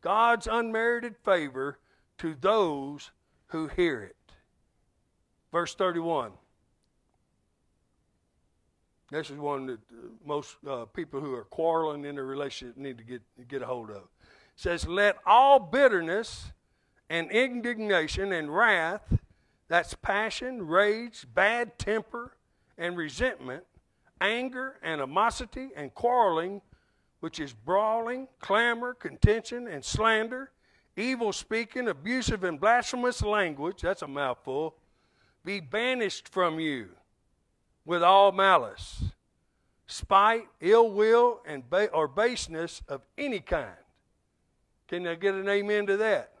God's 0.00 0.48
unmerited 0.50 1.16
favor 1.24 1.78
to 2.18 2.34
those 2.40 3.10
who 3.48 3.68
hear 3.68 4.02
it. 4.02 4.16
Verse 5.52 5.74
31. 5.74 6.32
This 9.10 9.30
is 9.30 9.38
one 9.38 9.66
that 9.66 9.78
uh, 9.90 10.08
most 10.24 10.56
uh, 10.68 10.84
people 10.84 11.20
who 11.20 11.34
are 11.34 11.44
quarreling 11.44 12.04
in 12.04 12.18
a 12.18 12.22
relationship 12.22 12.76
need 12.76 12.98
to 12.98 13.04
get, 13.04 13.22
get 13.48 13.62
a 13.62 13.66
hold 13.66 13.90
of. 13.90 13.96
It 13.96 14.04
says, 14.56 14.86
Let 14.86 15.16
all 15.24 15.58
bitterness 15.58 16.52
and 17.08 17.30
indignation 17.30 18.32
and 18.32 18.54
wrath 18.54 19.02
that's 19.68 19.94
passion, 19.94 20.66
rage, 20.66 21.26
bad 21.34 21.78
temper, 21.78 22.32
and 22.78 22.96
resentment, 22.96 23.64
anger, 24.20 24.76
animosity, 24.82 25.68
and 25.76 25.94
quarreling, 25.94 26.62
which 27.20 27.38
is 27.38 27.52
brawling, 27.52 28.28
clamor, 28.40 28.94
contention, 28.94 29.68
and 29.68 29.84
slander, 29.84 30.50
evil 30.96 31.32
speaking, 31.32 31.88
abusive 31.88 32.44
and 32.44 32.58
blasphemous 32.58 33.22
language 33.22 33.82
that's 33.82 34.02
a 34.02 34.08
mouthful 34.08 34.74
be 35.44 35.60
banished 35.60 36.28
from 36.28 36.60
you 36.60 36.88
with 37.88 38.02
all 38.02 38.32
malice, 38.32 39.02
spite, 39.86 40.46
ill 40.60 40.90
will, 40.90 41.40
and 41.46 41.68
ba- 41.70 41.88
or 41.88 42.06
baseness 42.06 42.82
of 42.86 43.00
any 43.16 43.40
kind. 43.40 43.72
Can 44.88 45.06
I 45.06 45.14
get 45.14 45.34
an 45.34 45.48
amen 45.48 45.86
to 45.86 45.96
that? 45.96 46.32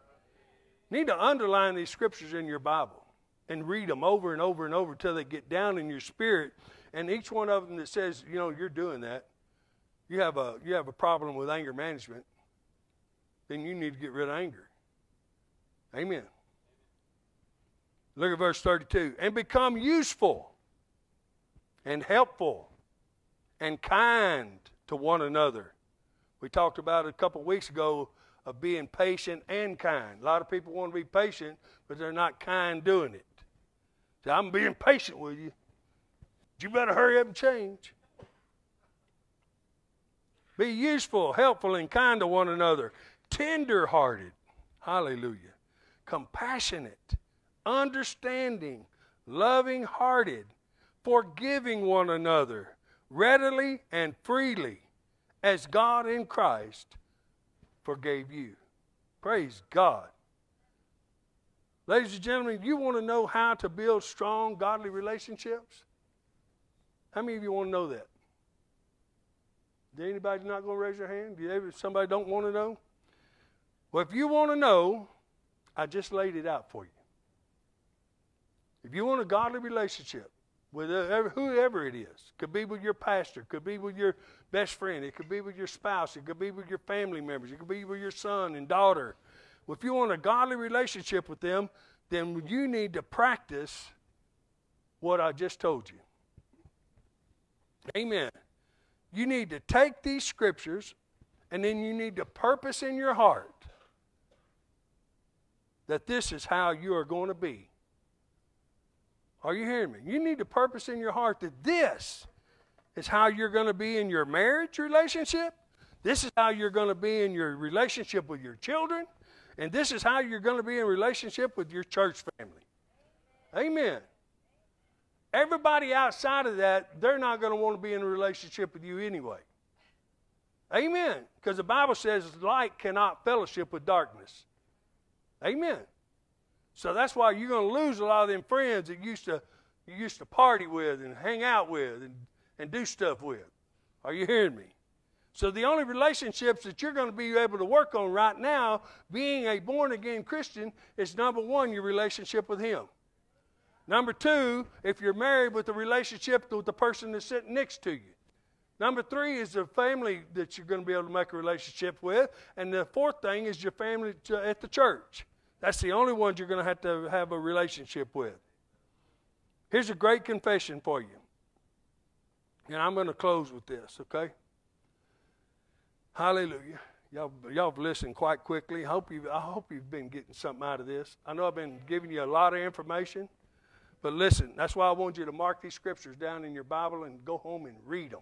need 0.90 1.06
to 1.06 1.18
underline 1.18 1.74
these 1.74 1.88
scriptures 1.88 2.34
in 2.34 2.44
your 2.44 2.58
Bible 2.58 3.02
and 3.48 3.66
read 3.66 3.88
them 3.88 4.04
over 4.04 4.34
and 4.34 4.42
over 4.42 4.66
and 4.66 4.74
over 4.74 4.92
until 4.92 5.14
they 5.14 5.24
get 5.24 5.48
down 5.48 5.78
in 5.78 5.88
your 5.88 6.00
spirit. 6.00 6.52
And 6.92 7.10
each 7.10 7.32
one 7.32 7.48
of 7.48 7.66
them 7.66 7.78
that 7.78 7.88
says, 7.88 8.24
you 8.30 8.36
know, 8.36 8.50
you're 8.50 8.68
doing 8.68 9.00
that, 9.00 9.24
you 10.10 10.20
have 10.20 10.36
a 10.36 10.56
you 10.62 10.74
have 10.74 10.88
a 10.88 10.92
problem 10.92 11.34
with 11.34 11.48
anger 11.48 11.72
management, 11.72 12.24
then 13.48 13.60
you 13.60 13.74
need 13.74 13.94
to 13.94 13.98
get 13.98 14.12
rid 14.12 14.28
of 14.28 14.34
anger. 14.34 14.68
Amen. 15.96 16.24
Look 18.16 18.32
at 18.32 18.38
verse 18.38 18.60
32. 18.60 19.14
And 19.18 19.34
become 19.34 19.78
useful 19.78 20.52
and 21.84 22.02
helpful 22.02 22.68
and 23.60 23.80
kind 23.80 24.58
to 24.88 24.96
one 24.96 25.22
another. 25.22 25.72
We 26.40 26.48
talked 26.48 26.78
about 26.78 27.06
a 27.06 27.12
couple 27.12 27.42
weeks 27.42 27.68
ago 27.70 28.08
of 28.46 28.60
being 28.60 28.86
patient 28.86 29.42
and 29.48 29.78
kind. 29.78 30.22
A 30.22 30.24
lot 30.24 30.40
of 30.40 30.48
people 30.48 30.72
want 30.72 30.92
to 30.92 30.94
be 30.94 31.04
patient, 31.04 31.58
but 31.86 31.98
they're 31.98 32.12
not 32.12 32.40
kind 32.40 32.82
doing 32.82 33.14
it. 33.14 33.26
So 34.24 34.30
I'm 34.30 34.50
being 34.50 34.74
patient 34.74 35.18
with 35.18 35.38
you. 35.38 35.52
You 36.60 36.70
better 36.70 36.94
hurry 36.94 37.20
up 37.20 37.26
and 37.26 37.36
change. 37.36 37.94
Be 40.56 40.70
useful, 40.70 41.32
helpful, 41.32 41.76
and 41.76 41.88
kind 41.88 42.20
to 42.20 42.26
one 42.26 42.48
another. 42.48 42.92
Tender 43.30 43.86
hearted. 43.86 44.32
Hallelujah. 44.80 45.54
Compassionate, 46.04 47.14
understanding, 47.64 48.86
loving 49.26 49.84
hearted, 49.84 50.46
forgiving 51.08 51.86
one 51.86 52.10
another 52.10 52.68
readily 53.08 53.80
and 53.90 54.14
freely 54.24 54.76
as 55.42 55.66
God 55.66 56.06
in 56.06 56.26
Christ 56.26 56.86
forgave 57.82 58.30
you. 58.30 58.50
Praise 59.22 59.62
God. 59.70 60.08
Ladies 61.86 62.12
and 62.12 62.22
gentlemen, 62.22 62.60
you 62.62 62.76
want 62.76 62.98
to 62.98 63.02
know 63.02 63.26
how 63.26 63.54
to 63.54 63.70
build 63.70 64.04
strong, 64.04 64.56
godly 64.56 64.90
relationships? 64.90 65.84
How 67.12 67.22
many 67.22 67.38
of 67.38 67.42
you 67.42 67.52
want 67.52 67.68
to 67.68 67.72
know 67.72 67.86
that? 67.86 68.06
Anybody 69.98 70.46
not 70.46 70.62
going 70.62 70.76
to 70.76 70.78
raise 70.78 70.98
their 70.98 71.08
hand? 71.08 71.38
Somebody 71.74 72.06
don't 72.06 72.28
want 72.28 72.44
to 72.44 72.52
know? 72.52 72.76
Well, 73.92 74.04
if 74.06 74.12
you 74.14 74.28
want 74.28 74.50
to 74.50 74.56
know, 74.56 75.08
I 75.74 75.86
just 75.86 76.12
laid 76.12 76.36
it 76.36 76.46
out 76.46 76.70
for 76.70 76.84
you. 76.84 76.90
If 78.84 78.94
you 78.94 79.06
want 79.06 79.22
a 79.22 79.24
godly 79.24 79.60
relationship 79.60 80.30
with 80.72 80.90
whoever 81.34 81.86
it 81.86 81.94
is, 81.94 82.32
could 82.36 82.52
be 82.52 82.64
with 82.64 82.82
your 82.82 82.94
pastor, 82.94 83.46
could 83.48 83.64
be 83.64 83.78
with 83.78 83.96
your 83.96 84.16
best 84.50 84.74
friend, 84.74 85.04
it 85.04 85.14
could 85.14 85.28
be 85.28 85.40
with 85.40 85.56
your 85.56 85.66
spouse, 85.66 86.16
it 86.16 86.26
could 86.26 86.38
be 86.38 86.50
with 86.50 86.68
your 86.68 86.78
family 86.78 87.20
members, 87.20 87.50
it 87.50 87.58
could 87.58 87.68
be 87.68 87.84
with 87.84 88.00
your 88.00 88.10
son 88.10 88.54
and 88.54 88.68
daughter. 88.68 89.16
Well, 89.66 89.76
if 89.76 89.84
you 89.84 89.94
want 89.94 90.12
a 90.12 90.18
godly 90.18 90.56
relationship 90.56 91.28
with 91.28 91.40
them, 91.40 91.70
then 92.10 92.42
you 92.46 92.68
need 92.68 92.92
to 92.94 93.02
practice 93.02 93.88
what 95.00 95.20
I 95.20 95.32
just 95.32 95.60
told 95.60 95.90
you. 95.90 95.98
Amen. 97.96 98.30
You 99.12 99.26
need 99.26 99.50
to 99.50 99.60
take 99.60 100.02
these 100.02 100.24
scriptures 100.24 100.94
and 101.50 101.64
then 101.64 101.82
you 101.82 101.94
need 101.94 102.16
to 102.16 102.24
purpose 102.24 102.82
in 102.82 102.94
your 102.96 103.14
heart 103.14 103.54
that 105.86 106.06
this 106.06 106.32
is 106.32 106.44
how 106.44 106.70
you 106.70 106.94
are 106.94 107.04
going 107.04 107.28
to 107.28 107.34
be. 107.34 107.67
Are 109.42 109.54
you 109.54 109.64
hearing 109.64 109.92
me? 109.92 109.98
You 110.04 110.22
need 110.22 110.38
to 110.38 110.44
purpose 110.44 110.88
in 110.88 110.98
your 110.98 111.12
heart 111.12 111.40
that 111.40 111.62
this 111.62 112.26
is 112.96 113.06
how 113.06 113.28
you're 113.28 113.48
going 113.48 113.66
to 113.66 113.74
be 113.74 113.98
in 113.98 114.10
your 114.10 114.24
marriage 114.24 114.78
relationship. 114.78 115.54
This 116.02 116.24
is 116.24 116.32
how 116.36 116.50
you're 116.50 116.70
going 116.70 116.88
to 116.88 116.94
be 116.94 117.22
in 117.22 117.32
your 117.32 117.56
relationship 117.56 118.28
with 118.28 118.40
your 118.40 118.56
children. 118.56 119.06
And 119.56 119.72
this 119.72 119.92
is 119.92 120.02
how 120.02 120.20
you're 120.20 120.40
going 120.40 120.56
to 120.56 120.62
be 120.62 120.78
in 120.78 120.86
relationship 120.86 121.56
with 121.56 121.70
your 121.70 121.84
church 121.84 122.22
family. 122.38 122.62
Amen. 123.56 124.00
Everybody 125.32 125.92
outside 125.92 126.46
of 126.46 126.56
that, 126.58 127.00
they're 127.00 127.18
not 127.18 127.40
going 127.40 127.52
to 127.52 127.56
want 127.56 127.76
to 127.76 127.82
be 127.82 127.92
in 127.92 128.02
a 128.02 128.06
relationship 128.06 128.72
with 128.72 128.84
you 128.84 128.98
anyway. 128.98 129.38
Amen. 130.74 131.16
Because 131.36 131.56
the 131.56 131.64
Bible 131.64 131.94
says 131.94 132.24
light 132.40 132.78
cannot 132.78 133.24
fellowship 133.24 133.72
with 133.72 133.84
darkness. 133.84 134.44
Amen. 135.44 135.78
So 136.78 136.94
that's 136.94 137.16
why 137.16 137.32
you're 137.32 137.48
going 137.48 137.68
to 137.68 137.74
lose 137.74 137.98
a 137.98 138.04
lot 138.04 138.22
of 138.22 138.28
them 138.28 138.44
friends 138.48 138.86
that 138.86 139.02
used 139.02 139.24
to 139.24 139.42
you 139.88 139.96
used 139.96 140.18
to 140.18 140.24
party 140.24 140.68
with 140.68 141.00
and 141.00 141.12
hang 141.12 141.42
out 141.42 141.68
with 141.68 142.02
and, 142.02 142.14
and 142.60 142.70
do 142.70 142.84
stuff 142.84 143.20
with. 143.20 143.50
Are 144.04 144.12
you 144.12 144.26
hearing 144.26 144.54
me? 144.54 144.66
So 145.32 145.50
the 145.50 145.64
only 145.64 145.82
relationships 145.82 146.62
that 146.62 146.80
you're 146.80 146.92
going 146.92 147.10
to 147.10 147.16
be 147.16 147.36
able 147.36 147.58
to 147.58 147.64
work 147.64 147.96
on 147.96 148.12
right 148.12 148.38
now, 148.38 148.82
being 149.10 149.46
a 149.46 149.58
born 149.58 149.90
again 149.90 150.22
Christian, 150.22 150.70
is 150.96 151.16
number 151.16 151.40
one, 151.40 151.72
your 151.72 151.82
relationship 151.82 152.48
with 152.48 152.60
Him. 152.60 152.84
Number 153.88 154.12
two, 154.12 154.64
if 154.84 155.00
you're 155.00 155.14
married 155.14 155.54
with 155.54 155.66
the 155.66 155.72
relationship 155.72 156.48
with 156.52 156.64
the 156.64 156.72
person 156.72 157.10
that's 157.10 157.24
sitting 157.24 157.54
next 157.54 157.82
to 157.82 157.90
you. 157.90 158.14
Number 158.78 159.02
three 159.02 159.38
is 159.38 159.54
the 159.54 159.66
family 159.66 160.20
that 160.34 160.56
you're 160.56 160.66
going 160.66 160.82
to 160.82 160.86
be 160.86 160.92
able 160.92 161.08
to 161.08 161.12
make 161.12 161.32
a 161.32 161.36
relationship 161.36 161.98
with. 162.02 162.30
And 162.56 162.72
the 162.72 162.84
fourth 162.84 163.16
thing 163.20 163.46
is 163.46 163.60
your 163.60 163.72
family 163.72 164.14
at 164.44 164.60
the 164.60 164.68
church. 164.68 165.26
That's 165.60 165.80
the 165.80 165.92
only 165.92 166.12
ones 166.12 166.38
you're 166.38 166.48
going 166.48 166.64
to 166.64 166.68
have 166.68 166.80
to 166.82 167.08
have 167.08 167.32
a 167.32 167.38
relationship 167.38 168.08
with. 168.14 168.34
Here's 169.70 169.90
a 169.90 169.94
great 169.94 170.24
confession 170.24 170.80
for 170.80 171.00
you. 171.00 171.08
And 172.68 172.76
I'm 172.76 172.94
going 172.94 173.06
to 173.06 173.14
close 173.14 173.52
with 173.52 173.66
this, 173.66 173.98
okay? 174.00 174.32
Hallelujah. 176.12 176.80
Y'all, 177.10 177.32
y'all 177.50 177.70
have 177.70 177.78
listened 177.78 178.14
quite 178.14 178.44
quickly. 178.44 178.84
I 178.84 178.88
hope, 178.88 179.10
you 179.10 179.30
I 179.32 179.40
hope 179.40 179.72
you've 179.72 179.90
been 179.90 180.08
getting 180.08 180.34
something 180.34 180.62
out 180.62 180.80
of 180.80 180.86
this. 180.86 181.16
I 181.24 181.32
know 181.32 181.46
I've 181.46 181.54
been 181.54 181.78
giving 181.86 182.10
you 182.10 182.22
a 182.22 182.26
lot 182.26 182.52
of 182.52 182.60
information, 182.60 183.28
but 184.02 184.12
listen, 184.12 184.52
that's 184.56 184.76
why 184.76 184.86
I 184.86 184.92
want 184.92 185.16
you 185.16 185.24
to 185.24 185.32
mark 185.32 185.62
these 185.62 185.74
scriptures 185.74 186.16
down 186.16 186.44
in 186.44 186.54
your 186.54 186.64
Bible 186.64 187.04
and 187.04 187.24
go 187.24 187.38
home 187.38 187.66
and 187.66 187.76
read 187.86 188.10
them. 188.10 188.20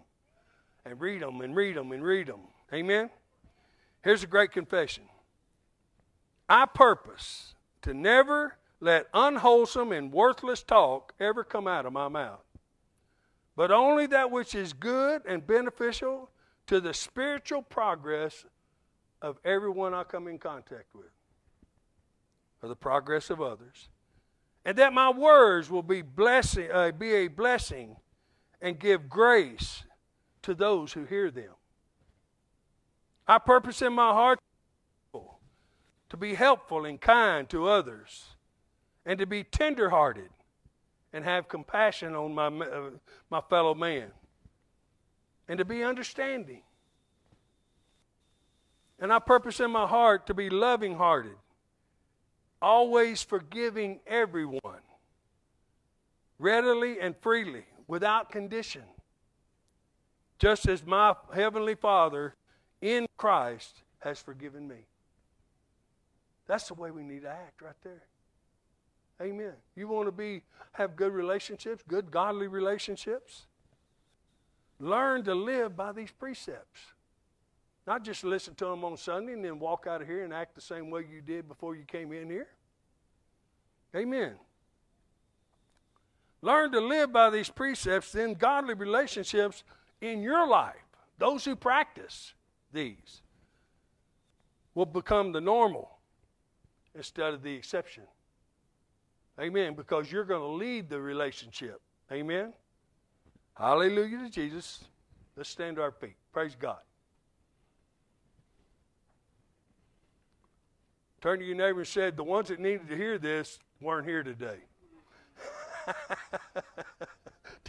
And 0.84 1.00
read 1.00 1.22
them 1.22 1.40
and 1.40 1.56
read 1.56 1.76
them 1.76 1.90
and 1.90 2.02
read 2.02 2.28
them. 2.28 2.40
Amen? 2.72 3.10
Here's 4.02 4.22
a 4.22 4.28
great 4.28 4.52
confession 4.52 5.02
I 6.48 6.66
purpose 6.66 7.54
to 7.82 7.92
never 7.92 8.56
let 8.80 9.06
unwholesome 9.12 9.92
and 9.92 10.12
worthless 10.12 10.62
talk 10.62 11.14
ever 11.18 11.42
come 11.42 11.66
out 11.66 11.86
of 11.86 11.92
my 11.92 12.08
mouth, 12.08 12.44
but 13.56 13.70
only 13.70 14.06
that 14.06 14.30
which 14.30 14.54
is 14.54 14.72
good 14.72 15.22
and 15.26 15.46
beneficial 15.46 16.30
to 16.66 16.80
the 16.80 16.94
spiritual 16.94 17.62
progress 17.62 18.44
of 19.22 19.38
everyone 19.44 19.94
I 19.94 20.04
come 20.04 20.28
in 20.28 20.38
contact 20.38 20.94
with, 20.94 21.10
or 22.62 22.68
the 22.68 22.76
progress 22.76 23.30
of 23.30 23.40
others, 23.40 23.88
and 24.64 24.76
that 24.78 24.92
my 24.92 25.10
words 25.10 25.70
will 25.70 25.82
be 25.82 26.02
blessing, 26.02 26.70
uh, 26.70 26.92
be 26.92 27.14
a 27.14 27.28
blessing, 27.28 27.96
and 28.60 28.78
give 28.78 29.08
grace 29.08 29.84
to 30.42 30.54
those 30.54 30.92
who 30.92 31.04
hear 31.04 31.30
them. 31.30 31.52
I 33.26 33.38
purpose 33.38 33.82
in 33.82 33.92
my 33.92 34.12
heart 34.12 34.38
to 36.08 36.16
be 36.16 36.34
helpful 36.34 36.84
and 36.84 37.00
kind 37.00 37.48
to 37.50 37.68
others, 37.68 38.26
and 39.04 39.18
to 39.18 39.26
be 39.26 39.44
tenderhearted 39.44 40.30
and 41.12 41.24
have 41.24 41.48
compassion 41.48 42.14
on 42.14 42.34
my, 42.34 42.46
uh, 42.46 42.90
my 43.30 43.40
fellow 43.48 43.74
man, 43.74 44.10
and 45.48 45.58
to 45.58 45.64
be 45.64 45.82
understanding. 45.82 46.62
And 48.98 49.12
I 49.12 49.18
purpose 49.18 49.60
in 49.60 49.70
my 49.70 49.86
heart 49.86 50.26
to 50.26 50.34
be 50.34 50.50
loving 50.50 50.96
hearted, 50.96 51.36
always 52.60 53.22
forgiving 53.22 54.00
everyone, 54.06 54.80
readily 56.38 57.00
and 57.00 57.14
freely, 57.20 57.64
without 57.86 58.30
condition, 58.30 58.82
just 60.38 60.68
as 60.68 60.84
my 60.84 61.14
Heavenly 61.34 61.74
Father 61.74 62.34
in 62.80 63.06
Christ 63.16 63.82
has 64.00 64.20
forgiven 64.20 64.66
me. 64.66 64.86
That's 66.46 66.68
the 66.68 66.74
way 66.74 66.90
we 66.90 67.02
need 67.02 67.22
to 67.22 67.30
act 67.30 67.60
right 67.60 67.74
there. 67.82 68.02
Amen. 69.20 69.52
You 69.74 69.88
want 69.88 70.06
to 70.08 70.12
be 70.12 70.42
have 70.72 70.94
good 70.94 71.12
relationships, 71.12 71.82
good 71.88 72.10
godly 72.10 72.48
relationships? 72.48 73.46
Learn 74.78 75.24
to 75.24 75.34
live 75.34 75.74
by 75.74 75.92
these 75.92 76.10
precepts. 76.10 76.80
Not 77.86 78.04
just 78.04 78.24
listen 78.24 78.54
to 78.56 78.66
them 78.66 78.84
on 78.84 78.96
Sunday 78.96 79.32
and 79.32 79.44
then 79.44 79.58
walk 79.58 79.86
out 79.88 80.02
of 80.02 80.08
here 80.08 80.24
and 80.24 80.34
act 80.34 80.54
the 80.54 80.60
same 80.60 80.90
way 80.90 81.06
you 81.10 81.20
did 81.20 81.48
before 81.48 81.74
you 81.74 81.84
came 81.84 82.12
in 82.12 82.28
here. 82.28 82.48
Amen. 83.94 84.34
Learn 86.42 86.70
to 86.72 86.80
live 86.80 87.12
by 87.12 87.30
these 87.30 87.48
precepts, 87.48 88.12
then 88.12 88.34
godly 88.34 88.74
relationships 88.74 89.64
in 90.00 90.20
your 90.20 90.46
life. 90.46 90.74
Those 91.18 91.44
who 91.44 91.56
practice 91.56 92.34
these 92.72 93.22
will 94.74 94.84
become 94.84 95.32
the 95.32 95.40
normal 95.40 95.95
instead 96.96 97.34
of 97.34 97.42
the 97.42 97.52
exception. 97.52 98.04
Amen. 99.40 99.74
Because 99.74 100.10
you're 100.10 100.24
going 100.24 100.40
to 100.40 100.46
lead 100.46 100.88
the 100.88 101.00
relationship. 101.00 101.80
Amen. 102.10 102.52
Hallelujah 103.54 104.18
to 104.18 104.30
Jesus. 104.30 104.84
Let's 105.36 105.50
stand 105.50 105.76
to 105.76 105.82
our 105.82 105.90
feet. 105.90 106.16
Praise 106.32 106.56
God. 106.58 106.78
Turn 111.20 111.38
to 111.38 111.44
your 111.44 111.56
neighbor 111.56 111.80
and 111.80 111.88
said, 111.88 112.16
The 112.16 112.24
ones 112.24 112.48
that 112.48 112.60
needed 112.60 112.88
to 112.88 112.96
hear 112.96 113.18
this 113.18 113.58
weren't 113.80 114.06
here 114.06 114.22
today. 114.22 114.58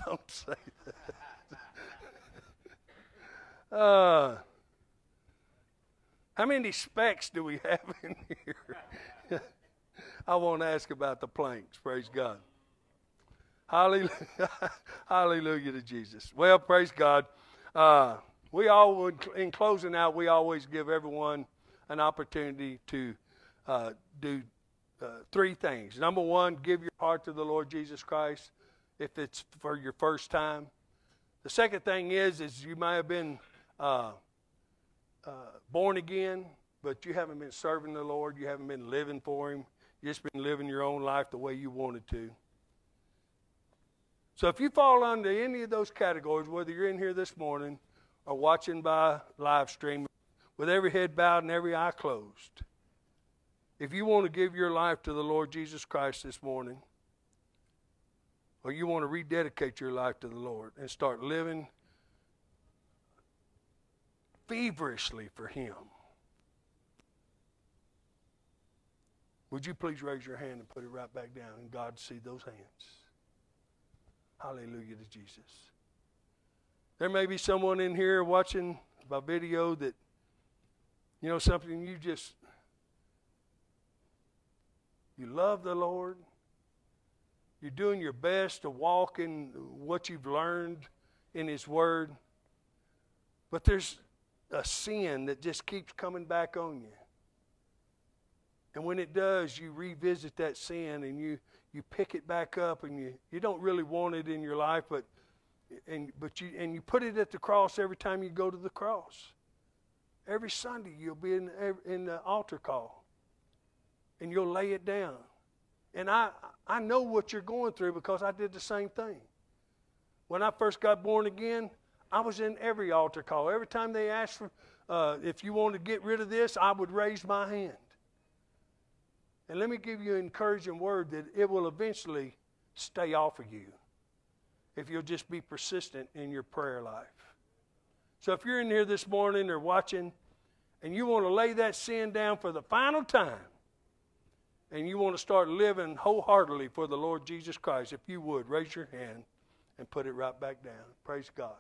Don't 0.05 0.32
say 0.32 0.53
that. 0.86 0.95
Uh, 3.69 4.38
how 6.38 6.46
many 6.46 6.72
specks 6.72 7.32
do 7.32 7.44
we 7.44 7.60
have 7.68 7.82
in 8.04 8.16
here? 8.46 9.42
I 10.28 10.36
won't 10.36 10.62
ask 10.62 10.92
about 10.92 11.20
the 11.20 11.28
planks. 11.28 11.80
Praise 11.80 12.12
God. 12.14 12.38
Hallelujah. 13.66 14.12
Hallelujah 15.10 15.72
to 15.72 15.82
Jesus. 15.82 16.32
Well, 16.36 16.60
praise 16.60 16.92
God. 16.96 17.26
Uh, 17.74 18.18
we 18.52 18.68
all, 18.68 19.10
in 19.36 19.50
closing 19.50 19.96
out, 19.96 20.14
we 20.14 20.28
always 20.28 20.68
give 20.68 20.90
everyone 20.90 21.48
an 21.90 22.00
opportunity 22.00 22.82
to 22.86 23.16
uh, 23.66 23.92
do 24.22 24.44
uh, 25.02 25.08
three 25.32 25.56
things. 25.56 25.98
Number 25.98 26.22
one, 26.22 26.56
give 26.62 26.84
your 26.84 26.92
heart 27.00 27.26
to 27.26 27.32
the 27.32 27.44
Lord 27.44 27.72
Jesus 27.72 28.04
Christ 28.04 28.52
if 29.00 29.18
it's 29.18 29.44
for 29.60 29.76
your 29.76 29.94
first 29.94 30.30
time. 30.30 30.68
The 31.42 31.50
second 31.50 31.84
thing 31.84 32.12
is, 32.12 32.42
is 32.42 32.64
you 32.64 32.76
may 32.76 32.94
have 32.96 33.08
been 33.08 33.40
uh, 35.26 35.32
born 35.72 35.97
again, 35.97 36.45
but 36.84 37.05
you 37.05 37.13
haven't 37.13 37.39
been 37.39 37.51
serving 37.51 37.93
the 37.93 38.03
Lord. 38.03 38.38
You 38.38 38.47
haven't 38.47 38.68
been 38.68 38.89
living 38.89 39.22
for 39.22 39.51
Him. 39.51 39.65
You've 40.01 40.11
just 40.11 40.24
been 40.24 40.43
living 40.43 40.68
your 40.68 40.84
own 40.84 41.01
life 41.01 41.32
the 41.32 41.38
way 41.38 41.53
you 41.53 41.70
wanted 41.70 42.07
to. 42.09 42.30
So 44.36 44.47
if 44.47 44.59
you 44.59 44.70
fall 44.70 45.03
under 45.03 45.30
any 45.43 45.63
of 45.63 45.72
those 45.72 45.89
categories, 45.89 46.47
whether 46.47 46.72
you're 46.72 46.89
in 46.89 46.99
here 46.99 47.13
this 47.13 47.36
morning 47.36 47.80
or 48.26 48.36
watching 48.36 48.82
by 48.82 49.20
live 49.38 49.72
stream, 49.72 50.05
with 50.57 50.70
every 50.70 50.91
head 50.91 51.15
bowed 51.15 51.43
and 51.43 51.51
every 51.51 51.76
eye 51.76 51.91
closed, 51.91 52.61
if 53.80 53.93
you 53.93 54.05
want 54.05 54.26
to 54.26 54.32
give 54.32 54.55
your 54.55 54.72
life 54.72 55.01
to 55.03 55.13
the 55.13 55.24
Lord 55.24 55.51
Jesus 55.51 55.86
Christ 55.86 56.24
this 56.24 56.41
morning, 56.41 56.78
or 58.63 58.72
you 58.72 58.86
want 58.86 59.03
to 59.03 59.07
rededicate 59.07 59.80
your 59.80 59.91
life 59.91 60.20
to 60.20 60.28
the 60.28 60.36
Lord 60.36 60.74
and 60.80 60.89
start 60.89 61.22
living 61.24 61.68
feverishly 64.48 65.30
for 65.36 65.48
Him, 65.48 65.76
Would 69.50 69.66
you 69.66 69.74
please 69.74 70.04
raise 70.04 70.26
your 70.26 70.38
hand 70.38 70.54
and 70.54 70.68
put 70.68 70.84
it 70.84 70.89
right 70.89 71.14
back 71.14 71.34
down 71.34 71.52
and 71.60 71.72
God 71.72 71.98
see 71.98 72.20
those 72.24 72.43
hands? 72.43 72.58
Hallelujah 74.39 74.95
to 74.95 75.10
Jesus. 75.10 75.70
There 77.00 77.10
may 77.10 77.26
be 77.26 77.38
someone 77.38 77.80
in 77.80 77.95
here 77.95 78.24
watching 78.24 78.78
my 79.10 79.20
video 79.20 79.74
that, 79.76 79.95
you 81.22 81.30
know, 81.30 81.39
something 81.39 81.82
you 81.82 81.98
just, 81.98 82.34
you 85.18 85.28
love 85.28 85.64
the 85.64 85.76
Lord. 85.76 86.18
You're 87.62 87.72
doing 87.72 88.02
your 88.02 88.14
best 88.14 88.64
to 88.64 88.70
walk 88.70 89.18
in 89.18 89.52
what 89.56 90.10
you've 90.10 90.28
learned 90.28 90.80
in 91.34 91.48
His 91.48 91.68
Word. 91.68 92.12
But 93.50 93.64
there's 93.64 93.98
a 94.52 94.64
sin 94.64 95.26
that 95.26 95.41
just 95.41 95.66
keeps 95.66 95.93
coming 95.93 96.26
back 96.26 96.58
on 96.58 96.82
you. 96.82 96.93
And 98.76 98.86
when 98.86 99.00
it 99.00 99.14
does, 99.14 99.58
you 99.58 99.72
revisit 99.72 100.36
that 100.38 100.56
sin 100.56 101.04
and 101.04 101.20
you, 101.20 101.39
you 101.74 101.82
pick 101.82 102.16
it 102.16 102.28
back 102.28 102.58
up 102.58 102.84
and 102.84 102.98
you, 102.98 103.16
you 103.32 103.39
don't 103.39 103.60
really 103.62 103.84
want 103.84 104.16
it 104.16 104.28
in 104.28 104.41
your 104.41 104.56
life, 104.56 104.84
but, 104.89 105.04
and, 105.88 106.12
but 106.20 106.39
you, 106.39 106.52
and 106.58 106.74
you 106.74 106.82
put 106.82 107.04
it 107.04 107.18
at 107.18 107.32
the 107.32 107.39
cross 107.39 107.80
every 107.80 107.98
time 107.98 108.22
you 108.22 108.30
go 108.30 108.52
to 108.52 108.58
the 108.58 108.70
cross. 108.70 109.34
Every 110.28 110.52
Sunday 110.52 110.93
you'll 110.98 111.16
be 111.16 111.34
in, 111.34 111.50
in 111.86 112.06
the 112.06 112.22
altar 112.22 112.58
call 112.58 113.04
and 114.20 114.32
you'll 114.32 114.52
lay 114.52 114.74
it 114.74 114.86
down. 114.86 115.16
And 115.93 116.10
I, 116.10 116.30
I 116.68 116.80
know 116.80 117.02
what 117.02 117.34
you're 117.34 117.41
going 117.41 117.74
through 117.74 117.93
because 117.93 118.22
I 118.22 118.32
did 118.32 118.54
the 118.54 118.60
same 118.60 118.89
thing. 118.89 119.18
When 120.28 120.43
I 120.43 120.52
first 120.52 120.80
got 120.80 121.04
born 121.04 121.26
again, 121.26 121.70
I 122.12 122.22
was 122.22 122.39
in 122.39 122.58
every 122.60 122.91
altar 122.91 123.24
call. 123.24 123.49
Every 123.49 123.68
time 123.68 123.93
they 123.93 124.10
asked 124.10 124.38
for, 124.38 124.51
uh, 124.89 125.18
if 125.24 125.43
you 125.43 125.53
want 125.53 125.74
to 125.74 125.80
get 125.80 126.03
rid 126.03 126.22
of 126.22 126.30
this, 126.30 126.58
I 126.60 126.72
would 126.72 126.91
raise 126.91 127.26
my 127.26 127.47
hand. 127.49 127.78
And 129.49 129.60
let 129.60 129.70
me 129.70 129.78
give 129.78 130.01
you 130.01 130.14
an 130.16 130.20
encouraging 130.20 130.80
word 130.80 131.12
that 131.12 131.26
it 131.36 131.49
will 131.49 131.68
eventually 131.68 132.36
stay 132.76 133.14
off 133.14 133.39
of 133.39 133.51
you 133.51 133.66
if 134.76 134.89
you'll 134.89 135.01
just 135.01 135.30
be 135.30 135.41
persistent 135.41 136.08
in 136.14 136.32
your 136.32 136.43
prayer 136.43 136.82
life. 136.82 137.05
So 138.20 138.34
if 138.34 138.45
you're 138.45 138.62
in 138.62 138.68
here 138.68 138.86
this 138.86 139.08
morning 139.08 139.49
or 139.49 139.60
watching 139.60 140.12
and 140.84 140.95
you 140.95 141.05
want 141.05 141.26
to 141.26 141.30
lay 141.30 141.53
that 141.53 141.76
sin 141.76 142.12
down 142.12 142.38
for 142.38 142.51
the 142.51 142.62
final 142.62 143.03
time 143.03 143.39
and 144.72 144.88
you 144.88 144.97
want 144.97 145.16
to 145.16 145.22
start 145.22 145.47
living 145.47 145.95
wholeheartedly 145.95 146.68
for 146.68 146.88
the 146.88 146.97
Lord 146.97 147.26
Jesus 147.26 147.58
Christ, 147.58 147.93
if 147.93 148.01
you 148.08 148.22
would, 148.22 148.49
raise 148.49 148.76
your 148.76 148.88
hand 148.91 149.24
and 149.80 149.89
put 149.89 150.08
it 150.08 150.12
right 150.12 150.38
back 150.39 150.64
down. 150.64 150.74
Praise 151.03 151.32
God. 151.36 151.55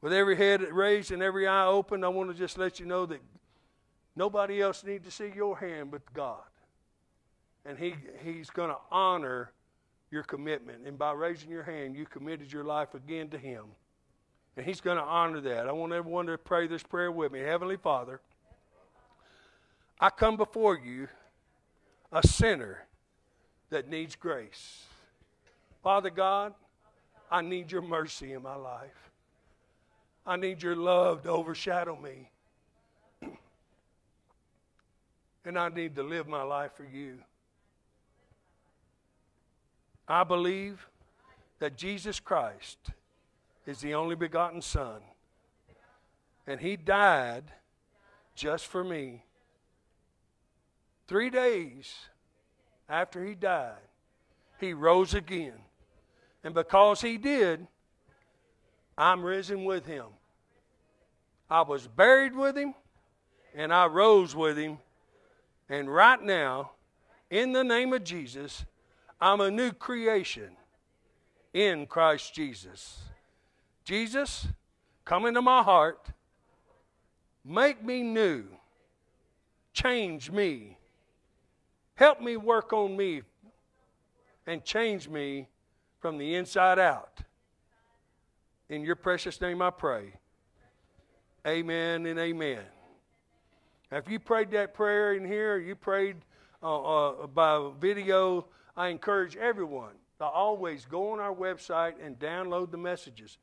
With 0.00 0.12
every 0.12 0.36
head 0.36 0.62
raised 0.62 1.10
and 1.10 1.22
every 1.22 1.46
eye 1.46 1.66
open, 1.66 2.04
I 2.04 2.08
want 2.08 2.30
to 2.30 2.36
just 2.36 2.56
let 2.56 2.78
you 2.78 2.86
know 2.86 3.06
that 3.06 3.20
nobody 4.14 4.62
else 4.62 4.84
needs 4.84 5.04
to 5.04 5.10
see 5.10 5.32
your 5.34 5.56
hand 5.56 5.90
but 5.90 6.02
God 6.14 6.42
and 7.68 7.78
he, 7.78 7.94
he's 8.24 8.48
going 8.48 8.70
to 8.70 8.78
honor 8.90 9.52
your 10.10 10.22
commitment. 10.22 10.86
And 10.86 10.98
by 10.98 11.12
raising 11.12 11.50
your 11.50 11.62
hand, 11.62 11.94
you 11.94 12.06
committed 12.06 12.50
your 12.50 12.64
life 12.64 12.94
again 12.94 13.28
to 13.28 13.38
Him. 13.38 13.64
And 14.56 14.64
He's 14.64 14.80
going 14.80 14.96
to 14.96 15.04
honor 15.04 15.40
that. 15.42 15.68
I 15.68 15.72
want 15.72 15.92
everyone 15.92 16.26
to 16.26 16.38
pray 16.38 16.66
this 16.66 16.82
prayer 16.82 17.12
with 17.12 17.30
me. 17.30 17.40
Heavenly 17.40 17.76
Father, 17.76 18.20
I 20.00 20.08
come 20.08 20.38
before 20.38 20.78
you, 20.78 21.08
a 22.10 22.26
sinner 22.26 22.86
that 23.68 23.88
needs 23.88 24.16
grace. 24.16 24.84
Father 25.82 26.10
God, 26.10 26.54
I 27.30 27.42
need 27.42 27.70
your 27.70 27.82
mercy 27.82 28.32
in 28.32 28.42
my 28.42 28.56
life. 28.56 29.07
I 30.28 30.36
need 30.36 30.62
your 30.62 30.76
love 30.76 31.22
to 31.22 31.30
overshadow 31.30 31.96
me. 31.96 32.28
and 35.46 35.58
I 35.58 35.70
need 35.70 35.96
to 35.96 36.02
live 36.02 36.28
my 36.28 36.42
life 36.42 36.72
for 36.76 36.84
you. 36.84 37.20
I 40.06 40.24
believe 40.24 40.86
that 41.60 41.78
Jesus 41.78 42.20
Christ 42.20 42.76
is 43.66 43.80
the 43.80 43.94
only 43.94 44.16
begotten 44.16 44.60
Son, 44.60 45.00
and 46.46 46.60
He 46.60 46.76
died 46.76 47.44
just 48.34 48.66
for 48.66 48.84
me. 48.84 49.24
Three 51.06 51.30
days 51.30 51.90
after 52.86 53.24
He 53.24 53.34
died, 53.34 53.80
He 54.60 54.74
rose 54.74 55.14
again. 55.14 55.54
And 56.44 56.52
because 56.52 57.00
He 57.00 57.16
did, 57.16 57.66
I'm 58.98 59.24
risen 59.24 59.64
with 59.64 59.86
Him. 59.86 60.04
I 61.50 61.62
was 61.62 61.86
buried 61.86 62.34
with 62.34 62.56
Him, 62.56 62.74
and 63.54 63.72
I 63.72 63.86
rose 63.86 64.36
with 64.36 64.58
Him. 64.58 64.78
And 65.68 65.92
right 65.92 66.22
now, 66.22 66.72
in 67.30 67.52
the 67.52 67.64
name 67.64 67.92
of 67.92 68.04
Jesus, 68.04 68.64
I'm 69.20 69.40
a 69.40 69.50
new 69.50 69.72
creation 69.72 70.50
in 71.52 71.86
Christ 71.86 72.34
Jesus. 72.34 72.98
Jesus, 73.84 74.46
come 75.04 75.26
into 75.26 75.42
my 75.42 75.62
heart, 75.62 76.08
make 77.44 77.82
me 77.82 78.02
new, 78.02 78.44
change 79.72 80.30
me, 80.30 80.78
help 81.94 82.20
me 82.20 82.36
work 82.36 82.72
on 82.72 82.96
me, 82.96 83.22
and 84.46 84.64
change 84.64 85.08
me 85.08 85.48
from 86.00 86.18
the 86.18 86.34
inside 86.34 86.78
out. 86.78 87.20
In 88.68 88.82
your 88.82 88.96
precious 88.96 89.40
name 89.40 89.62
I 89.62 89.70
pray. 89.70 90.12
Amen 91.46 92.06
and 92.06 92.18
amen. 92.18 92.60
If 93.90 94.08
you 94.08 94.18
prayed 94.18 94.50
that 94.50 94.74
prayer 94.74 95.14
in 95.14 95.24
here, 95.24 95.58
you 95.58 95.74
prayed 95.74 96.16
uh, 96.62 97.06
uh, 97.08 97.26
by 97.28 97.70
video, 97.80 98.46
I 98.76 98.88
encourage 98.88 99.36
everyone 99.36 99.94
to 100.18 100.24
always 100.24 100.84
go 100.84 101.12
on 101.12 101.20
our 101.20 101.34
website 101.34 101.94
and 102.04 102.18
download 102.18 102.70
the 102.70 102.76
messages. 102.76 103.38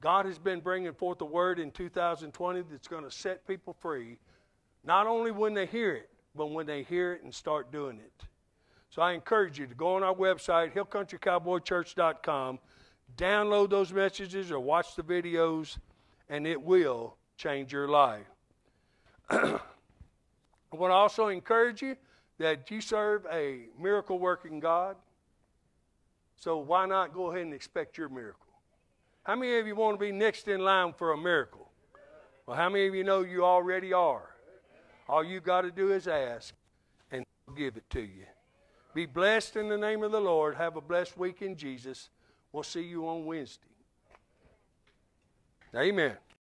God 0.00 0.26
has 0.26 0.38
been 0.38 0.60
bringing 0.60 0.92
forth 0.92 1.20
a 1.20 1.26
word 1.26 1.58
in 1.58 1.70
2020 1.70 2.62
that's 2.70 2.88
going 2.88 3.04
to 3.04 3.10
set 3.10 3.46
people 3.46 3.76
free, 3.78 4.18
not 4.84 5.06
only 5.06 5.30
when 5.30 5.54
they 5.54 5.66
hear 5.66 5.92
it, 5.92 6.08
but 6.34 6.50
when 6.50 6.66
they 6.66 6.82
hear 6.82 7.14
it 7.14 7.22
and 7.24 7.34
start 7.34 7.70
doing 7.70 7.98
it. 7.98 8.24
So 8.90 9.02
I 9.02 9.12
encourage 9.12 9.58
you 9.58 9.66
to 9.66 9.74
go 9.74 9.96
on 9.96 10.02
our 10.02 10.14
website, 10.14 10.72
hillcountrycowboychurch.com, 10.72 12.58
download 13.16 13.70
those 13.70 13.92
messages 13.92 14.50
or 14.50 14.60
watch 14.60 14.94
the 14.96 15.02
videos, 15.02 15.76
and 16.28 16.46
it 16.46 16.60
will 16.60 17.16
change 17.36 17.72
your 17.72 17.88
life. 17.88 18.26
I 19.30 19.58
want 20.72 20.90
to 20.90 20.94
also 20.94 21.28
encourage 21.28 21.82
you 21.82 21.96
that 22.38 22.70
you 22.70 22.80
serve 22.80 23.26
a 23.32 23.66
miracle 23.80 24.18
working 24.18 24.60
God. 24.60 24.96
So 26.36 26.58
why 26.58 26.86
not 26.86 27.12
go 27.12 27.30
ahead 27.30 27.42
and 27.42 27.54
expect 27.54 27.98
your 27.98 28.08
miracle? 28.08 28.46
How 29.24 29.36
many 29.36 29.58
of 29.58 29.66
you 29.66 29.74
want 29.74 29.98
to 29.98 30.04
be 30.04 30.12
next 30.12 30.48
in 30.48 30.60
line 30.60 30.92
for 30.92 31.12
a 31.12 31.18
miracle? 31.18 31.68
Well, 32.46 32.56
how 32.56 32.68
many 32.68 32.86
of 32.86 32.94
you 32.94 33.04
know 33.04 33.22
you 33.22 33.44
already 33.44 33.92
are? 33.92 34.30
All 35.08 35.24
you 35.24 35.40
got 35.40 35.62
to 35.62 35.70
do 35.70 35.92
is 35.92 36.06
ask, 36.06 36.54
and 37.10 37.24
He'll 37.46 37.54
give 37.54 37.76
it 37.76 37.88
to 37.90 38.00
you. 38.00 38.24
Be 38.94 39.06
blessed 39.06 39.56
in 39.56 39.68
the 39.68 39.76
name 39.76 40.02
of 40.02 40.12
the 40.12 40.20
Lord. 40.20 40.54
Have 40.56 40.76
a 40.76 40.80
blessed 40.80 41.18
week 41.18 41.42
in 41.42 41.56
Jesus. 41.56 42.08
We'll 42.52 42.62
see 42.62 42.82
you 42.82 43.06
on 43.06 43.26
Wednesday. 43.26 43.68
Amen. 45.74 46.16